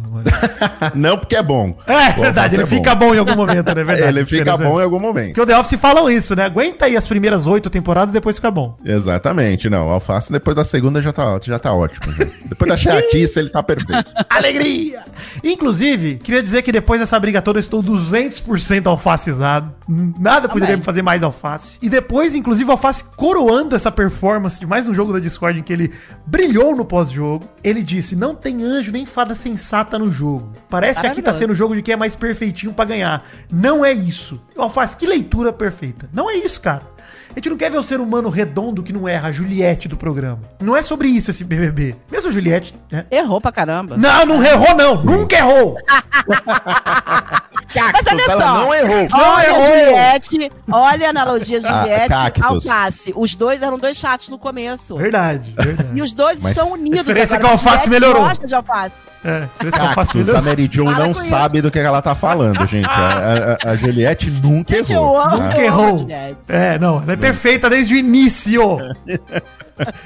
Não 0.94 1.16
porque 1.16 1.36
é 1.36 1.42
bom. 1.42 1.74
É, 1.86 1.92
O 1.92 1.94
alface 1.96 2.20
verdade, 2.20 2.54
ele 2.56 2.62
é 2.64 2.66
fica 2.66 2.94
bom 2.94 3.14
em 3.14 3.18
algum 3.18 3.34
momento, 3.34 3.74
né? 3.74 3.80
É 3.80 3.84
verdade. 3.84 4.02
Ele 4.18 4.26
fica 4.26 4.56
bom 4.58 4.78
em 4.78 4.84
algum 4.84 4.98
momento. 5.00 5.28
Porque 5.28 5.40
o 5.40 5.46
The 5.46 5.58
Office 5.58 5.80
falam 5.80 6.10
isso, 6.10 6.36
né? 6.36 6.44
Aguenta 6.44 6.84
aí 6.84 6.96
as 6.98 7.06
primeiras 7.06 7.46
oito 7.46 7.70
temporadas 7.70 8.10
e 8.10 8.12
depois 8.12 8.36
fica 8.36 8.50
bom. 8.50 8.76
Exatamente, 8.84 9.70
não. 9.70 9.88
O 9.88 9.90
alface 9.92 10.30
depois 10.30 10.54
da 10.54 10.64
segunda 10.64 11.00
já 11.00 11.12
tá, 11.12 11.40
já 11.42 11.58
tá 11.58 11.72
ótimo. 11.72 12.12
já. 12.12 12.26
Depois 12.44 12.68
da 12.68 12.76
chatice 12.76 13.38
ele 13.38 13.48
tá 13.48 13.62
perfeito. 13.62 14.04
Alegria! 14.28 15.02
Inclusive, 15.42 16.16
queria 16.16 16.42
dizer 16.42 16.62
que 16.62 16.70
depois 16.70 17.00
dessa 17.00 17.18
briga 17.18 17.40
toda 17.40 17.58
eu 17.58 17.60
estou 17.60 17.82
200% 17.82 18.86
alfacizado. 18.86 19.72
Nada 19.88 20.48
poderia 20.48 20.66
Também. 20.68 20.76
me 20.78 20.84
fazer 20.84 21.02
mais 21.02 21.22
alface. 21.22 21.78
E 21.80 21.88
depois, 21.88 22.17
inclusive, 22.34 22.68
o 22.68 22.72
alface 22.72 23.04
coroando 23.16 23.74
essa 23.74 23.90
performance 23.90 24.58
de 24.58 24.66
mais 24.66 24.88
um 24.88 24.94
jogo 24.94 25.12
da 25.12 25.18
Discord 25.18 25.58
em 25.58 25.62
que 25.62 25.72
ele 25.72 25.92
brilhou 26.26 26.74
no 26.74 26.84
pós-jogo. 26.84 27.48
Ele 27.62 27.82
disse: 27.82 28.16
Não 28.16 28.34
tem 28.34 28.62
anjo 28.62 28.92
nem 28.92 29.06
fada 29.06 29.34
sensata 29.34 29.98
no 29.98 30.10
jogo. 30.10 30.52
Parece 30.68 31.00
que 31.00 31.06
aqui 31.06 31.22
tá 31.22 31.32
sendo 31.32 31.50
o 31.50 31.54
jogo 31.54 31.74
de 31.74 31.82
quem 31.82 31.94
é 31.94 31.96
mais 31.96 32.16
perfeitinho 32.16 32.72
pra 32.72 32.84
ganhar. 32.84 33.24
Não 33.50 33.84
é 33.84 33.92
isso. 33.92 34.40
Alface, 34.56 34.96
que 34.96 35.06
leitura 35.06 35.52
perfeita. 35.52 36.08
Não 36.12 36.30
é 36.30 36.36
isso, 36.36 36.60
cara. 36.60 36.82
A 37.30 37.38
gente 37.38 37.50
não 37.50 37.56
quer 37.56 37.70
ver 37.70 37.78
o 37.78 37.82
ser 37.82 38.00
humano 38.00 38.28
redondo 38.28 38.82
que 38.82 38.92
não 38.92 39.06
erra, 39.08 39.28
a 39.28 39.32
Juliette 39.32 39.86
do 39.88 39.96
programa. 39.96 40.40
Não 40.60 40.76
é 40.76 40.82
sobre 40.82 41.08
isso 41.08 41.30
esse 41.30 41.44
BBB. 41.44 41.94
Mesmo 42.10 42.30
a 42.30 42.32
Juliette, 42.32 42.76
né? 42.90 43.04
Errou 43.10 43.40
pra 43.40 43.52
caramba. 43.52 43.96
Não, 43.96 44.26
não 44.26 44.42
errou, 44.44 44.74
não. 44.74 45.02
Nunca 45.04 45.36
errou. 45.36 45.76
Mas 47.92 48.06
olha 48.10 48.22
ela 48.22 48.40
só. 48.42 48.54
não 48.54 48.74
errou. 48.74 49.08
Olha 49.12 49.46
errou. 49.46 49.62
a 49.62 49.66
Juliette, 49.66 50.50
olha 50.72 51.06
a 51.06 51.10
analogia 51.10 51.60
Juliette 51.60 52.08
cactus. 52.08 52.44
Alface. 52.68 53.12
Os 53.14 53.34
dois 53.34 53.62
eram 53.62 53.78
dois 53.78 53.96
chatos 53.96 54.28
no 54.30 54.38
começo. 54.38 54.96
Verdade, 54.96 55.54
verdade. 55.56 55.90
E 55.94 56.02
os 56.02 56.12
dois 56.12 56.38
Mas 56.42 56.52
estão 56.52 56.72
unidos. 56.72 57.00
a 57.00 57.02
diferença 57.02 57.34
é 57.34 57.38
agora. 57.38 57.56
que 57.58 57.64
o 57.64 57.68
Alface 57.68 57.90
melhorou. 57.90 58.22
gosta 58.24 58.46
de 58.46 58.54
alface. 58.54 58.92
É, 59.24 59.48
isso 59.66 59.76
faço 59.94 60.12
Cactus, 60.18 60.28
a. 60.34 60.40
Mary 60.42 60.68
Jo 60.72 60.84
não 60.84 61.12
sabe 61.12 61.60
do 61.60 61.72
que 61.72 61.78
ela 61.80 62.00
tá 62.00 62.14
falando, 62.14 62.64
gente. 62.68 62.88
A, 62.88 63.58
a- 63.66 63.70
a 63.72 63.76
Juliette 63.76 64.30
nunca 64.30 64.74
Gente, 64.76 64.92
errou. 64.92 65.16
eu 65.16 65.20
amo. 65.22 65.36
tá? 65.38 65.42
Nunca 65.44 65.58
Eu 65.58 65.64
errou. 65.64 65.98
Juliette. 65.98 66.36
É, 66.48 66.78
não, 66.78 67.02
ela 67.02 67.12
é 67.12 67.16
perfeita 67.18 67.68
desde 67.68 67.94
o 67.94 67.98
início. 67.98 68.78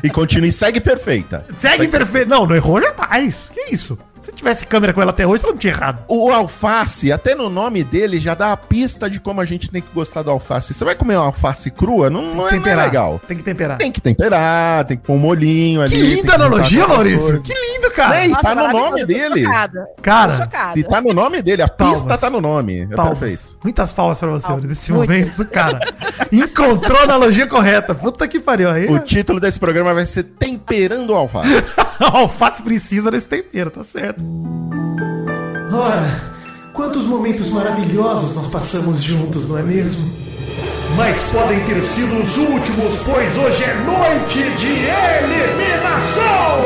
E 0.05 0.11
continua 0.11 0.47
e 0.47 0.53
segue 0.53 0.83
perfeita. 0.83 1.47
Segue 1.57 1.89
perfeito. 1.89 2.29
Não, 2.29 2.47
não 2.47 2.55
errou 2.55 2.79
jamais. 2.79 3.51
Que 3.55 3.73
isso? 3.73 3.99
Se 4.23 4.31
tivesse 4.33 4.65
câmera 4.65 4.93
com 4.93 5.03
ela 5.03 5.11
até 5.11 5.27
hoje, 5.27 5.43
ela 5.43 5.53
não 5.53 5.59
tinha 5.59 5.73
errado. 5.73 6.05
O 6.07 6.31
alface, 6.31 7.11
até 7.11 7.35
no 7.35 7.51
nome 7.51 7.83
dele, 7.83 8.21
já 8.21 8.35
dá 8.35 8.53
a 8.53 8.57
pista 8.57 9.11
de 9.11 9.19
como 9.19 9.41
a 9.41 9.45
gente 9.45 9.69
tem 9.69 9.83
que 9.83 9.89
gostar 9.93 10.23
do 10.23 10.31
alface. 10.31 10.73
Você 10.73 10.85
vai 10.85 10.95
comer 10.95 11.17
uma 11.17 11.27
alface 11.27 11.73
crua, 11.73 12.09
não, 12.09 12.33
não, 12.33 12.49
é, 12.49 12.57
não 12.57 12.67
é 12.69 12.77
legal. 12.77 13.21
Tem 13.27 13.37
que 13.37 13.43
temperar. 13.43 13.79
Tem 13.79 13.91
que 13.91 14.01
temperar, 14.01 14.85
tem 14.85 14.97
que 14.97 15.03
pôr 15.03 15.15
um 15.15 15.19
molhinho 15.19 15.83
ali. 15.83 15.91
Que 15.91 16.03
linda 16.03 16.35
analogia, 16.37 16.87
Maurício. 16.87 17.43
Que 17.43 17.53
lindo, 17.53 17.91
cara. 17.91 18.25
Ei, 18.25 18.31
tá 18.31 18.55
no 18.55 18.69
nome 18.69 19.01
eu 19.01 19.07
tô 19.09 19.13
dele. 19.13 19.43
chocada. 19.45 19.87
Cara, 20.01 20.31
Tô 20.31 20.37
chocada. 20.45 20.79
E 20.79 20.85
tá 20.85 21.01
no 21.01 21.13
nome 21.13 21.43
dele, 21.43 21.63
a 21.63 21.69
Palmas. 21.69 21.99
pista 21.99 22.17
tá 22.17 22.31
no 22.31 22.41
nome. 22.41 22.83
É 22.83 22.87
Palmas. 22.95 23.19
perfeito. 23.19 23.59
Muitas 23.65 23.91
palmas 23.93 24.21
pra 24.21 24.29
você 24.29 24.47
Palmas. 24.47 24.65
nesse 24.69 24.93
Muitas. 24.93 25.17
momento, 25.17 25.51
cara. 25.51 25.81
Encontrou 26.31 26.99
a 26.99 27.03
analogia 27.03 27.47
correta. 27.49 27.93
Puta 27.93 28.29
que 28.29 28.39
pariu. 28.39 28.71
Aí, 28.71 28.87
O 28.89 29.01
título 29.01 29.41
desse 29.41 29.59
programa 29.59 29.93
vai 29.93 30.07
ser 30.07 30.23
Temperando 30.23 31.11
o 31.11 31.15
Alface. 31.17 31.49
a 31.99 32.19
alface 32.19 32.63
precisa 32.63 33.11
desse 33.11 33.27
tempero, 33.27 33.71
tá 33.71 33.83
certo. 33.83 34.12
Ora, 35.73 36.33
quantos 36.73 37.05
momentos 37.05 37.49
maravilhosos 37.49 38.35
nós 38.35 38.47
passamos 38.47 39.03
juntos, 39.03 39.49
não 39.49 39.59
é 39.59 39.63
mesmo? 39.63 40.11
Mas 40.97 41.23
podem 41.25 41.65
ter 41.65 41.83
sido 41.83 42.21
os 42.21 42.37
últimos, 42.37 42.99
pois 43.05 43.37
hoje 43.37 43.65
é 43.65 43.75
noite 43.85 44.39
de 44.57 44.67
eliminação! 45.27 46.63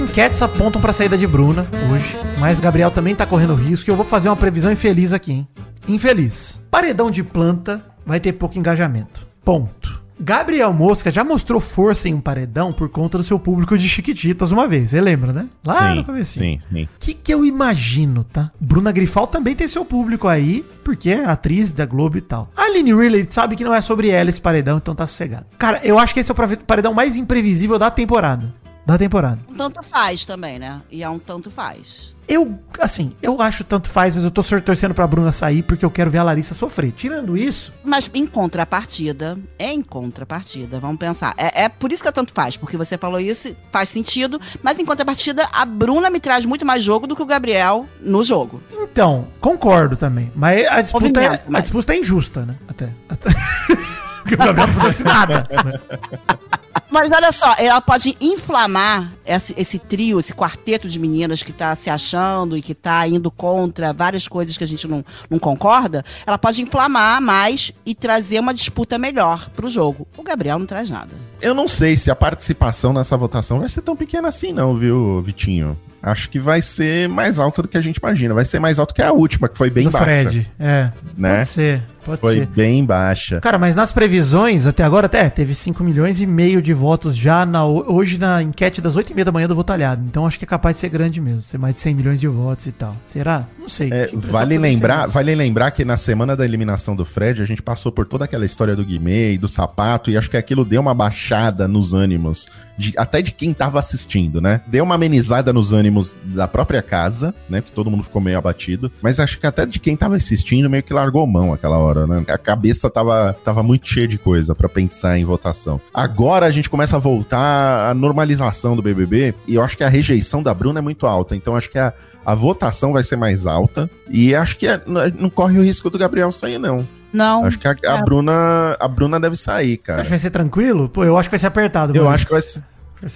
Enquetes 0.00 0.40
apontam 0.40 0.80
pra 0.80 0.92
saída 0.92 1.18
de 1.18 1.26
Bruna 1.26 1.66
hoje, 1.92 2.16
mas 2.38 2.60
Gabriel 2.60 2.90
também 2.90 3.14
tá 3.14 3.26
correndo 3.26 3.54
risco 3.54 3.90
e 3.90 3.92
eu 3.92 3.96
vou 3.96 4.04
fazer 4.04 4.28
uma 4.28 4.36
previsão 4.36 4.70
infeliz 4.70 5.12
aqui, 5.12 5.32
hein? 5.32 5.48
Infeliz. 5.88 6.60
Paredão 6.70 7.10
de 7.10 7.22
planta 7.22 7.84
vai 8.04 8.18
ter 8.18 8.32
pouco 8.32 8.58
engajamento. 8.58 9.26
Ponto. 9.44 10.05
Gabriel 10.18 10.72
Mosca 10.72 11.10
já 11.10 11.22
mostrou 11.22 11.60
força 11.60 12.08
em 12.08 12.14
um 12.14 12.20
paredão 12.20 12.72
por 12.72 12.88
conta 12.88 13.18
do 13.18 13.24
seu 13.24 13.38
público 13.38 13.76
de 13.76 13.88
Chiquititas 13.88 14.50
uma 14.50 14.66
vez. 14.66 14.90
Você 14.90 15.00
lembra, 15.00 15.32
né? 15.32 15.48
Lá 15.64 15.94
no 15.94 16.04
comecinho. 16.04 16.60
sim, 16.60 16.68
sim. 16.72 16.84
O 16.84 16.88
que, 16.98 17.14
que 17.14 17.32
eu 17.32 17.44
imagino, 17.44 18.24
tá? 18.24 18.50
Bruna 18.58 18.92
Grifal 18.92 19.26
também 19.26 19.54
tem 19.54 19.68
seu 19.68 19.84
público 19.84 20.26
aí, 20.26 20.64
porque 20.84 21.10
é 21.10 21.24
atriz 21.24 21.70
da 21.70 21.84
Globo 21.84 22.16
e 22.16 22.20
tal. 22.20 22.50
A 22.56 22.62
Aline 22.62 22.94
Ridley 22.94 23.26
sabe 23.28 23.56
que 23.56 23.64
não 23.64 23.74
é 23.74 23.80
sobre 23.80 24.08
ela 24.08 24.30
esse 24.30 24.40
paredão, 24.40 24.78
então 24.78 24.94
tá 24.94 25.06
sossegado. 25.06 25.46
Cara, 25.58 25.80
eu 25.84 25.98
acho 25.98 26.14
que 26.14 26.20
esse 26.20 26.30
é 26.30 26.34
o 26.34 26.58
paredão 26.64 26.94
mais 26.94 27.16
imprevisível 27.16 27.78
da 27.78 27.90
temporada. 27.90 28.54
Da 28.86 28.96
temporada. 28.96 29.40
Um 29.50 29.54
tanto 29.56 29.82
faz 29.82 30.24
também, 30.24 30.60
né? 30.60 30.80
E 30.88 31.02
é 31.02 31.10
um 31.10 31.18
tanto 31.18 31.50
faz. 31.50 32.14
Eu, 32.28 32.56
assim, 32.80 33.12
eu 33.20 33.40
acho 33.42 33.64
tanto 33.64 33.88
faz, 33.88 34.14
mas 34.14 34.22
eu 34.22 34.30
tô 34.30 34.42
torcendo 34.44 34.94
pra 34.94 35.06
Bruna 35.08 35.32
sair 35.32 35.62
porque 35.64 35.84
eu 35.84 35.90
quero 35.90 36.08
ver 36.10 36.18
a 36.18 36.22
Larissa 36.22 36.54
sofrer. 36.54 36.92
Tirando 36.92 37.36
isso, 37.36 37.72
Mas 37.84 38.08
em 38.14 38.26
contrapartida, 38.26 39.36
em 39.58 39.82
contrapartida, 39.82 40.78
vamos 40.78 40.98
pensar. 40.98 41.34
É, 41.36 41.64
é 41.64 41.68
por 41.68 41.90
isso 41.90 42.00
que 42.02 42.08
eu 42.08 42.12
tanto 42.12 42.32
faz, 42.32 42.56
porque 42.56 42.76
você 42.76 42.96
falou 42.96 43.18
isso, 43.20 43.54
faz 43.72 43.88
sentido. 43.88 44.40
Mas 44.62 44.78
em 44.78 44.84
contrapartida, 44.84 45.48
a 45.52 45.64
Bruna 45.64 46.08
me 46.08 46.20
traz 46.20 46.44
muito 46.46 46.64
mais 46.64 46.82
jogo 46.84 47.08
do 47.08 47.16
que 47.16 47.22
o 47.22 47.26
Gabriel 47.26 47.86
no 48.00 48.22
jogo. 48.22 48.60
então, 48.72 49.26
concordo 49.40 49.96
também. 49.96 50.30
Mas 50.36 50.64
a 50.68 50.80
disputa, 50.80 51.06
é, 51.06 51.10
Movimento, 51.10 51.48
a 51.48 51.50
mas- 51.50 51.62
disputa 51.62 51.92
é 51.92 51.98
injusta, 51.98 52.46
né? 52.46 52.54
Até. 52.68 52.88
até. 53.08 53.30
porque 54.22 54.34
o 54.34 54.38
Gabriel 54.38 54.66
não 54.68 54.74
fizesse 54.74 55.02
nada. 55.04 55.44
né? 55.64 55.80
Mas 56.96 57.12
olha 57.12 57.30
só, 57.30 57.54
ela 57.58 57.78
pode 57.78 58.16
inflamar 58.18 59.12
esse, 59.26 59.54
esse 59.58 59.78
trio, 59.78 60.18
esse 60.18 60.32
quarteto 60.32 60.88
de 60.88 60.98
meninas 60.98 61.42
que 61.42 61.52
tá 61.52 61.76
se 61.76 61.90
achando 61.90 62.56
e 62.56 62.62
que 62.62 62.74
tá 62.74 63.06
indo 63.06 63.30
contra 63.30 63.92
várias 63.92 64.26
coisas 64.26 64.56
que 64.56 64.64
a 64.64 64.66
gente 64.66 64.88
não, 64.88 65.04
não 65.28 65.38
concorda. 65.38 66.02
Ela 66.26 66.38
pode 66.38 66.62
inflamar 66.62 67.20
mais 67.20 67.70
e 67.84 67.94
trazer 67.94 68.40
uma 68.40 68.54
disputa 68.54 68.96
melhor 68.96 69.50
pro 69.50 69.68
jogo. 69.68 70.08
O 70.16 70.22
Gabriel 70.22 70.58
não 70.58 70.64
traz 70.64 70.88
nada. 70.88 71.10
Eu 71.42 71.52
não 71.52 71.68
sei 71.68 71.98
se 71.98 72.10
a 72.10 72.16
participação 72.16 72.94
nessa 72.94 73.14
votação 73.14 73.60
vai 73.60 73.68
ser 73.68 73.82
tão 73.82 73.94
pequena 73.94 74.28
assim, 74.28 74.50
não, 74.50 74.74
viu, 74.74 75.20
Vitinho? 75.20 75.78
acho 76.02 76.30
que 76.30 76.38
vai 76.38 76.62
ser 76.62 77.08
mais 77.08 77.38
alta 77.38 77.62
do 77.62 77.68
que 77.68 77.76
a 77.76 77.80
gente 77.80 77.96
imagina. 77.96 78.32
Vai 78.32 78.44
ser 78.44 78.60
mais 78.60 78.78
alta 78.78 78.94
que 78.94 79.02
a 79.02 79.12
última, 79.12 79.48
que 79.48 79.58
foi 79.58 79.68
bem 79.68 79.84
do 79.84 79.90
baixa. 79.90 80.04
Fred. 80.04 80.50
É. 80.58 80.90
Né? 81.16 81.38
Pode 81.38 81.48
ser. 81.48 81.82
Pode 82.06 82.20
Foi 82.20 82.34
ser. 82.36 82.46
bem 82.46 82.86
baixa. 82.86 83.40
Cara, 83.40 83.58
mas 83.58 83.74
nas 83.74 83.90
previsões, 83.90 84.64
até 84.64 84.84
agora, 84.84 85.06
até 85.06 85.28
teve 85.28 85.56
5 85.56 85.82
milhões 85.82 86.20
e 86.20 86.26
meio 86.26 86.62
de 86.62 86.72
votos 86.72 86.85
já 87.12 87.46
na, 87.46 87.64
hoje 87.64 88.18
na 88.18 88.42
enquete 88.42 88.80
das 88.80 88.96
8 88.96 89.10
e 89.10 89.14
meia 89.14 89.24
da 89.24 89.32
manhã 89.32 89.48
do 89.48 89.54
Votalhado. 89.54 90.02
Então 90.06 90.26
acho 90.26 90.38
que 90.38 90.44
é 90.44 90.48
capaz 90.48 90.76
de 90.76 90.80
ser 90.80 90.88
grande 90.88 91.20
mesmo, 91.20 91.40
ser 91.40 91.58
mais 91.58 91.74
de 91.74 91.80
100 91.80 91.94
milhões 91.94 92.20
de 92.20 92.28
votos 92.28 92.66
e 92.66 92.72
tal. 92.72 92.96
Será? 93.06 93.46
Não 93.58 93.68
sei. 93.68 93.90
É, 93.92 94.10
vale 94.14 94.58
lembrar, 94.58 95.06
vale 95.06 95.34
lembrar 95.34 95.70
que 95.70 95.84
na 95.84 95.96
semana 95.96 96.36
da 96.36 96.44
eliminação 96.44 96.94
do 96.94 97.04
Fred, 97.04 97.42
a 97.42 97.46
gente 97.46 97.62
passou 97.62 97.90
por 97.90 98.06
toda 98.06 98.24
aquela 98.24 98.44
história 98.44 98.76
do 98.76 98.84
Guimê 98.84 99.32
e 99.32 99.38
do 99.38 99.48
sapato, 99.48 100.10
e 100.10 100.16
acho 100.16 100.30
que 100.30 100.36
aquilo 100.36 100.64
deu 100.64 100.80
uma 100.80 100.94
baixada 100.94 101.66
nos 101.66 101.92
ânimos, 101.92 102.48
de- 102.78 102.94
até 102.96 103.22
de 103.22 103.32
quem 103.32 103.52
tava 103.54 103.78
assistindo, 103.78 104.40
né? 104.40 104.60
Deu 104.66 104.84
uma 104.84 104.94
amenizada 104.94 105.52
nos 105.52 105.72
ânimos 105.72 106.14
da 106.24 106.46
própria 106.48 106.82
casa, 106.82 107.34
né? 107.48 107.60
Que 107.60 107.72
todo 107.72 107.90
mundo 107.90 108.02
ficou 108.02 108.20
meio 108.20 108.38
abatido. 108.38 108.90
Mas 109.02 109.18
acho 109.20 109.38
que 109.38 109.46
até 109.46 109.64
de 109.66 109.78
quem 109.78 109.96
tava 109.96 110.16
assistindo 110.16 110.68
meio 110.70 110.82
que 110.82 110.92
largou 110.92 111.26
mão 111.26 111.52
aquela 111.52 111.78
hora, 111.78 112.06
né? 112.06 112.24
A 112.28 112.38
cabeça 112.38 112.88
tava, 112.90 113.36
tava 113.44 113.62
muito 113.62 113.86
cheia 113.88 114.08
de 114.08 114.18
coisa 114.18 114.54
pra 114.54 114.68
pensar 114.68 115.18
em 115.18 115.24
votação. 115.24 115.80
Agora 115.92 116.46
a 116.46 116.50
gente 116.50 116.68
começa 116.70 116.96
a 116.96 117.00
voltar 117.00 117.90
à 117.90 117.94
normalização 117.94 118.76
do 118.76 118.82
BBB, 118.82 119.34
e 119.46 119.54
eu 119.54 119.62
acho 119.62 119.76
que 119.76 119.84
a 119.84 119.88
rejeição 119.88 120.42
da 120.42 120.52
Bruna 120.54 120.78
é 120.78 120.82
muito 120.82 121.06
alta, 121.06 121.34
então 121.36 121.56
acho 121.56 121.70
que 121.70 121.78
a 121.78 121.92
a 122.24 122.34
votação 122.34 122.92
vai 122.92 123.04
ser 123.04 123.14
mais 123.14 123.46
alta 123.46 123.88
e 124.10 124.34
acho 124.34 124.56
que 124.56 124.66
é- 124.66 124.82
não 125.16 125.30
corre 125.30 125.60
o 125.60 125.62
risco 125.62 125.88
do 125.88 125.96
Gabriel 125.96 126.32
sair, 126.32 126.58
não. 126.58 126.84
Não. 127.16 127.44
Acho 127.44 127.58
que 127.58 127.66
a, 127.66 127.74
a 127.86 127.96
é. 127.98 128.02
Bruna 128.02 128.76
a 128.78 128.88
Bruna 128.88 129.18
deve 129.18 129.36
sair, 129.36 129.72
Você 129.72 129.76
cara. 129.78 130.00
acha 130.00 130.04
que 130.04 130.10
vai 130.10 130.18
ser 130.18 130.30
tranquilo? 130.30 130.88
Pô, 130.88 131.04
eu 131.04 131.16
acho 131.18 131.28
que 131.28 131.32
vai 131.32 131.38
ser 131.40 131.46
apertado. 131.46 131.96
Eu 131.96 132.08
acho 132.08 132.26
que 132.26 132.32
vai 132.32 132.42
ser. 132.42 132.62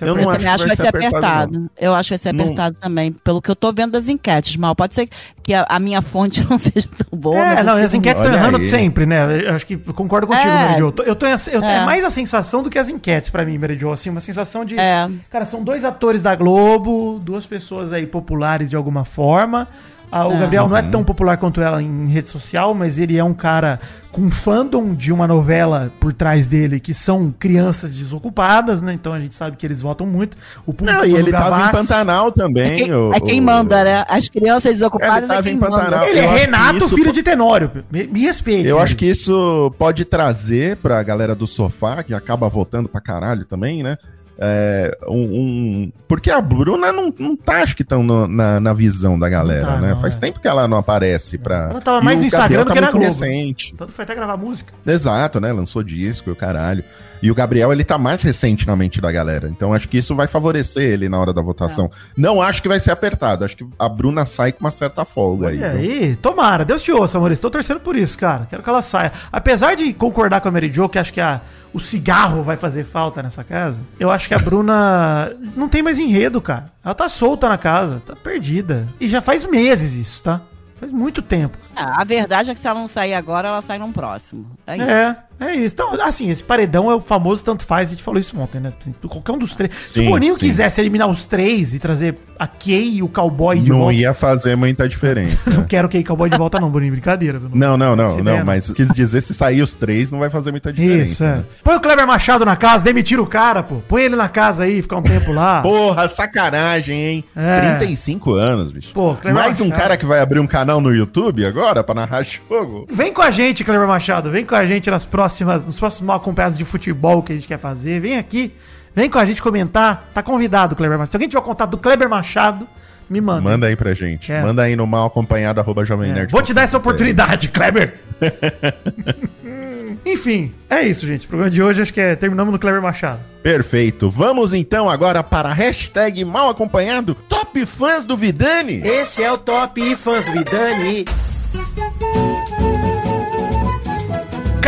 Eu 0.02 0.14
não 0.14 0.22
Eu 0.22 0.30
apertado. 0.30 0.36
também 0.38 0.48
acho 0.52 0.62
que 0.62 0.68
vai 0.68 0.76
ser 0.76 0.88
apertado. 0.88 1.58
não. 1.58 1.70
Eu 1.80 1.94
acho 1.94 2.08
que 2.08 2.12
vai 2.14 2.18
ser 2.18 2.34
Não- 2.34 2.44
apertado 2.44 2.76
também. 2.78 3.12
Pelo 3.24 3.40
que 3.40 3.50
eu 3.50 3.56
tô 3.56 3.72
vendo 3.72 3.92
das 3.92 4.08
enquetes, 4.08 4.54
mal. 4.56 4.76
Pode 4.76 4.94
ser 4.94 5.08
que 5.42 5.54
a, 5.54 5.64
a 5.68 5.78
minha 5.80 6.02
fonte 6.02 6.44
não 6.48 6.58
seja 6.58 6.86
tão 7.08 7.18
boa, 7.18 7.38
É, 7.38 7.54
mas 7.56 7.66
não, 7.66 7.74
assim, 7.74 7.84
as 7.84 7.94
enquetes 7.94 8.20
estão 8.22 8.34
errando 8.36 8.58
aí. 8.58 8.66
sempre, 8.68 9.06
né? 9.06 9.48
Eu 9.48 9.54
acho 9.54 9.66
que 9.66 9.80
eu 9.84 9.94
concordo 9.94 10.26
contigo, 10.26 10.46
É. 10.48 10.54
Mary 10.68 10.78
Jo. 10.78 10.84
Eu 10.88 10.92
tô, 10.92 11.02
eu 11.02 11.16
tô 11.16 11.26
eu- 11.26 11.64
é. 11.64 11.76
É. 11.76 11.84
mais 11.86 12.04
a 12.04 12.10
sensação 12.10 12.62
do 12.62 12.68
que 12.68 12.78
as 12.78 12.90
enquetes 12.90 13.30
pra 13.30 13.44
mim, 13.44 13.56
Mary 13.56 13.76
Jo. 13.80 13.90
Assim, 13.90 14.10
uma 14.10 14.20
sensação 14.20 14.66
de. 14.66 14.78
É. 14.78 15.08
Cara, 15.30 15.46
são 15.46 15.64
dois 15.64 15.82
atores 15.84 16.20
da 16.20 16.34
Globo, 16.36 17.18
duas 17.18 17.46
pessoas 17.46 17.90
aí 17.90 18.06
populares 18.06 18.68
de 18.68 18.76
alguma 18.76 19.04
forma. 19.04 19.66
Ah, 20.12 20.26
o 20.26 20.32
É. 20.32 20.38
Gabriel 20.40 20.68
não 20.68 20.76
é 20.76 20.82
Uhum. 20.82 20.90
tão 20.90 21.04
popular 21.04 21.36
quanto 21.36 21.60
ela 21.60 21.82
em 21.82 22.08
rede 22.08 22.28
social, 22.30 22.74
mas 22.74 22.98
ele 22.98 23.16
é 23.16 23.22
um 23.22 23.32
cara 23.34 23.78
com 24.10 24.28
fandom 24.28 24.92
de 24.92 25.12
uma 25.12 25.24
novela 25.28 25.92
por 26.00 26.12
trás 26.12 26.48
dele, 26.48 26.80
que 26.80 26.92
são 26.92 27.32
crianças 27.38 27.96
desocupadas, 27.96 28.82
né? 28.82 28.92
Então 28.92 29.12
a 29.12 29.20
gente 29.20 29.36
sabe 29.36 29.56
que 29.56 29.64
eles 29.64 29.80
votam 29.80 30.04
muito. 30.04 30.36
O 30.66 30.72
público 30.74 30.98
Não, 30.98 31.06
e 31.06 31.14
ele 31.14 31.30
tava 31.30 31.46
em 31.46 31.60
Gavassi- 31.60 31.72
Pantanal 31.88 32.28
É 32.28 32.32
também. 32.32 32.76
quem, 32.76 32.92
o- 32.92 33.12
é 33.14 33.20
quem 33.20 33.40
o- 33.40 33.42
manda, 33.44 33.84
né? 33.84 34.04
As 34.08 34.28
crianças 34.28 34.72
desocupadas 34.72 35.30
Ele 35.30 35.38
é 35.38 35.42
quem 35.42 35.54
em 35.54 35.58
manda. 35.58 35.76
Pantanal. 35.76 36.04
Ele 36.08 36.18
Eu 36.18 36.24
é 36.24 36.26
que 36.34 36.40
Renato, 36.40 36.76
isso 36.78 36.88
filho 36.88 37.12
de 37.12 37.22
Tenório. 37.22 37.70
Me, 37.90 38.06
me 38.08 38.20
respeite. 38.22 38.68
Eu 38.68 38.80
acho 38.80 38.92
Jo. 38.94 38.98
que 38.98 39.06
isso 39.06 39.72
pode 39.78 40.04
trazer 40.04 40.76
pra 40.78 41.00
galera 41.04 41.36
do 41.36 41.46
sofá, 41.46 42.02
que 42.02 42.12
acaba 42.12 42.48
votando 42.48 42.88
pra 42.88 43.00
caralho 43.00 43.44
também, 43.44 43.84
né? 43.84 43.96
É, 44.42 44.96
um, 45.06 45.20
um- 45.22 45.92
Porque 46.08 46.30
a 46.30 46.40
Bruna 46.40 46.90
não, 46.90 47.12
não 47.18 47.36
tá, 47.36 47.62
acho 47.62 47.76
que 47.76 47.84
tão 47.84 48.02
no- 48.02 48.26
na, 48.26 48.58
na 48.58 48.72
visão 48.72 49.18
da 49.18 49.28
galera, 49.28 49.66
tá, 49.66 49.80
né? 49.80 49.90
não, 49.90 50.00
Faz 50.00 50.16
é. 50.16 50.20
tempo 50.20 50.40
que 50.40 50.48
ela 50.48 50.66
não 50.66 50.78
aparece 50.78 51.36
pra. 51.36 51.68
Ela 51.70 51.80
tava 51.80 52.00
mais 52.00 52.18
no 52.20 52.24
Instagram 52.24 52.64
do 52.64 52.72
que 52.72 52.80
na 52.80 52.86
muito 52.86 52.92
Globo. 52.92 53.04
recente. 53.06 53.74
Tanto 53.76 53.92
foi 53.92 54.02
até 54.04 54.14
gravar 54.14 54.38
música. 54.38 54.72
Exato, 54.86 55.40
né? 55.40 55.52
Lançou 55.52 55.82
disco 55.82 56.30
e 56.30 56.32
o 56.32 56.36
caralho. 56.36 56.82
E 57.22 57.30
o 57.30 57.34
Gabriel, 57.34 57.72
ele 57.72 57.84
tá 57.84 57.98
mais 57.98 58.22
recente 58.22 58.66
na 58.66 58.74
mente 58.74 59.00
da 59.00 59.12
galera. 59.12 59.48
Então 59.48 59.74
acho 59.74 59.88
que 59.88 59.98
isso 59.98 60.14
vai 60.14 60.26
favorecer 60.26 60.82
ele 60.82 61.08
na 61.08 61.18
hora 61.18 61.32
da 61.32 61.42
votação. 61.42 61.90
Não 62.16 62.40
acho 62.40 62.62
que 62.62 62.68
vai 62.68 62.80
ser 62.80 62.90
apertado. 62.90 63.44
Acho 63.44 63.56
que 63.56 63.66
a 63.78 63.88
Bruna 63.88 64.24
sai 64.24 64.52
com 64.52 64.60
uma 64.60 64.70
certa 64.70 65.04
folga 65.04 65.48
aí. 65.48 65.58
Olha 65.58 65.72
viu? 65.72 65.80
aí, 65.80 66.16
tomara. 66.16 66.64
Deus 66.64 66.82
te 66.82 66.92
ouça, 66.92 67.18
Maurício. 67.18 67.42
Tô 67.42 67.50
torcendo 67.50 67.80
por 67.80 67.96
isso, 67.96 68.18
cara. 68.18 68.46
Quero 68.48 68.62
que 68.62 68.68
ela 68.68 68.82
saia. 68.82 69.12
Apesar 69.30 69.74
de 69.74 69.92
concordar 69.92 70.40
com 70.40 70.48
a 70.48 70.50
Mary 70.50 70.72
Jo, 70.72 70.88
que 70.88 70.98
acho 70.98 71.12
que 71.12 71.20
a, 71.20 71.40
o 71.72 71.80
cigarro 71.80 72.42
vai 72.42 72.56
fazer 72.56 72.84
falta 72.84 73.22
nessa 73.22 73.44
casa, 73.44 73.80
eu 73.98 74.10
acho 74.10 74.28
que 74.28 74.34
a 74.34 74.38
Bruna 74.38 75.32
não 75.56 75.68
tem 75.68 75.82
mais 75.82 75.98
enredo, 75.98 76.40
cara. 76.40 76.72
Ela 76.84 76.94
tá 76.94 77.08
solta 77.08 77.48
na 77.48 77.58
casa, 77.58 78.02
tá 78.06 78.16
perdida. 78.16 78.88
E 78.98 79.08
já 79.08 79.20
faz 79.20 79.44
meses 79.44 79.94
isso, 79.94 80.22
tá? 80.22 80.40
Faz 80.76 80.90
muito 80.90 81.20
tempo. 81.20 81.58
Ah, 81.76 82.00
a 82.00 82.04
verdade 82.04 82.50
é 82.50 82.54
que 82.54 82.60
se 82.60 82.66
ela 82.66 82.80
não 82.80 82.88
sair 82.88 83.12
agora, 83.12 83.48
ela 83.48 83.60
sai 83.60 83.78
num 83.78 83.92
próximo. 83.92 84.46
É 84.66 84.76
isso. 84.76 84.84
É, 84.84 85.22
é 85.40 85.54
isso. 85.54 85.74
Então, 85.74 85.94
assim, 86.02 86.30
esse 86.30 86.42
paredão 86.44 86.90
é 86.90 86.94
o 86.94 87.00
famoso 87.00 87.44
tanto 87.44 87.64
faz, 87.64 87.88
a 87.88 87.92
gente 87.92 88.02
falou 88.02 88.20
isso 88.20 88.38
ontem, 88.38 88.60
né? 88.60 88.72
Assim, 88.80 88.92
Qualquer 89.08 89.32
um 89.32 89.38
dos 89.38 89.54
três. 89.54 89.74
Se 89.74 90.00
Sim, 90.00 90.06
o 90.06 90.10
Boninho 90.10 90.34
sim. 90.34 90.40
quisesse 90.46 90.80
eliminar 90.80 91.08
os 91.08 91.24
três 91.24 91.74
e 91.74 91.78
trazer 91.78 92.16
a 92.38 92.46
Kay 92.46 92.96
e 92.96 93.02
o 93.02 93.08
cowboy 93.08 93.58
de 93.58 93.70
Não 93.70 93.78
volta. 93.80 93.94
ia 93.94 94.14
fazer 94.14 94.56
muita 94.56 94.88
diferença. 94.88 95.50
Não 95.54 95.64
quero 95.64 95.88
Kay 95.88 96.00
e 96.00 96.04
cowboy 96.04 96.28
de 96.30 96.36
volta, 96.36 96.60
não, 96.60 96.68
Boninho. 96.70 96.92
Brincadeira, 96.92 97.38
viu? 97.38 97.50
Não, 97.52 97.76
não, 97.76 97.94
não, 97.96 98.10
Se 98.10 98.22
não, 98.22 98.36
né? 98.38 98.42
mas 98.44 98.70
quis 98.70 98.88
dizer 98.88 99.20
se 99.20 99.34
sair 99.34 99.62
os 99.62 99.74
três 99.74 100.10
não 100.12 100.18
vai 100.18 100.28
fazer 100.30 100.50
muita 100.50 100.72
diferença. 100.72 101.12
Isso, 101.12 101.24
é. 101.24 101.36
né? 101.36 101.44
Põe 101.62 101.76
o 101.76 101.80
Kleber 101.80 102.06
Machado 102.06 102.44
na 102.44 102.56
casa, 102.56 102.82
demitiram 102.84 103.22
o 103.22 103.26
cara, 103.26 103.62
pô. 103.62 103.76
Põe 103.88 104.02
ele 104.02 104.16
na 104.16 104.28
casa 104.28 104.64
aí, 104.64 104.82
ficar 104.82 104.96
um 104.96 105.02
tempo 105.02 105.32
lá. 105.32 105.60
Porra, 105.62 106.08
sacanagem, 106.08 106.96
hein? 106.98 107.24
É. 107.36 107.76
35 107.76 108.34
anos, 108.34 108.72
bicho. 108.72 108.90
Pô, 108.92 109.14
Cleber 109.14 109.34
Mais 109.34 109.60
um 109.60 109.66
Machado. 109.68 109.80
cara 109.82 109.96
que 109.96 110.06
vai 110.06 110.20
abrir 110.20 110.38
um 110.40 110.46
canal 110.46 110.80
no 110.80 110.94
YouTube 110.94 111.44
agora 111.44 111.82
pra 111.84 111.94
narrar 111.94 112.22
jogo. 112.24 112.86
Vem 112.90 113.12
com 113.12 113.22
a 113.22 113.30
gente, 113.30 113.62
Kleber 113.64 113.86
Machado. 113.86 114.30
Vem 114.30 114.44
com 114.44 114.54
a 114.54 114.64
gente 114.66 114.90
nas 114.90 115.04
próximas, 115.04 115.29
nos 115.66 115.78
próximos 115.78 116.06
mal 116.06 116.16
acompanhados 116.16 116.56
de 116.58 116.64
futebol 116.64 117.22
que 117.22 117.32
a 117.32 117.34
gente 117.34 117.46
quer 117.48 117.58
fazer. 117.58 118.00
Vem 118.00 118.18
aqui, 118.18 118.52
vem 118.94 119.08
com 119.08 119.18
a 119.18 119.24
gente 119.24 119.42
comentar. 119.42 120.08
Tá 120.14 120.22
convidado, 120.22 120.74
Kleber 120.76 120.98
Machado. 120.98 121.10
Se 121.12 121.16
alguém 121.16 121.28
tiver 121.28 121.42
contato 121.42 121.70
do 121.70 121.78
Kleber 121.78 122.08
Machado, 122.08 122.66
me 123.08 123.20
manda. 123.20 123.40
Manda 123.40 123.66
aí 123.66 123.76
pra 123.76 123.92
gente. 123.92 124.30
É. 124.32 124.42
Manda 124.42 124.62
aí 124.62 124.76
no 124.76 124.86
mal 124.86 125.06
acompanhado 125.06 125.60
arroba 125.60 125.84
jovem 125.84 126.10
É, 126.10 126.14
nerd. 126.14 126.30
Vou 126.30 126.42
te 126.42 126.54
dar 126.54 126.62
essa 126.62 126.76
oportunidade, 126.76 127.48
Kleber. 127.48 127.94
Enfim, 130.06 130.54
é 130.68 130.82
isso, 130.82 131.06
gente. 131.06 131.26
O 131.26 131.28
programa 131.28 131.50
de 131.50 131.62
hoje 131.62 131.82
acho 131.82 131.92
que 131.92 132.00
é 132.00 132.14
terminamos 132.16 132.52
no 132.52 132.58
Kleber 132.58 132.80
Machado. 132.80 133.20
Perfeito. 133.42 134.10
Vamos 134.10 134.54
então 134.54 134.88
agora 134.88 135.22
para 135.22 135.48
a 135.50 135.52
hashtag 135.52 136.24
mal 136.24 136.48
acompanhado 136.48 137.14
Top 137.28 137.66
Fãs 137.66 138.06
do 138.06 138.16
Vidani. 138.16 138.80
Esse 138.84 139.22
é 139.22 139.30
o 139.32 139.36
Top 139.38 139.96
Fãs 139.96 140.24
do 140.24 140.32
Vidani. 140.32 141.04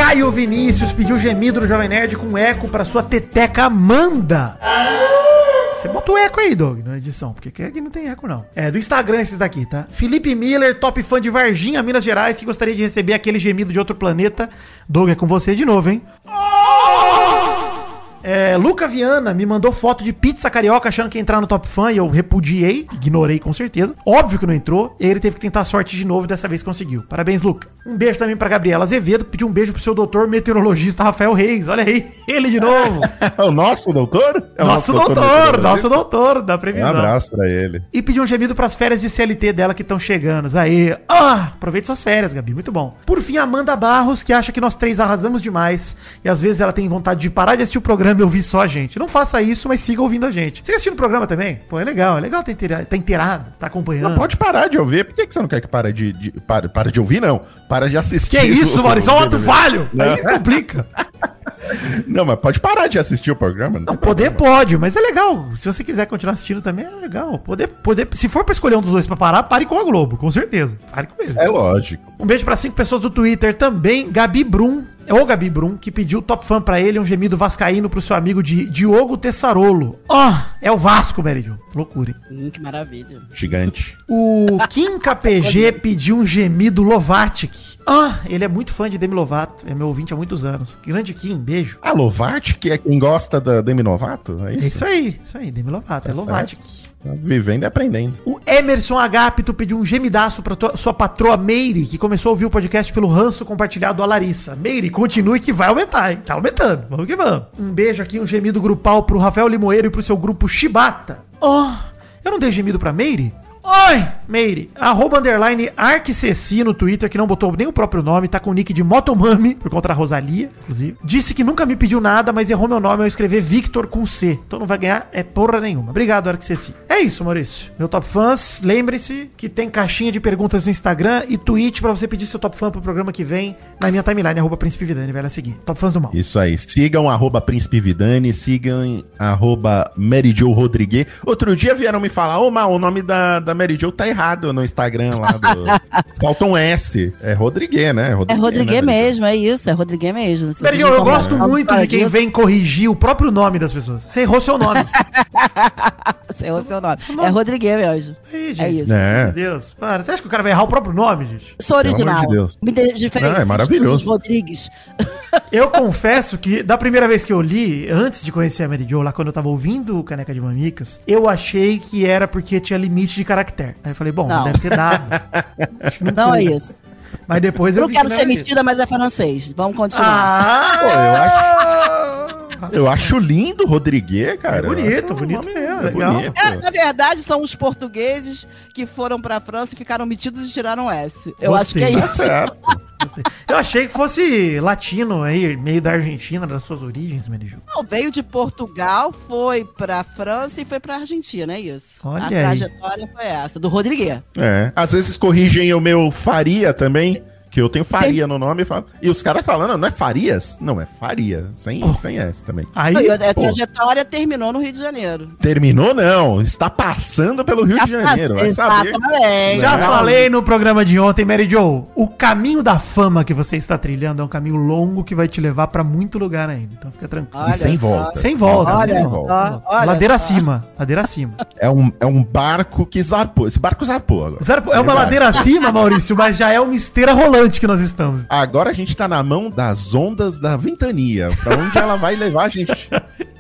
Caio 0.03 0.33
Vinícius 0.33 0.91
pediu 0.91 1.17
gemido 1.17 1.61
no 1.61 1.67
Jovem 1.69 1.89
Nerd 1.89 2.17
com 2.17 2.37
eco 2.37 2.67
pra 2.67 2.85
sua 2.85 3.05
teteca 3.05 3.67
Amanda. 3.67 4.59
Você 5.77 5.87
bota 5.87 6.11
o 6.11 6.19
eco 6.19 6.41
aí, 6.41 6.57
Doug, 6.57 6.81
na 6.85 6.97
edição, 6.97 7.33
porque 7.33 7.63
aqui 7.63 7.81
não 7.81 7.89
tem 7.89 8.09
eco, 8.09 8.27
não. 8.27 8.45
É, 8.53 8.69
do 8.69 8.79
Instagram 8.79 9.21
esses 9.21 9.39
daqui, 9.39 9.65
tá? 9.65 9.87
Felipe 9.93 10.35
Miller, 10.35 10.81
top 10.81 11.01
fã 11.05 11.21
de 11.21 11.31
Varginha, 11.31 11.81
Minas 11.85 12.03
Gerais, 12.03 12.37
que 12.37 12.45
gostaria 12.45 12.75
de 12.75 12.83
receber 12.83 13.13
aquele 13.13 13.39
gemido 13.39 13.73
de 13.73 13.79
outro 13.79 13.95
planeta. 13.95 14.51
Doug, 14.89 15.09
é 15.09 15.15
com 15.15 15.29
você 15.29 15.55
de 15.55 15.65
novo, 15.65 15.89
hein? 15.89 16.03
É, 18.23 18.57
Luca 18.57 18.87
Viana 18.87 19.35
me 19.35 19.45
mandou 19.45 19.73
foto 19.73 20.05
de 20.05 20.13
pizza 20.13 20.49
carioca 20.51 20.89
achando 20.89 21.09
que 21.09 21.19
ia 21.19 21.23
entrar 21.23 21.41
no 21.41 21.47
Top 21.47 21.67
Fã 21.67 21.91
e 21.93 21.97
eu 21.97 22.09
repudiei, 22.09 22.87
ignorei 22.93 23.39
com 23.39 23.53
certeza. 23.53 23.95
Óbvio 24.07 24.39
que 24.39 24.47
não 24.47 24.55
entrou, 24.55 24.97
e 25.01 25.07
ele 25.07 25.21
teve 25.21 25.35
que 25.37 25.41
tentar 25.41 25.61
a 25.61 25.65
sorte 25.65 25.97
de 25.97 26.05
novo, 26.05 26.27
dessa 26.27 26.47
vez 26.49 26.63
conseguiu. 26.63 27.03
Parabéns, 27.09 27.43
Luca. 27.43 27.69
Um 27.87 27.97
beijo 27.97 28.19
também 28.19 28.37
pra 28.37 28.49
Gabriela 28.49 28.85
Azevedo, 28.85 29.25
pediu 29.25 29.47
um 29.49 29.53
beijo 29.53 29.73
pro 29.73 29.83
seu 29.83 29.95
doutor 29.95 30.29
meteorologista 30.29 31.03
Rafael 31.03 31.33
Reis. 31.33 31.69
Olha 31.69 31.83
aí, 31.85 32.07
ele 32.29 32.49
de 32.51 32.61
novo. 32.61 33.01
É 33.37 33.43
o 33.43 33.51
nosso 33.51 33.93
doutor? 33.93 34.43
É 34.57 34.63
o 34.63 34.67
nosso 34.67 34.93
doutor 34.93 35.15
doutor, 35.15 35.61
nosso 35.61 35.89
doutor 35.89 36.43
da 36.43 36.55
Um 36.55 36.59
previsão. 36.59 36.91
abraço 36.91 37.31
pra 37.31 37.49
ele. 37.49 37.83
E 37.93 38.01
pediu 38.01 38.23
um 38.23 38.27
gemido 38.27 38.55
pras 38.55 38.75
férias 38.75 39.01
de 39.01 39.11
CLT 39.11 39.53
dela 39.53 39.75
que 39.75 39.83
estão 39.83 39.99
chegando. 39.99 40.49
Aí, 40.57 40.97
ah, 41.09 41.53
aproveite 41.55 41.87
suas 41.87 42.03
férias, 42.03 42.33
Gabi, 42.33 42.55
muito 42.55 42.71
bom. 42.71 42.97
Por 43.05 43.21
fim, 43.21 43.37
Amanda 43.37 43.75
Barros, 43.75 44.23
que 44.23 44.33
acha 44.33 44.53
que 44.53 44.61
nós 44.61 44.75
três 44.75 45.01
arrasamos 45.01 45.43
demais. 45.43 45.97
E 46.25 46.29
às 46.29 46.41
vezes 46.41 46.61
ela 46.61 46.73
tem 46.73 46.89
vontade 46.89 47.21
de 47.21 47.31
parar 47.31 47.57
de 47.57 47.63
assistir 47.63 47.79
o 47.79 47.83
programa 47.83 48.12
e 48.21 48.25
ouvir 48.25 48.43
só 48.43 48.63
a 48.63 48.67
gente. 48.67 48.99
Não 48.99 49.09
faça 49.09 49.41
isso, 49.41 49.69
mas 49.69 49.81
siga 49.81 50.03
ouvindo 50.03 50.27
a 50.27 50.31
gente. 50.31 50.61
Siga 50.65 50.77
assistindo 50.77 50.95
o 50.95 50.97
programa 50.97 51.27
também? 51.27 51.59
Pô, 51.69 51.79
é 51.79 51.85
legal, 51.85 52.19
é 52.19 52.21
legal 52.21 52.43
tá 52.43 52.97
inteirado, 52.97 53.53
tá 53.59 53.67
acompanhando. 53.67 54.11
Não 54.11 54.17
pode 54.17 54.37
parar 54.37 54.69
de 54.69 54.79
ouvir. 54.79 55.05
Por 55.05 55.15
que, 55.15 55.27
que 55.27 55.35
você 55.35 55.41
não 55.41 55.49
quer 55.49 55.61
que 55.61 55.69
pare 55.69 55.93
de, 55.93 56.13
de 56.13 56.31
para, 56.41 56.69
para 56.69 56.91
de 56.91 57.01
ouvir, 57.01 57.21
não? 57.21 57.41
Para 57.69 57.89
de 57.89 57.97
assistir. 57.97 58.41
Que 58.41 58.47
isso, 58.47 58.83
Maurício? 58.83 59.13
Um 59.13 59.17
o 59.17 59.21
BBB. 59.21 59.45
falho. 59.45 59.91
Não. 59.93 60.05
Aí 60.05 60.23
complica. 60.23 60.87
Não, 62.07 62.25
mas 62.25 62.39
pode 62.41 62.61
parar 62.61 62.89
de 62.89 62.99
assistir 62.99 63.31
o 63.31 63.37
programa. 63.37 63.79
Não 63.79 63.87
Não, 63.87 63.97
poder 63.97 64.31
problema. 64.31 64.57
pode, 64.57 64.79
mas 64.79 64.97
é 64.97 65.01
legal. 65.01 65.51
Se 65.57 65.67
você 65.67 65.85
quiser 65.85 66.07
continuar 66.07 66.35
assistindo 66.35 66.61
também, 66.61 66.85
é 66.85 66.91
legal. 66.91 67.39
Poder, 67.39 67.69
poder, 67.69 68.09
se 68.13 68.29
for 68.29 68.45
pra 68.45 68.53
escolher 68.53 68.77
um 68.77 68.81
dos 68.81 68.91
dois 68.91 69.07
pra 69.07 69.17
parar, 69.17 69.45
pare 69.45 69.65
com 69.65 69.79
a 69.79 69.85
Globo, 69.85 70.17
com 70.17 70.31
certeza. 70.31 70.77
Pare 70.93 71.07
com 71.07 71.23
eles. 71.23 71.37
É 71.37 71.49
lógico. 71.49 72.13
Um 72.19 72.27
beijo 72.27 72.45
pra 72.45 72.57
cinco 72.57 72.75
pessoas 72.75 73.01
do 73.01 73.11
Twitter 73.11 73.55
também. 73.55 74.11
Gabi 74.11 74.45
Brum, 74.45 74.85
o 75.11 75.25
Gabi 75.25 75.49
Brum, 75.51 75.77
que 75.77 75.91
pediu 75.91 76.21
top 76.21 76.47
fã 76.47 76.61
pra 76.61 76.81
ele, 76.81 76.99
um 76.99 77.05
gemido 77.05 77.37
vascaíno 77.37 77.89
pro 77.89 78.01
seu 78.03 78.15
amigo 78.15 78.43
de 78.43 78.67
Diogo 78.69 79.17
Tessarolo. 79.17 79.99
Ó, 80.09 80.35
É 80.61 80.71
o 80.71 80.77
Vasco, 80.77 81.23
Jo. 81.43 81.55
Loucura, 81.75 82.11
hein? 82.11 82.17
Hum, 82.31 82.51
que 82.51 82.61
maravilha. 82.61 83.21
Gigante. 83.35 83.97
O 84.09 84.59
Kim 84.69 84.99
KPG 84.99 85.73
pediu 85.81 86.19
um 86.19 86.27
gemido 86.27 86.83
Lovatic. 86.83 87.53
Ah, 87.87 88.21
ele 88.27 88.45
é 88.45 88.49
muito 88.49 88.73
fã 88.73 88.89
de 88.89 88.97
Demi 88.99 89.15
Lovato. 89.15 89.65
É 89.67 89.75
meu 89.75 89.89
ouvinte 89.89 90.13
há 90.13 90.17
muitos 90.17 90.45
anos. 90.45 90.79
Grande 90.87 91.13
Kim, 91.15 91.37
beijo. 91.39 91.79
A 91.83 91.93
Lovati, 91.93 92.57
que 92.57 92.71
é 92.71 92.79
quem 92.79 92.99
gosta 92.99 93.41
da 93.41 93.61
Demi 93.61 93.83
Novato? 93.83 94.39
É 94.47 94.53
É 94.53 94.57
isso? 94.59 94.67
isso 94.69 94.85
aí, 94.85 95.21
isso 95.25 95.39
aí, 95.39 95.51
Demi 95.51 95.71
Lovato, 95.71 96.09
é 96.09 96.13
Tá 96.13 96.17
Lovatic. 96.21 96.61
Tá 97.05 97.11
Vivendo 97.15 97.63
e 97.65 97.67
aprendendo. 97.67 98.15
O 98.25 98.39
Emerson 98.47 98.97
Agapito 98.99 99.53
pediu 99.53 99.77
um 99.79 99.85
gemidaço 99.85 100.43
pra 100.43 100.55
tua- 100.55 100.77
sua 100.77 100.95
patroa 100.95 101.37
Meire, 101.37 101.85
que 101.87 101.99
começou 101.99 102.31
a 102.31 102.33
ouvir 102.33 102.45
o 102.47 102.51
podcast 102.51 102.93
pelo 102.93 103.09
ranço 103.09 103.45
compartilhado 103.45 104.03
a 104.03 104.07
Larissa. 104.07 104.55
Meire, 104.55 104.89
continue 104.89 105.41
que 105.41 105.53
vai 105.53 105.69
aumentar, 105.69 106.13
hein? 106.13 106.21
Tá 106.25 106.35
aumentando. 106.35 106.87
Vamos 106.89 107.07
que 107.07 107.17
vamos. 107.17 107.45
Um 107.59 107.71
beijo 107.73 108.03
aqui, 108.03 108.21
um 108.21 108.27
gemido 108.27 108.61
grupal 108.61 109.03
pro 109.03 109.19
Rafael 109.19 109.49
Limoeiro 109.49 109.89
e 109.89 109.91
pro 109.91 110.03
seu 110.03 110.17
grupo 110.17 110.47
Shibata. 110.49 111.25
Oh, 111.41 111.71
eu 112.25 112.31
não 112.31 112.39
dei 112.39 112.53
gemido 112.53 112.79
pra 112.79 112.93
Meire? 112.93 113.35
Oi, 113.65 114.05
Meire. 114.27 114.71
Arroba 114.75 115.19
underline 115.19 115.71
Arquiceci 115.77 116.65
no 116.65 116.75
Twitter, 116.75 117.09
que 117.09 117.17
não 117.17 117.29
botou 117.29 117.55
nem 117.57 117.67
o 117.67 117.73
próprio 117.73 118.03
nome, 118.03 118.27
tá 118.27 118.41
com 118.41 118.51
o 118.51 118.53
nick 118.53 118.73
de 118.73 118.83
Motomami, 118.83 119.55
por 119.55 119.71
conta 119.71 119.89
da 119.89 119.95
Rosalia, 119.95 120.51
inclusive. 120.63 120.97
Disse 121.05 121.33
que 121.33 121.45
nunca 121.45 121.65
me 121.65 121.77
pediu 121.77 122.01
nada, 122.01 122.33
mas 122.33 122.51
errou 122.51 122.67
meu 122.67 122.81
nome 122.81 123.03
ao 123.03 123.07
escrever 123.07 123.41
Victor 123.41 123.87
com 123.87 124.05
C. 124.05 124.39
Então 124.47 124.59
não 124.59 124.67
vai 124.67 124.79
ganhar 124.79 125.09
é 125.13 125.23
porra 125.23 125.61
nenhuma. 125.61 125.91
Obrigado, 125.91 126.29
Arquiceci. 126.29 126.75
É 126.89 126.99
isso, 126.99 127.23
Maurício. 127.23 127.71
Meu 127.79 127.89
top 127.89 128.07
fãs, 128.07 128.61
lembre-se 128.65 129.31
que 129.37 129.49
tem 129.49 129.71
caixinha 129.71 130.11
de 130.11 130.19
perguntas 130.19 130.65
no 130.65 130.71
Instagram 130.71 131.23
e 131.29 131.39
tweet 131.39 131.81
pra 131.81 131.91
você 131.91 132.09
pedir 132.09 132.27
seu 132.27 132.41
top 132.41 132.57
fã 132.57 132.71
pro 132.71 132.81
programa 132.81 133.13
que 133.13 133.23
vem 133.23 133.57
na 133.81 133.91
minha 133.91 134.03
timeline, 134.03 134.39
arroba 134.39 134.57
Príncipe 134.57 134.85
Vidani, 134.85 135.13
vai 135.13 135.23
lá 135.23 135.29
seguir. 135.29 135.55
Top 135.65 135.79
fãs 135.79 135.93
do 135.93 136.01
mal. 136.01 136.11
Isso 136.15 136.39
aí. 136.39 136.59
Sigam 136.59 137.09
arroba 137.09 137.41
Príncipe 137.41 137.81
Vidani, 137.81 138.33
sigam 138.33 139.05
arroba 139.19 139.91
Mary 139.97 140.33
Rodrigues. 140.33 141.07
Outro 141.25 141.55
dia 141.55 141.75
vieram 141.75 142.01
me 142.01 142.09
falar, 142.09 142.39
ô 142.39 142.51
Mal, 142.51 142.73
o 142.73 142.79
nome 142.79 143.03
da, 143.03 143.41
da 143.41 143.52
Mary 143.55 143.77
Jo 143.77 143.93
tá 143.93 144.07
errado 144.07 144.53
no 144.53 144.65
Instagram 144.65 145.19
lá 145.19 145.33
do... 145.33 145.65
Falta 146.21 146.45
um 146.45 146.57
S. 146.57 147.13
É 147.21 147.33
Rodrigues, 147.33 147.95
né? 147.95 148.11
É 148.29 148.35
Rodrigues 148.35 148.67
né, 148.67 148.81
Mary 148.81 148.81
Jo? 148.81 148.87
mesmo, 148.87 149.27
é 149.27 149.37
isso, 149.37 149.71
é 149.71 149.73
Rodrigues 149.73 150.15
mesmo. 150.15 150.53
Se 150.55 150.63
Peraí, 150.63 150.81
vocês 150.81 150.95
eu, 150.95 151.05
gosto 151.05 151.39
muito 151.39 151.75
de 151.77 151.87
quem 151.87 152.07
vem 152.07 152.31
corrigir 152.31 152.91
o 152.91 152.97
próprio 152.97 153.31
nome 153.31 153.59
das 153.59 153.73
pessoas. 153.73 154.03
Você 154.03 154.21
errou 154.21 154.41
seu 154.41 154.59
nome. 154.59 154.81
Você 156.39 156.47
errou 156.47 156.65
seu 156.65 156.81
nome. 156.81 156.97
É 157.23 157.29
Rodrigues 157.29 157.77
mesmo. 157.77 158.17
Aí, 158.33 158.55
É 158.59 158.71
isso. 158.71 158.93
É. 158.93 159.25
Meu 159.25 159.33
Deus. 159.33 159.75
Para, 159.75 160.03
você 160.03 160.13
acha 160.13 160.23
que 160.23 160.29
o 160.29 160.31
cara 160.31 160.43
vai 160.43 160.53
errar 160.53 160.63
o 160.63 160.69
próprio 160.69 160.93
nome, 160.93 161.27
gente? 161.27 161.55
Sou 161.61 161.77
original. 161.77 162.23
de 162.23 162.29
Deus. 162.29 162.59
Me 162.63 162.73
de- 162.73 162.93
diferencie 162.95 163.35
Não, 163.37 163.43
é 163.43 163.45
maravilhoso. 163.45 163.91
dos 163.91 164.05
Rodrigues. 164.05 164.69
Eu 165.51 165.69
confesso 165.71 166.37
que 166.39 166.63
da 166.63 166.77
primeira 166.79 167.07
vez 167.09 167.25
que 167.25 167.33
eu 167.33 167.41
li, 167.41 167.89
antes 167.91 168.25
de 168.25 168.31
conhecer 168.33 168.63
a 168.65 168.69
Mary 168.69 168.87
Jo, 168.89 169.03
lá 169.03 169.13
quando 169.13 169.29
eu 169.29 169.33
tava 169.33 169.49
ouvindo 169.49 169.99
o 169.99 170.05
Caneca 170.05 170.33
de 170.33 170.41
Mamicas, 170.41 171.01
eu 171.07 171.29
achei 171.29 171.79
que 171.79 172.07
era 172.07 172.27
porque 172.29 172.59
tinha 172.61 172.79
limite 172.79 173.15
de 173.15 173.25
caractere. 173.25 173.75
Aí 173.85 173.91
eu 173.93 173.95
falei, 173.95 174.13
bom, 174.13 174.27
não, 174.29 174.37
Não. 174.39 174.45
deve 174.45 174.59
ter 174.61 174.71
dado. 174.77 175.03
Acho 175.81 175.99
que 175.99 176.05
Não 176.05 176.35
é 176.35 176.39
coube. 176.45 176.57
isso. 176.57 176.75
Mas 177.27 177.41
depois 177.43 177.77
Eu 177.77 177.83
não 177.83 177.89
vi 177.89 177.95
quero 177.95 178.09
que 178.09 178.15
ser 178.15 178.21
isso. 178.29 178.39
metida, 178.39 178.63
mas 178.63 178.79
é 178.79 178.87
francês. 178.87 179.53
Vamos 179.57 179.77
continuar. 179.77 180.07
Ah! 180.09 180.79
Pô, 180.81 180.89
eu 180.89 182.67
acho, 182.67 182.75
eu 182.77 182.89
acho 182.89 183.19
lindo 183.19 183.65
o 183.65 183.67
Rodrigues, 183.67 184.37
cara. 184.41 184.59
É 184.59 184.63
bonito, 184.63 185.15
bonito 185.15 185.45
mesmo, 185.47 185.61
é 185.81 185.83
legal. 185.85 186.13
bonito. 186.15 186.39
É, 186.39 186.57
na 186.57 186.71
verdade, 186.71 187.21
são 187.23 187.43
os 187.43 187.55
portugueses 187.55 188.47
que 188.75 188.87
foram 188.87 189.21
pra 189.21 189.41
França 189.41 189.75
e 189.75 189.79
ficaram 189.79 190.05
metidos 190.07 190.47
e 190.47 190.53
tiraram 190.53 190.91
S. 190.91 191.35
Eu 191.41 191.55
acho 191.55 191.75
que 191.75 191.83
é 191.85 191.91
Tá 191.93 192.05
isso. 192.05 192.17
certo. 192.17 192.57
Eu 193.49 193.57
achei 193.57 193.89
que 193.89 193.93
fosse 193.93 194.61
latino 194.61 195.23
aí, 195.25 195.57
meio 195.57 195.83
da 195.83 195.91
Argentina, 195.93 196.47
das 196.47 196.63
suas 196.63 196.83
origens, 196.85 197.27
Mary 197.29 197.49
Jo. 197.49 197.59
Não, 197.67 197.83
veio 197.83 198.11
de 198.13 198.23
Portugal, 198.23 199.13
foi 199.13 199.65
pra 199.65 200.05
França 200.05 200.61
e 200.61 200.65
foi 200.65 200.79
pra 200.79 200.95
Argentina, 200.97 201.53
é 201.53 201.61
isso. 201.61 202.01
Olha 202.05 202.23
a 202.23 202.27
aí. 202.29 202.31
trajetória 202.31 203.11
foi 203.13 203.27
essa, 203.27 203.59
do 203.59 203.69
Rodrigues. 203.69 204.21
É. 204.39 204.73
Às 204.77 204.93
vezes 204.93 205.17
corrigem 205.17 205.75
o 205.75 205.81
meu 205.81 206.11
Faria 206.13 206.73
também, 206.73 207.21
que 207.53 207.61
eu 207.61 207.69
tenho 207.69 207.85
Faria 207.85 208.27
no 208.27 208.39
nome 208.39 208.67
e 209.03 209.11
os 209.11 209.23
caras 209.23 209.45
falando, 209.47 209.77
não 209.77 209.87
é 209.87 209.91
Farias? 209.91 210.57
Não, 210.61 210.81
é 210.81 210.87
Faria. 210.99 211.47
Sem, 211.53 211.81
sem 212.01 212.19
S 212.19 212.43
também. 212.43 212.67
Aí, 212.75 212.95
Não, 212.95 213.15
a, 213.15 213.35
trajetória 213.35 214.05
terminou 214.05 214.53
no 214.53 214.59
Rio 214.61 214.73
de 214.73 214.79
Janeiro. 214.79 215.29
Terminou, 215.39 215.93
não. 215.95 216.41
Está 216.41 216.71
passando 216.71 217.45
pelo 217.45 217.63
Rio 217.65 217.79
de 217.85 217.91
Janeiro. 217.91 218.35
Vai 218.35 218.51
saber. 218.53 218.89
Exatamente. 218.89 219.61
Já 219.61 219.77
Não. 219.77 219.87
falei 219.87 220.31
no 220.31 220.43
programa 220.43 220.85
de 220.85 220.99
ontem, 220.99 221.25
Mary 221.25 221.49
Jo, 221.49 221.85
o 221.95 222.09
caminho 222.09 222.63
da 222.63 222.79
fama 222.79 223.23
que 223.23 223.35
você 223.35 223.57
está 223.57 223.77
trilhando 223.77 224.23
é 224.23 224.25
um 224.25 224.29
caminho 224.29 224.57
longo 224.57 225.05
que 225.05 225.15
vai 225.15 225.29
te 225.29 225.41
levar 225.41 225.67
pra 225.69 225.85
muito 225.85 226.19
lugar 226.19 226.49
ainda. 226.49 226.75
Então 226.79 226.91
fica 226.91 227.07
tranquilo. 227.07 227.45
Olha 227.45 227.51
E 227.53 227.59
sem 227.59 227.79
só. 227.79 227.87
volta. 227.87 228.19
Sem 228.19 228.35
volta, 228.35 228.77
Olha 228.79 228.95
sem 228.95 229.05
volta. 229.09 229.63
olha 229.67 229.85
ladeira 229.85 230.17
só. 230.19 230.25
acima, 230.25 230.65
ladeira 230.79 231.03
acima. 231.03 231.35
É 231.59 231.69
um, 231.69 231.93
é 232.01 232.07
um 232.07 232.25
barco 232.25 232.87
que 232.87 233.03
zarpou. 233.03 233.47
Esse 233.47 233.59
barco 233.59 233.85
zarpou 233.85 234.25
agora. 234.27 234.43
Zero- 234.43 234.73
é 234.73 234.81
uma 234.81 234.95
ladeira 234.95 235.29
acima, 235.29 235.71
Maurício, 235.71 236.17
mas 236.17 236.37
já 236.37 236.51
é 236.51 236.59
uma 236.61 236.75
esteira 236.75 237.13
rolante 237.43 237.61
que 237.61 237.67
nós 237.67 237.81
estamos. 237.81 238.25
Agora 238.29 238.71
a 238.71 238.73
gente 238.73 238.97
tá 238.97 239.09
na 239.09 239.23
mão 239.23 239.51
das 239.51 239.95
ondas 239.95 240.39
da 240.39 240.57
ventania. 240.57 241.31
Pra 241.43 241.57
onde 241.57 241.77
ela 241.77 241.97
vai 241.97 242.15
levar 242.15 242.45
a 242.45 242.49
gente. 242.49 242.89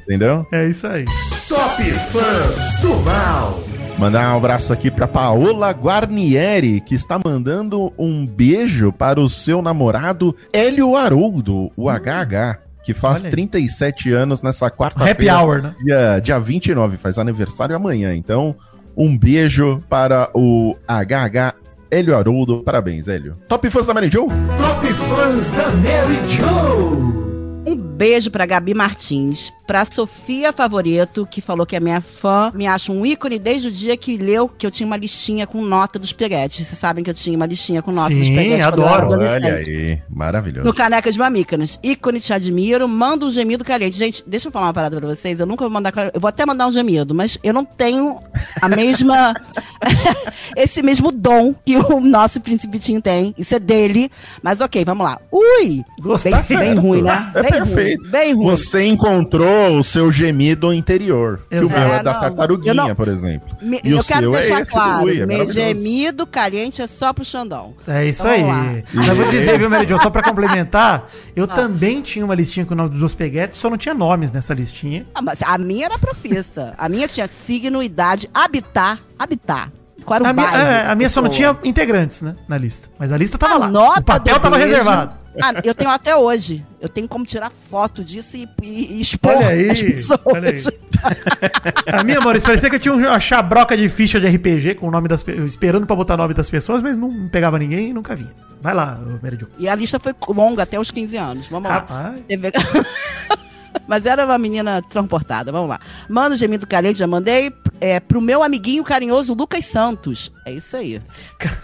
Entendeu? 0.03 0.47
É 0.51 0.67
isso 0.67 0.87
aí. 0.87 1.05
Top 1.49 1.83
Fãs 1.83 2.81
do 2.81 2.95
Mal. 3.03 3.63
Mandar 3.99 4.35
um 4.35 4.39
abraço 4.39 4.73
aqui 4.73 4.91
pra 4.91 5.07
Paola 5.07 5.71
Guarnieri, 5.71 6.81
que 6.81 6.95
está 6.95 7.21
mandando 7.25 7.93
um 7.97 8.27
beijo 8.27 8.93
para 8.93 9.21
o 9.21 9.29
seu 9.29 9.63
namorado 9.63 10.35
Hélio 10.53 10.97
Haroldo, 10.97 11.71
o 11.77 11.89
HH, 11.89 12.59
que 12.83 12.93
faz 12.95 13.21
Olha 13.21 13.27
aí. 13.29 13.31
37 13.31 14.11
anos 14.11 14.43
nessa 14.43 14.67
Happy 14.67 14.77
quarta-feira. 14.77 15.39
hour, 15.39 15.63
né? 15.63 15.75
Dia, 15.85 16.19
dia 16.21 16.41
29, 16.41 16.97
faz 16.97 17.17
aniversário 17.19 17.77
amanhã. 17.77 18.13
Então, 18.17 18.57
um 18.97 19.17
beijo 19.17 19.81
para 19.89 20.29
o 20.35 20.75
HH 20.89 21.62
Hélio 21.93 22.17
Haroldo. 22.17 22.63
Parabéns, 22.63 23.07
Hélio. 23.07 23.37
Top 23.47 23.69
fãs 23.71 23.87
da 23.87 23.93
Mary 23.93 24.09
Jo? 24.11 24.27
Top 24.27 24.87
Fãs 24.95 25.51
da 25.51 25.71
Mary 25.71 26.17
Jo. 26.31 27.32
Um 27.65 27.77
beijo 27.77 28.31
pra 28.31 28.45
Gabi 28.45 28.75
Martins, 28.75 29.53
pra 29.67 29.87
Sofia 29.91 30.53
Favorito, 30.53 31.27
que 31.31 31.41
falou 31.41 31.65
que 31.65 31.77
é 31.77 31.81
minha 31.81 32.01
fã, 32.01 32.51
me 32.55 32.67
acha 32.67 32.91
um 32.91 33.07
ícone 33.07 33.39
desde 33.39 33.69
o 33.69 33.71
dia 33.71 33.97
que 33.97 34.17
leu 34.17 34.49
que 34.49 34.67
eu 34.67 34.71
tinha 34.71 34.87
uma 34.87 34.97
listinha 34.97 35.47
com 35.47 35.63
nota 35.63 35.99
dos 35.99 36.13
peguetes. 36.13 36.67
Vocês 36.67 36.79
sabem 36.79 37.05
que 37.05 37.11
eu 37.11 37.15
tinha 37.15 37.37
uma 37.37 37.47
listinha 37.47 37.81
com 37.81 37.93
nota 37.93 38.15
dos 38.15 38.27
Sim, 38.27 38.35
peguetes 38.35 38.67
adoro. 38.67 39.11
Olha 39.13 39.55
aí, 39.55 40.03
maravilhoso. 40.11 40.67
No 40.67 40.75
Caneca 40.75 41.11
de 41.11 41.19
Mamícanas. 41.19 41.79
Ícone, 41.83 42.21
te 42.21 42.33
admiro. 42.33 42.89
Manda 42.89 43.25
um 43.25 43.31
gemido 43.31 43.65
caliente. 43.65 43.97
Gente, 43.97 44.25
deixa 44.27 44.49
eu 44.49 44.53
falar 44.53 44.67
uma 44.67 44.75
parada 44.75 44.97
pra 44.99 45.09
vocês. 45.09 45.39
Eu 45.39 45.47
nunca 45.47 45.65
vou 45.65 45.71
mandar. 45.71 45.93
Eu 46.13 46.21
vou 46.21 46.29
até 46.29 46.45
mandar 46.45 46.67
um 46.67 46.73
gemido, 46.73 47.15
mas 47.15 47.39
eu 47.45 47.55
não 47.55 47.65
tenho 47.65 48.21
a 48.61 48.69
mesma. 48.69 49.35
esse 50.57 50.83
mesmo 50.83 51.11
dom 51.11 51.55
que 51.65 51.77
o 51.77 52.01
nosso 52.01 52.41
Principitinho 52.41 53.01
tem. 53.01 53.35
Isso 53.39 53.55
é 53.55 53.59
dele. 53.59 54.11
Mas 54.43 54.61
ok, 54.61 54.85
vamos 54.85 55.05
lá. 55.05 55.19
Ui! 55.31 55.85
Gostei. 56.01 56.33
Bem, 56.33 56.59
bem 56.59 56.75
ruim, 56.75 57.03
né? 57.03 57.31
Bem 57.35 57.52
perfeito. 57.53 58.01
Ruim, 58.03 58.11
bem 58.11 58.35
ruim. 58.35 58.45
Você 58.47 58.85
encontrou 58.87 59.79
o 59.79 59.85
seu 59.85 60.11
gemido 60.11 60.73
interior. 60.73 61.41
Que 61.51 61.57
o 61.57 61.65
Exato. 61.65 61.81
meu 61.81 61.93
é 61.93 61.97
É, 61.99 62.03
da 62.03 62.13
não, 62.15 62.21
tartaruguinha, 62.21 62.75
não- 62.75 62.95
por 62.95 63.09
exemplo. 63.09 63.49
Me- 63.61 63.81
E 63.85 63.93
o 63.95 63.99
eu 63.99 64.05
quero 64.05 64.21
seu 64.23 64.35
é 64.35 64.39
deixar 64.41 64.61
esse 64.63 64.71
claro, 64.73 65.05
Ui, 65.07 65.21
é 65.21 65.27
meu 65.27 65.51
gemido 65.51 66.27
caliente 66.27 66.81
é 66.83 66.87
só 66.87 67.13
pro 67.13 67.25
Xandão. 67.25 67.75
É 67.87 68.05
isso 68.07 68.27
Então, 68.29 68.51
aí. 68.53 68.85
Mas 68.93 69.09
eu 69.09 69.15
vou 69.17 69.29
dizer, 69.29 69.59
viu, 69.59 69.69
Jo, 69.89 70.03
só 70.03 70.11
pra 70.11 70.23
complementar, 70.23 71.07
Ah. 71.09 71.17
eu 71.37 71.47
também 71.47 72.01
tinha 72.01 72.25
uma 72.25 72.35
listinha 72.35 72.65
com 72.67 72.75
o 72.75 72.77
nome 72.77 72.91
dos 72.91 73.15
peguetes, 73.15 73.59
só 73.59 73.69
não 73.71 73.77
tinha 73.77 73.95
nomes 73.95 74.31
nessa 74.33 74.55
listinha. 74.55 75.07
Ah, 75.15 75.23
mas 75.23 75.41
a 75.43 75.57
minha 75.59 75.87
era 75.87 75.99
profissa. 75.99 76.75
A 76.79 76.89
minha 76.89 77.07
tinha 77.09 77.27
signo, 77.29 77.83
idade, 77.83 78.29
habitar, 78.33 78.99
habitar. 79.19 79.71
Qual 80.05 80.17
era 80.17 80.25
o 80.25 80.27
A 80.29 80.33
minha, 80.33 80.47
bairro 80.47 80.67
é, 80.69 80.87
a 80.91 80.95
minha 80.97 81.09
só 81.09 81.23
não 81.23 81.29
tinha 81.31 81.57
integrantes, 81.63 82.23
né, 82.23 82.35
na 82.49 82.59
lista. 82.59 82.89
Mas 82.99 83.13
a 83.13 83.17
lista 83.17 83.39
tava 83.39 83.55
A 83.55 83.59
lá. 83.59 83.69
nota 83.69 84.01
o 84.01 84.05
papel 84.05 84.41
tava 84.41 84.57
beijo- 84.57 84.71
reservado. 84.75 85.15
Ah, 85.41 85.55
eu 85.65 85.75
tenho 85.75 85.91
até 85.91 86.15
hoje. 86.17 86.65
Eu 86.81 86.89
tenho 86.89 87.09
como 87.09 87.25
tirar 87.25 87.51
foto 87.71 88.05
disso 88.05 88.37
e, 88.37 88.47
e- 88.63 88.95
e 88.99 89.01
expor 89.01 89.35
Olha 89.37 89.49
aí, 89.49 89.71
as 89.71 89.81
pessoas. 89.83 90.21
olha 90.27 90.51
aí. 90.51 90.63
A 91.93 92.05
minha, 92.05 92.21
Maurício, 92.21 92.47
parecia 92.47 92.69
que 92.69 92.77
eu 92.77 92.81
tinha 92.81 92.95
uma 92.95 93.19
chabroca 93.21 93.77
de 93.77 93.89
ficha 93.89 94.21
de 94.21 94.27
RPG 94.29 94.75
com 94.75 94.89
o 94.89 94.91
nome 94.91 95.09
das 95.09 95.23
pe- 95.23 95.33
esperando 95.45 95.87
pra 95.87 95.97
botar 95.97 96.15
o 96.15 96.17
nome 96.19 96.35
das 96.35 96.51
pessoas, 96.51 96.83
mas 96.83 96.97
não, 96.99 97.29
pegava 97.29 97.59
ninguém 97.59 97.91
e 97.91 97.93
nunca 97.93 98.15
vinha. 98.15 98.31
Vai 98.61 98.75
lá, 98.75 98.99
Jo. 99.39 99.49
E 99.59 99.69
a 99.69 99.75
lista 99.75 99.99
foi 99.99 100.15
longa 100.29 100.63
até 100.65 100.79
os 100.79 100.91
15 100.91 101.17
anos. 101.17 101.47
Vamos 101.49 101.69
lá. 101.69 101.77
Rapaz. 101.77 102.21
Teve- 102.29 102.53
Mas 103.89 104.07
era 104.07 104.25
uma 104.25 104.39
menina 104.39 104.81
transportada, 104.83 105.51
vamos 105.51 105.69
lá. 105.69 105.81
Manda 106.09 106.35
o 106.35 106.39
gemido 106.39 106.67
caliente, 106.67 106.99
já 106.99 107.07
mandei. 107.07 107.53
É, 107.83 107.99
pro 107.99 108.21
meu 108.21 108.45
amiguinho 108.45 108.85
carinhoso 108.85 109.35
Lucas 109.35 109.65
Santos. 109.65 110.31
É 110.47 110.53
isso 110.53 110.77
aí. 110.77 111.03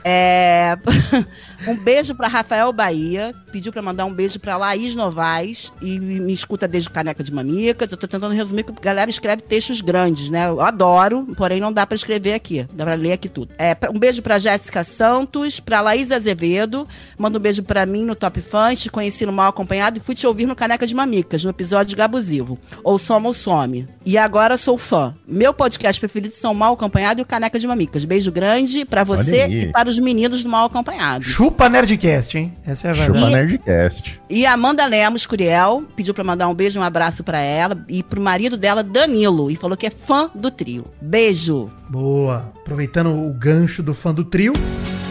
É, 0.04 0.76
Um 1.66 1.76
beijo 1.76 2.14
pra 2.14 2.28
Rafael 2.28 2.72
Bahia. 2.72 3.34
Pediu 3.50 3.72
pra 3.72 3.82
mandar 3.82 4.04
um 4.04 4.12
beijo 4.12 4.38
pra 4.38 4.56
Laís 4.56 4.94
Novaes. 4.94 5.72
E 5.82 5.98
me 5.98 6.32
escuta 6.32 6.68
desde 6.68 6.90
Caneca 6.90 7.24
de 7.24 7.32
Mamicas. 7.32 7.90
Eu 7.90 7.98
tô 7.98 8.06
tentando 8.06 8.34
resumir 8.34 8.62
que 8.62 8.70
a 8.70 8.74
galera 8.80 9.10
escreve 9.10 9.42
textos 9.42 9.80
grandes, 9.80 10.30
né? 10.30 10.48
Eu 10.48 10.60
adoro, 10.60 11.26
porém 11.36 11.60
não 11.60 11.72
dá 11.72 11.84
pra 11.86 11.96
escrever 11.96 12.34
aqui. 12.34 12.66
Dá 12.72 12.84
pra 12.84 12.94
ler 12.94 13.12
aqui 13.12 13.28
tudo. 13.28 13.52
É, 13.58 13.76
um 13.90 13.98
beijo 13.98 14.22
pra 14.22 14.38
Jéssica 14.38 14.84
Santos, 14.84 15.58
pra 15.58 15.80
Laís 15.80 16.12
Azevedo. 16.12 16.86
Manda 17.18 17.38
um 17.38 17.42
beijo 17.42 17.62
pra 17.62 17.84
mim 17.86 18.04
no 18.04 18.14
Top 18.14 18.40
Fãs. 18.40 18.80
Te 18.80 18.90
conheci 18.90 19.26
no 19.26 19.32
Mal 19.32 19.48
Acompanhado 19.48 19.98
e 19.98 20.02
fui 20.02 20.14
te 20.14 20.26
ouvir 20.26 20.46
no 20.46 20.54
Caneca 20.54 20.86
de 20.86 20.94
Mamicas, 20.94 21.42
no 21.42 21.50
episódio 21.50 21.96
Gabusivo. 21.96 22.58
Ou 22.84 22.98
Soma 22.98 23.28
ou 23.28 23.34
Some. 23.34 23.88
E 24.06 24.16
agora 24.16 24.56
sou 24.56 24.78
fã. 24.78 25.14
Meu 25.26 25.52
podcast 25.52 26.00
preferido 26.08 26.34
são 26.34 26.54
Mal 26.54 26.72
Acompanhado 26.74 27.20
e 27.20 27.22
o 27.22 27.26
Caneca 27.26 27.58
de 27.58 27.66
Mamicas. 27.66 28.04
Beijo 28.04 28.32
grande 28.32 28.84
pra 28.84 29.04
você 29.04 29.46
e 29.46 29.66
para 29.72 29.88
os 29.88 29.98
meninos 29.98 30.42
do 30.42 30.48
Mal 30.48 30.66
Acompanhado. 30.66 31.24
Chupa 31.24 31.68
Nerdcast, 31.68 32.36
hein? 32.38 32.52
Essa 32.66 32.88
é 32.88 32.90
a 32.90 32.94
verdade. 32.94 33.18
Chupa 33.18 33.30
E- 33.30 33.34
Nerdcast. 33.34 34.20
E 34.30 34.46
a 34.46 34.52
Amanda 34.54 34.84
Lemos 34.86 35.26
Curiel 35.26 35.82
pediu 35.94 36.12
pra 36.14 36.24
mandar 36.24 36.48
um 36.48 36.54
beijo 36.54 36.78
e 36.78 36.80
um 36.80 36.84
abraço 36.84 37.22
pra 37.22 37.38
ela 37.38 37.78
e 37.88 38.02
pro 38.02 38.20
marido 38.20 38.56
dela, 38.56 38.82
Danilo, 38.82 39.50
e 39.50 39.56
falou 39.56 39.76
que 39.76 39.86
é 39.86 39.90
fã 39.90 40.30
do 40.34 40.50
trio. 40.50 40.84
Beijo. 41.00 41.70
Boa. 41.88 42.52
Aproveitando 42.60 43.08
o 43.10 43.32
gancho 43.32 43.82
do 43.82 43.92
fã 43.94 44.12
do 44.14 44.24
trio. 44.24 44.52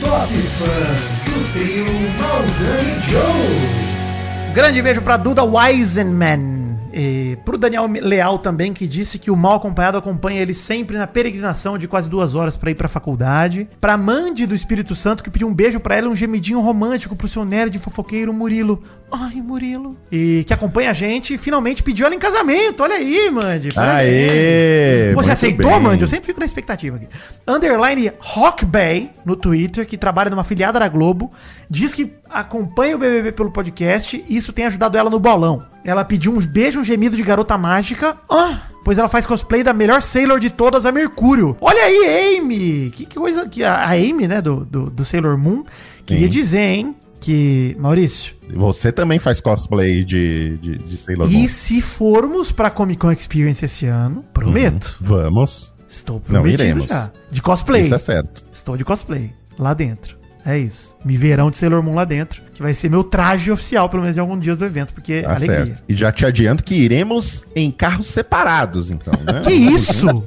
Top 0.02 0.34
Fã 0.34 1.32
do 1.32 1.54
trio 1.54 1.86
Maldani 2.20 3.02
Joe. 3.10 4.54
Grande 4.54 4.82
beijo 4.82 5.02
pra 5.02 5.18
Duda 5.18 5.44
Weisenman. 5.44 6.57
E 7.00 7.38
pro 7.46 7.60
Daniel 7.60 7.86
Leal 7.86 8.40
também, 8.40 8.74
que 8.74 8.88
disse 8.88 9.20
que 9.20 9.30
o 9.30 9.36
mal 9.36 9.58
acompanhado 9.58 10.00
acompanha 10.00 10.42
ele 10.42 10.54
sempre 10.56 10.98
na 10.98 11.06
peregrinação 11.06 11.78
de 11.78 11.88
quase 11.88 12.10
duas 12.10 12.34
horas 12.34 12.58
pra 12.58 12.72
ir 12.72 12.76
pra 12.76 12.88
faculdade. 12.88 13.70
Pra 13.80 13.96
Mandy 13.96 14.48
do 14.48 14.56
Espírito 14.56 14.96
Santo, 14.96 15.24
que 15.24 15.30
pediu 15.30 15.48
um 15.48 15.54
beijo 15.54 15.80
pra 15.80 15.96
ela 15.96 16.10
um 16.10 16.16
gemidinho 16.16 16.60
romântico 16.60 17.16
pro 17.16 17.28
seu 17.28 17.46
nerd 17.46 17.78
fofoqueiro 17.78 18.34
Murilo. 18.34 18.82
Ai, 19.12 19.36
Murilo. 19.36 19.96
E 20.12 20.44
que 20.48 20.54
acompanha 20.56 20.90
a 20.90 20.94
gente 20.94 21.36
e 21.36 21.38
finalmente 21.38 21.84
pediu 21.84 22.08
ela 22.08 22.16
em 22.16 22.20
casamento. 22.20 22.82
Olha 22.82 22.96
aí, 22.96 23.30
Mandy. 23.30 23.70
Aê! 23.76 25.14
Você 25.14 25.32
aceitou, 25.32 25.70
bem. 25.70 25.80
Mandy? 25.80 26.02
Eu 26.02 26.08
sempre 26.08 26.26
fico 26.26 26.40
na 26.40 26.48
expectativa 26.48 26.96
aqui. 26.96 27.08
Underline 27.48 28.12
Rock 28.20 28.66
Bay 28.66 29.12
no 29.24 29.36
Twitter, 29.36 29.86
que 29.86 30.00
trabalha 30.00 30.32
numa 30.32 30.44
filiada 30.44 30.80
da 30.80 30.88
Globo, 30.88 31.32
diz 31.70 31.94
que 31.94 32.12
acompanha 32.28 32.96
o 32.96 33.00
BBB 33.00 33.34
pelo 33.34 33.52
podcast 33.52 34.26
e 34.28 34.36
isso 34.36 34.52
tem 34.52 34.66
ajudado 34.66 34.98
ela 34.98 35.12
no 35.12 35.20
bolão. 35.20 35.64
Ela 35.88 36.04
pediu 36.04 36.34
um 36.34 36.40
beijo, 36.46 36.82
um 36.82 36.84
gemido 36.84 37.16
de 37.16 37.24
garota 37.24 37.58
mágica. 37.58 38.18
Ah, 38.30 38.60
pois 38.84 38.98
ela 38.98 39.08
faz 39.08 39.26
cosplay 39.26 39.64
da 39.64 39.72
melhor 39.74 40.02
Sailor 40.02 40.38
de 40.38 40.50
todas, 40.50 40.86
a 40.86 40.92
Mercúrio. 40.92 41.56
Olha 41.62 41.82
aí, 41.82 42.38
Amy! 42.38 42.92
Que, 42.94 43.06
que 43.06 43.16
coisa 43.18 43.48
que 43.48 43.64
a, 43.64 43.86
Amy, 43.92 44.28
né, 44.28 44.42
do, 44.42 44.66
do, 44.66 44.90
do 44.90 45.06
Sailor 45.06 45.38
Moon, 45.38 45.64
queria 46.06 46.26
Sim. 46.28 46.30
dizer, 46.32 46.60
hein, 46.60 46.96
que, 47.22 47.74
Maurício, 47.80 48.36
Você 48.54 48.92
também 48.92 49.18
faz 49.18 49.40
cosplay 49.40 50.04
de, 50.04 50.58
de, 50.58 50.78
de 50.78 50.98
Sailor 50.98 51.30
Moon. 51.32 51.40
e 51.46 51.48
se 51.48 51.80
formos 51.82 52.52
pra 52.52 52.70
Comic 52.70 53.00
Con 53.00 53.12
Experience 53.14 53.64
esse 53.64 53.86
ano, 53.86 54.26
prometo, 54.34 54.98
Vamos. 55.00 55.74
estou 55.88 56.18
Não, 56.28 56.42
prometido 56.42 56.64
iremos. 56.64 56.88
já. 56.90 57.10
De 57.32 57.42
cosplay. 57.42 57.82
Isso 57.84 57.96
é 57.96 58.00
certo. 58.00 58.44
Estou 58.52 58.76
de 58.76 58.84
cosplay 58.84 59.32
lá 59.58 59.74
dentro. 59.74 60.17
É 60.48 60.58
isso. 60.58 60.96
Me 61.04 61.18
verão 61.18 61.52
de 61.52 61.58
Sailor 61.58 61.84
Moon 61.84 61.94
lá 61.94 62.06
dentro, 62.06 62.42
que 62.54 62.62
vai 62.64 62.74
ser 62.74 62.90
meu 62.90 63.04
traje 63.04 63.52
oficial, 63.52 63.90
pelo 63.90 64.02
menos 64.02 64.16
em 64.16 64.22
alguns 64.22 64.42
dias 64.42 64.58
do 64.58 64.64
evento, 64.66 64.94
porque 64.94 65.22
Tá 65.22 65.32
alegria. 65.32 65.66
certo. 65.66 65.84
E 65.90 65.94
já 65.94 66.10
te 66.10 66.26
adianto 66.26 66.64
que 66.64 66.74
iremos 66.74 67.46
em 67.54 67.70
carros 67.70 68.08
separados, 68.08 68.90
então, 68.90 69.14
né? 69.26 69.42
Que 69.46 69.52
isso? 69.52 70.24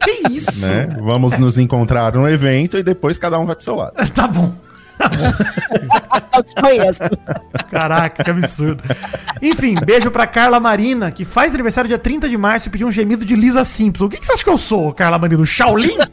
que 0.00 0.28
isso? 0.32 0.60
Né? 0.60 0.86
Vamos 1.02 1.36
nos 1.36 1.58
encontrar 1.58 2.12
no 2.14 2.28
evento 2.28 2.78
e 2.78 2.82
depois 2.84 3.18
cada 3.18 3.40
um 3.40 3.44
vai 3.44 3.56
pro 3.56 3.64
seu 3.64 3.74
lado. 3.74 3.94
Tá 4.14 4.28
bom. 4.28 4.54
Eu 6.36 6.42
te 6.42 6.54
conheço. 6.54 7.00
Caraca, 7.70 8.22
que 8.24 8.30
absurdo. 8.30 8.82
Enfim, 9.42 9.74
beijo 9.84 10.10
pra 10.10 10.26
Carla 10.26 10.58
Marina, 10.60 11.10
que 11.10 11.24
faz 11.24 11.52
aniversário 11.54 11.88
dia 11.88 11.98
30 11.98 12.28
de 12.28 12.36
março 12.38 12.68
e 12.68 12.70
pediu 12.70 12.86
um 12.86 12.92
gemido 12.92 13.24
de 13.24 13.34
Lisa 13.36 13.62
Simpson. 13.64 14.06
O 14.06 14.08
que, 14.08 14.16
que 14.18 14.24
você 14.26 14.32
acha 14.32 14.44
que 14.44 14.48
eu 14.48 14.56
sou, 14.56 14.94
Carla 14.94 15.18
Marina? 15.18 15.42
O 15.42 15.46
Shaolin? 15.46 15.98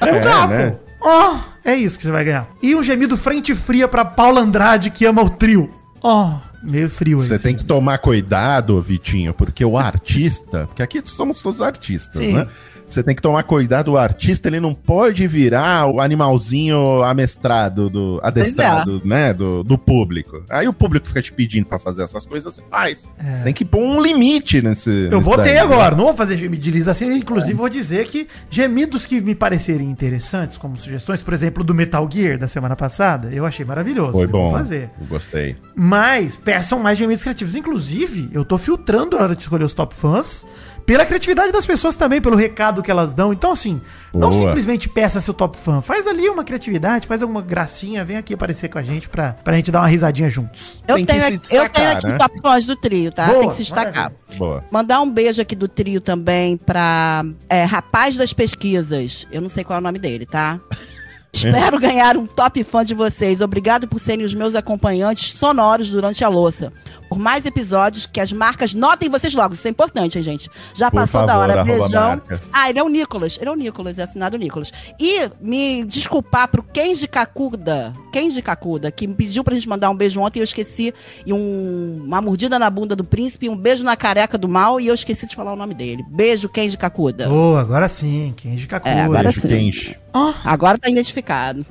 É, 0.00 0.20
dá, 0.20 0.46
né? 0.46 0.76
pô. 1.00 1.36
É 1.66 1.74
isso 1.74 1.98
que 1.98 2.04
você 2.04 2.12
vai 2.12 2.24
ganhar. 2.24 2.48
E 2.62 2.76
um 2.76 2.82
gemido 2.82 3.16
frente 3.16 3.52
fria 3.52 3.88
pra 3.88 4.04
Paula 4.04 4.40
Andrade, 4.40 4.88
que 4.88 5.04
ama 5.04 5.20
o 5.20 5.28
trio. 5.28 5.68
Ó, 6.00 6.38
meio 6.62 6.88
frio 6.88 7.18
Você 7.18 7.36
tem 7.40 7.56
que 7.56 7.64
tomar 7.64 7.98
cuidado, 7.98 8.80
Vitinho, 8.80 9.34
porque 9.34 9.64
o 9.64 9.76
artista, 9.76 10.66
porque 10.68 10.80
aqui 10.80 11.02
somos 11.04 11.42
todos 11.42 11.60
artistas, 11.60 12.18
Sim. 12.18 12.34
né? 12.34 12.46
Você 12.88 13.02
tem 13.02 13.14
que 13.14 13.22
tomar 13.22 13.42
cuidado, 13.42 13.92
o 13.92 13.98
artista 13.98 14.48
ele 14.48 14.60
não 14.60 14.72
pode 14.72 15.26
virar 15.26 15.86
o 15.86 16.00
animalzinho 16.00 17.02
amestrado, 17.02 17.90
do, 17.90 18.20
adestrado, 18.22 19.02
né, 19.04 19.34
do, 19.34 19.62
do 19.62 19.76
público. 19.76 20.42
Aí 20.48 20.68
o 20.68 20.72
público 20.72 21.06
fica 21.06 21.20
te 21.20 21.32
pedindo 21.32 21.66
pra 21.66 21.78
fazer 21.78 22.04
essas 22.04 22.24
coisas, 22.24 22.54
você 22.54 22.62
faz. 22.70 23.14
Você 23.32 23.42
tem 23.42 23.52
que 23.52 23.64
pôr 23.64 23.80
um 23.80 24.00
limite 24.00 24.62
nesse. 24.62 25.08
Eu 25.10 25.20
botei 25.20 25.44
daí, 25.44 25.54
né? 25.54 25.60
agora, 25.60 25.96
não 25.96 26.04
vou 26.04 26.14
fazer 26.14 26.36
gemido 26.36 26.62
de 26.62 26.70
Lisa 26.70 26.92
assim, 26.92 27.12
inclusive 27.12 27.54
vou 27.54 27.68
dizer 27.68 28.06
que 28.06 28.28
gemidos 28.48 29.04
que 29.04 29.20
me 29.20 29.34
parecerem 29.34 29.90
interessantes, 29.90 30.56
como 30.56 30.76
sugestões, 30.76 31.22
por 31.22 31.34
exemplo, 31.34 31.64
do 31.64 31.74
Metal 31.74 32.08
Gear 32.10 32.38
da 32.38 32.48
semana 32.48 32.76
passada, 32.76 33.28
eu 33.32 33.44
achei 33.44 33.64
maravilhoso. 33.64 34.12
Foi 34.12 34.26
bom. 34.26 34.50
fazer. 34.50 34.90
Eu 35.00 35.06
gostei. 35.06 35.56
Mas 35.74 36.36
peçam 36.36 36.78
mais 36.78 36.98
gemidos 36.98 37.22
criativos. 37.22 37.56
Inclusive, 37.56 38.28
eu 38.32 38.44
tô 38.44 38.56
filtrando 38.56 39.16
na 39.16 39.24
hora 39.24 39.36
de 39.36 39.42
escolher 39.42 39.64
os 39.64 39.72
top 39.72 39.94
fãs 39.94 40.44
pela 40.86 41.04
criatividade 41.04 41.50
das 41.50 41.66
pessoas 41.66 41.96
também, 41.96 42.20
pelo 42.20 42.36
recado 42.36 42.82
que 42.82 42.90
elas 42.90 43.12
dão. 43.12 43.32
Então, 43.32 43.50
assim, 43.50 43.80
não 44.14 44.30
Boa. 44.30 44.46
simplesmente 44.46 44.88
peça 44.88 45.20
seu 45.20 45.34
top 45.34 45.58
fã. 45.58 45.80
Faz 45.80 46.06
ali 46.06 46.28
uma 46.28 46.44
criatividade, 46.44 47.08
faz 47.08 47.22
alguma 47.22 47.42
gracinha, 47.42 48.04
vem 48.04 48.16
aqui 48.16 48.32
aparecer 48.32 48.68
com 48.68 48.78
a 48.78 48.82
gente 48.82 49.08
pra, 49.08 49.32
pra 49.32 49.56
gente 49.56 49.72
dar 49.72 49.80
uma 49.80 49.88
risadinha 49.88 50.30
juntos. 50.30 50.82
Eu 50.86 51.04
tenho, 51.04 51.22
eu 51.24 51.68
tenho 51.68 51.90
aqui 51.90 52.06
né? 52.06 52.14
o 52.14 52.18
top 52.18 52.40
fãs 52.40 52.66
do 52.66 52.76
trio, 52.76 53.10
tá? 53.10 53.26
Boa, 53.26 53.40
Tem 53.40 53.48
que 53.48 53.56
se 53.56 53.62
destacar. 53.62 53.94
maravilha. 53.94 54.38
Boa. 54.38 54.64
Mandar 54.70 55.00
um 55.00 55.10
beijo 55.10 55.42
aqui 55.42 55.56
do 55.56 55.66
trio 55.66 56.00
também 56.00 56.56
pra 56.56 57.24
é, 57.48 57.64
Rapaz 57.64 58.16
das 58.16 58.32
Pesquisas. 58.32 59.26
Eu 59.32 59.40
não 59.40 59.48
sei 59.48 59.64
qual 59.64 59.78
é 59.78 59.80
o 59.80 59.82
nome 59.82 59.98
dele, 59.98 60.24
tá? 60.24 60.60
Espero 61.36 61.78
ganhar 61.78 62.16
um 62.16 62.26
top 62.26 62.64
fã 62.64 62.82
de 62.82 62.94
vocês. 62.94 63.42
Obrigado 63.42 63.86
por 63.86 64.00
serem 64.00 64.24
os 64.24 64.34
meus 64.34 64.54
acompanhantes 64.54 65.34
sonoros 65.34 65.90
durante 65.90 66.24
a 66.24 66.28
louça. 66.28 66.72
Por 67.16 67.22
mais 67.22 67.46
episódios 67.46 68.04
que 68.04 68.20
as 68.20 68.30
marcas 68.30 68.74
notem 68.74 69.08
vocês 69.08 69.34
logo. 69.34 69.54
Isso 69.54 69.66
é 69.66 69.70
importante, 69.70 70.18
hein, 70.18 70.22
gente? 70.22 70.50
Já 70.74 70.90
Por 70.90 70.98
passou 71.00 71.22
da 71.22 71.28
favor, 71.32 71.42
hora. 71.50 71.60
arroba 71.62 71.78
Beijão. 71.78 72.22
Ah, 72.52 72.68
ele 72.68 72.78
é 72.78 72.82
o 72.82 72.88
Nicolas. 72.90 73.38
Ele 73.40 73.48
é 73.48 73.52
o 73.52 73.54
Nicolas, 73.56 73.98
é 73.98 74.02
assinado 74.02 74.36
Nicolas. 74.36 74.70
E 75.00 75.30
me 75.40 75.82
desculpar 75.86 76.46
pro 76.48 76.62
Kenji 76.62 77.08
Kakuda. 77.08 77.94
Kenji 78.12 78.42
Kakuda, 78.42 78.90
que 78.90 79.06
me 79.06 79.14
pediu 79.14 79.42
pra 79.42 79.54
gente 79.54 79.66
mandar 79.66 79.88
um 79.88 79.96
beijo 79.96 80.20
ontem 80.20 80.40
e 80.40 80.42
eu 80.42 80.44
esqueci. 80.44 80.92
E 81.24 81.32
um- 81.32 82.02
uma 82.04 82.20
mordida 82.20 82.58
na 82.58 82.68
bunda 82.68 82.94
do 82.94 83.02
príncipe, 83.02 83.46
e 83.46 83.48
um 83.48 83.56
beijo 83.56 83.82
na 83.82 83.96
careca 83.96 84.36
do 84.36 84.46
mal 84.46 84.78
e 84.78 84.86
eu 84.88 84.94
esqueci 84.94 85.26
de 85.26 85.34
falar 85.34 85.54
o 85.54 85.56
nome 85.56 85.72
dele. 85.72 86.04
Beijo, 86.10 86.50
Kenji 86.50 86.76
Kakuda. 86.76 87.28
Boa, 87.30 87.62
agora 87.62 87.88
sim, 87.88 88.34
Kenji 88.36 88.66
Kakura. 88.66 88.94
É, 88.94 89.00
agora 89.00 89.22
Beijo 89.22 89.40
sim. 89.40 89.48
quente. 89.48 89.98
Agora 90.44 90.76
tá 90.76 90.90
identificado. 90.90 91.64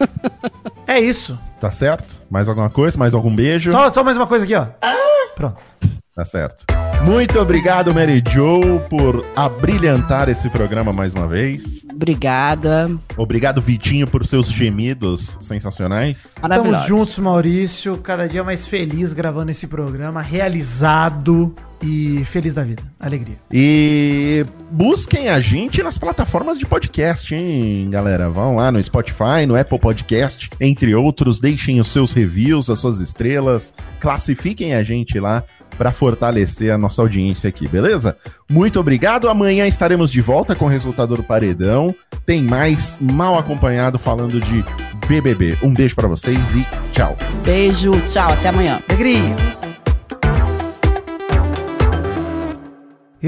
É 0.88 1.00
isso. 1.00 1.36
Tá 1.60 1.72
certo? 1.72 2.22
Mais 2.30 2.48
alguma 2.48 2.68
coisa? 2.70 2.98
Mais 2.98 3.14
algum 3.14 3.34
beijo? 3.34 3.70
Só, 3.70 3.90
só 3.90 4.04
mais 4.04 4.16
uma 4.16 4.26
coisa 4.26 4.44
aqui, 4.44 4.54
ó. 4.54 4.66
Pronto. 5.34 5.60
Tá 6.14 6.24
certo. 6.24 6.64
Muito 7.04 7.38
obrigado, 7.38 7.94
Mary 7.94 8.24
Joe, 8.32 8.80
por 8.88 9.24
abrilhantar 9.36 10.30
esse 10.30 10.48
programa 10.48 10.90
mais 10.92 11.12
uma 11.12 11.26
vez. 11.26 11.84
Obrigada. 11.94 12.90
Obrigado, 13.16 13.60
Vitinho, 13.60 14.06
por 14.06 14.24
seus 14.26 14.48
gemidos 14.48 15.36
sensacionais. 15.40 16.26
Estamos 16.42 16.86
juntos, 16.86 17.18
Maurício. 17.18 17.98
Cada 17.98 18.26
dia 18.26 18.42
mais 18.42 18.66
feliz 18.66 19.12
gravando 19.12 19.50
esse 19.50 19.66
programa, 19.66 20.22
realizado 20.22 21.54
e 21.82 22.24
feliz 22.24 22.54
da 22.54 22.64
vida. 22.64 22.82
Alegria. 22.98 23.36
E 23.52 24.44
busquem 24.70 25.28
a 25.28 25.40
gente 25.40 25.82
nas 25.82 25.98
plataformas 25.98 26.58
de 26.58 26.66
podcast, 26.66 27.34
hein, 27.34 27.88
galera? 27.90 28.28
Vão 28.30 28.56
lá 28.56 28.72
no 28.72 28.82
Spotify, 28.82 29.46
no 29.46 29.56
Apple 29.56 29.78
Podcast, 29.78 30.50
entre 30.60 30.94
outros. 30.94 31.40
Deixem 31.40 31.80
os 31.80 31.88
seus 31.88 32.12
reviews, 32.12 32.70
as 32.70 32.80
suas 32.80 33.00
estrelas. 33.00 33.72
Classifiquem 34.00 34.74
a 34.74 34.82
gente 34.82 35.18
lá 35.18 35.44
para 35.76 35.92
fortalecer 35.92 36.72
a 36.72 36.78
nossa 36.78 37.02
audiência 37.02 37.48
aqui, 37.48 37.68
beleza? 37.68 38.16
Muito 38.50 38.80
obrigado. 38.80 39.28
Amanhã 39.28 39.66
estaremos 39.66 40.10
de 40.10 40.20
volta 40.20 40.54
com 40.54 40.64
o 40.64 40.68
resultado 40.68 41.16
do 41.16 41.22
Paredão. 41.22 41.94
Tem 42.24 42.42
mais 42.42 42.98
mal 43.00 43.38
acompanhado 43.38 43.98
falando 43.98 44.40
de 44.40 44.64
BBB. 45.06 45.58
Um 45.62 45.72
beijo 45.72 45.94
para 45.94 46.08
vocês 46.08 46.54
e 46.54 46.66
tchau. 46.92 47.16
Beijo, 47.44 48.00
tchau, 48.02 48.32
até 48.32 48.48
amanhã. 48.48 48.80
Alegria. 48.88 49.75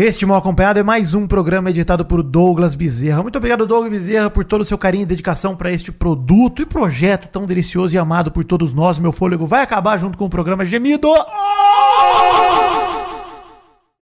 Este 0.00 0.24
Mal 0.24 0.38
Acompanhado 0.38 0.78
é 0.78 0.82
mais 0.84 1.12
um 1.12 1.26
programa 1.26 1.70
editado 1.70 2.04
por 2.04 2.22
Douglas 2.22 2.76
Bezerra. 2.76 3.20
Muito 3.20 3.34
obrigado, 3.34 3.66
Douglas 3.66 3.90
Bezerra, 3.90 4.30
por 4.30 4.44
todo 4.44 4.60
o 4.60 4.64
seu 4.64 4.78
carinho 4.78 5.02
e 5.02 5.06
dedicação 5.06 5.56
para 5.56 5.72
este 5.72 5.90
produto 5.90 6.62
e 6.62 6.66
projeto 6.66 7.26
tão 7.26 7.44
delicioso 7.44 7.96
e 7.96 7.98
amado 7.98 8.30
por 8.30 8.44
todos 8.44 8.72
nós. 8.72 9.00
Meu 9.00 9.10
fôlego 9.10 9.44
vai 9.44 9.60
acabar 9.60 9.98
junto 9.98 10.16
com 10.16 10.26
o 10.26 10.30
programa 10.30 10.64
Gemido. 10.64 11.12
Ah! 11.12 12.27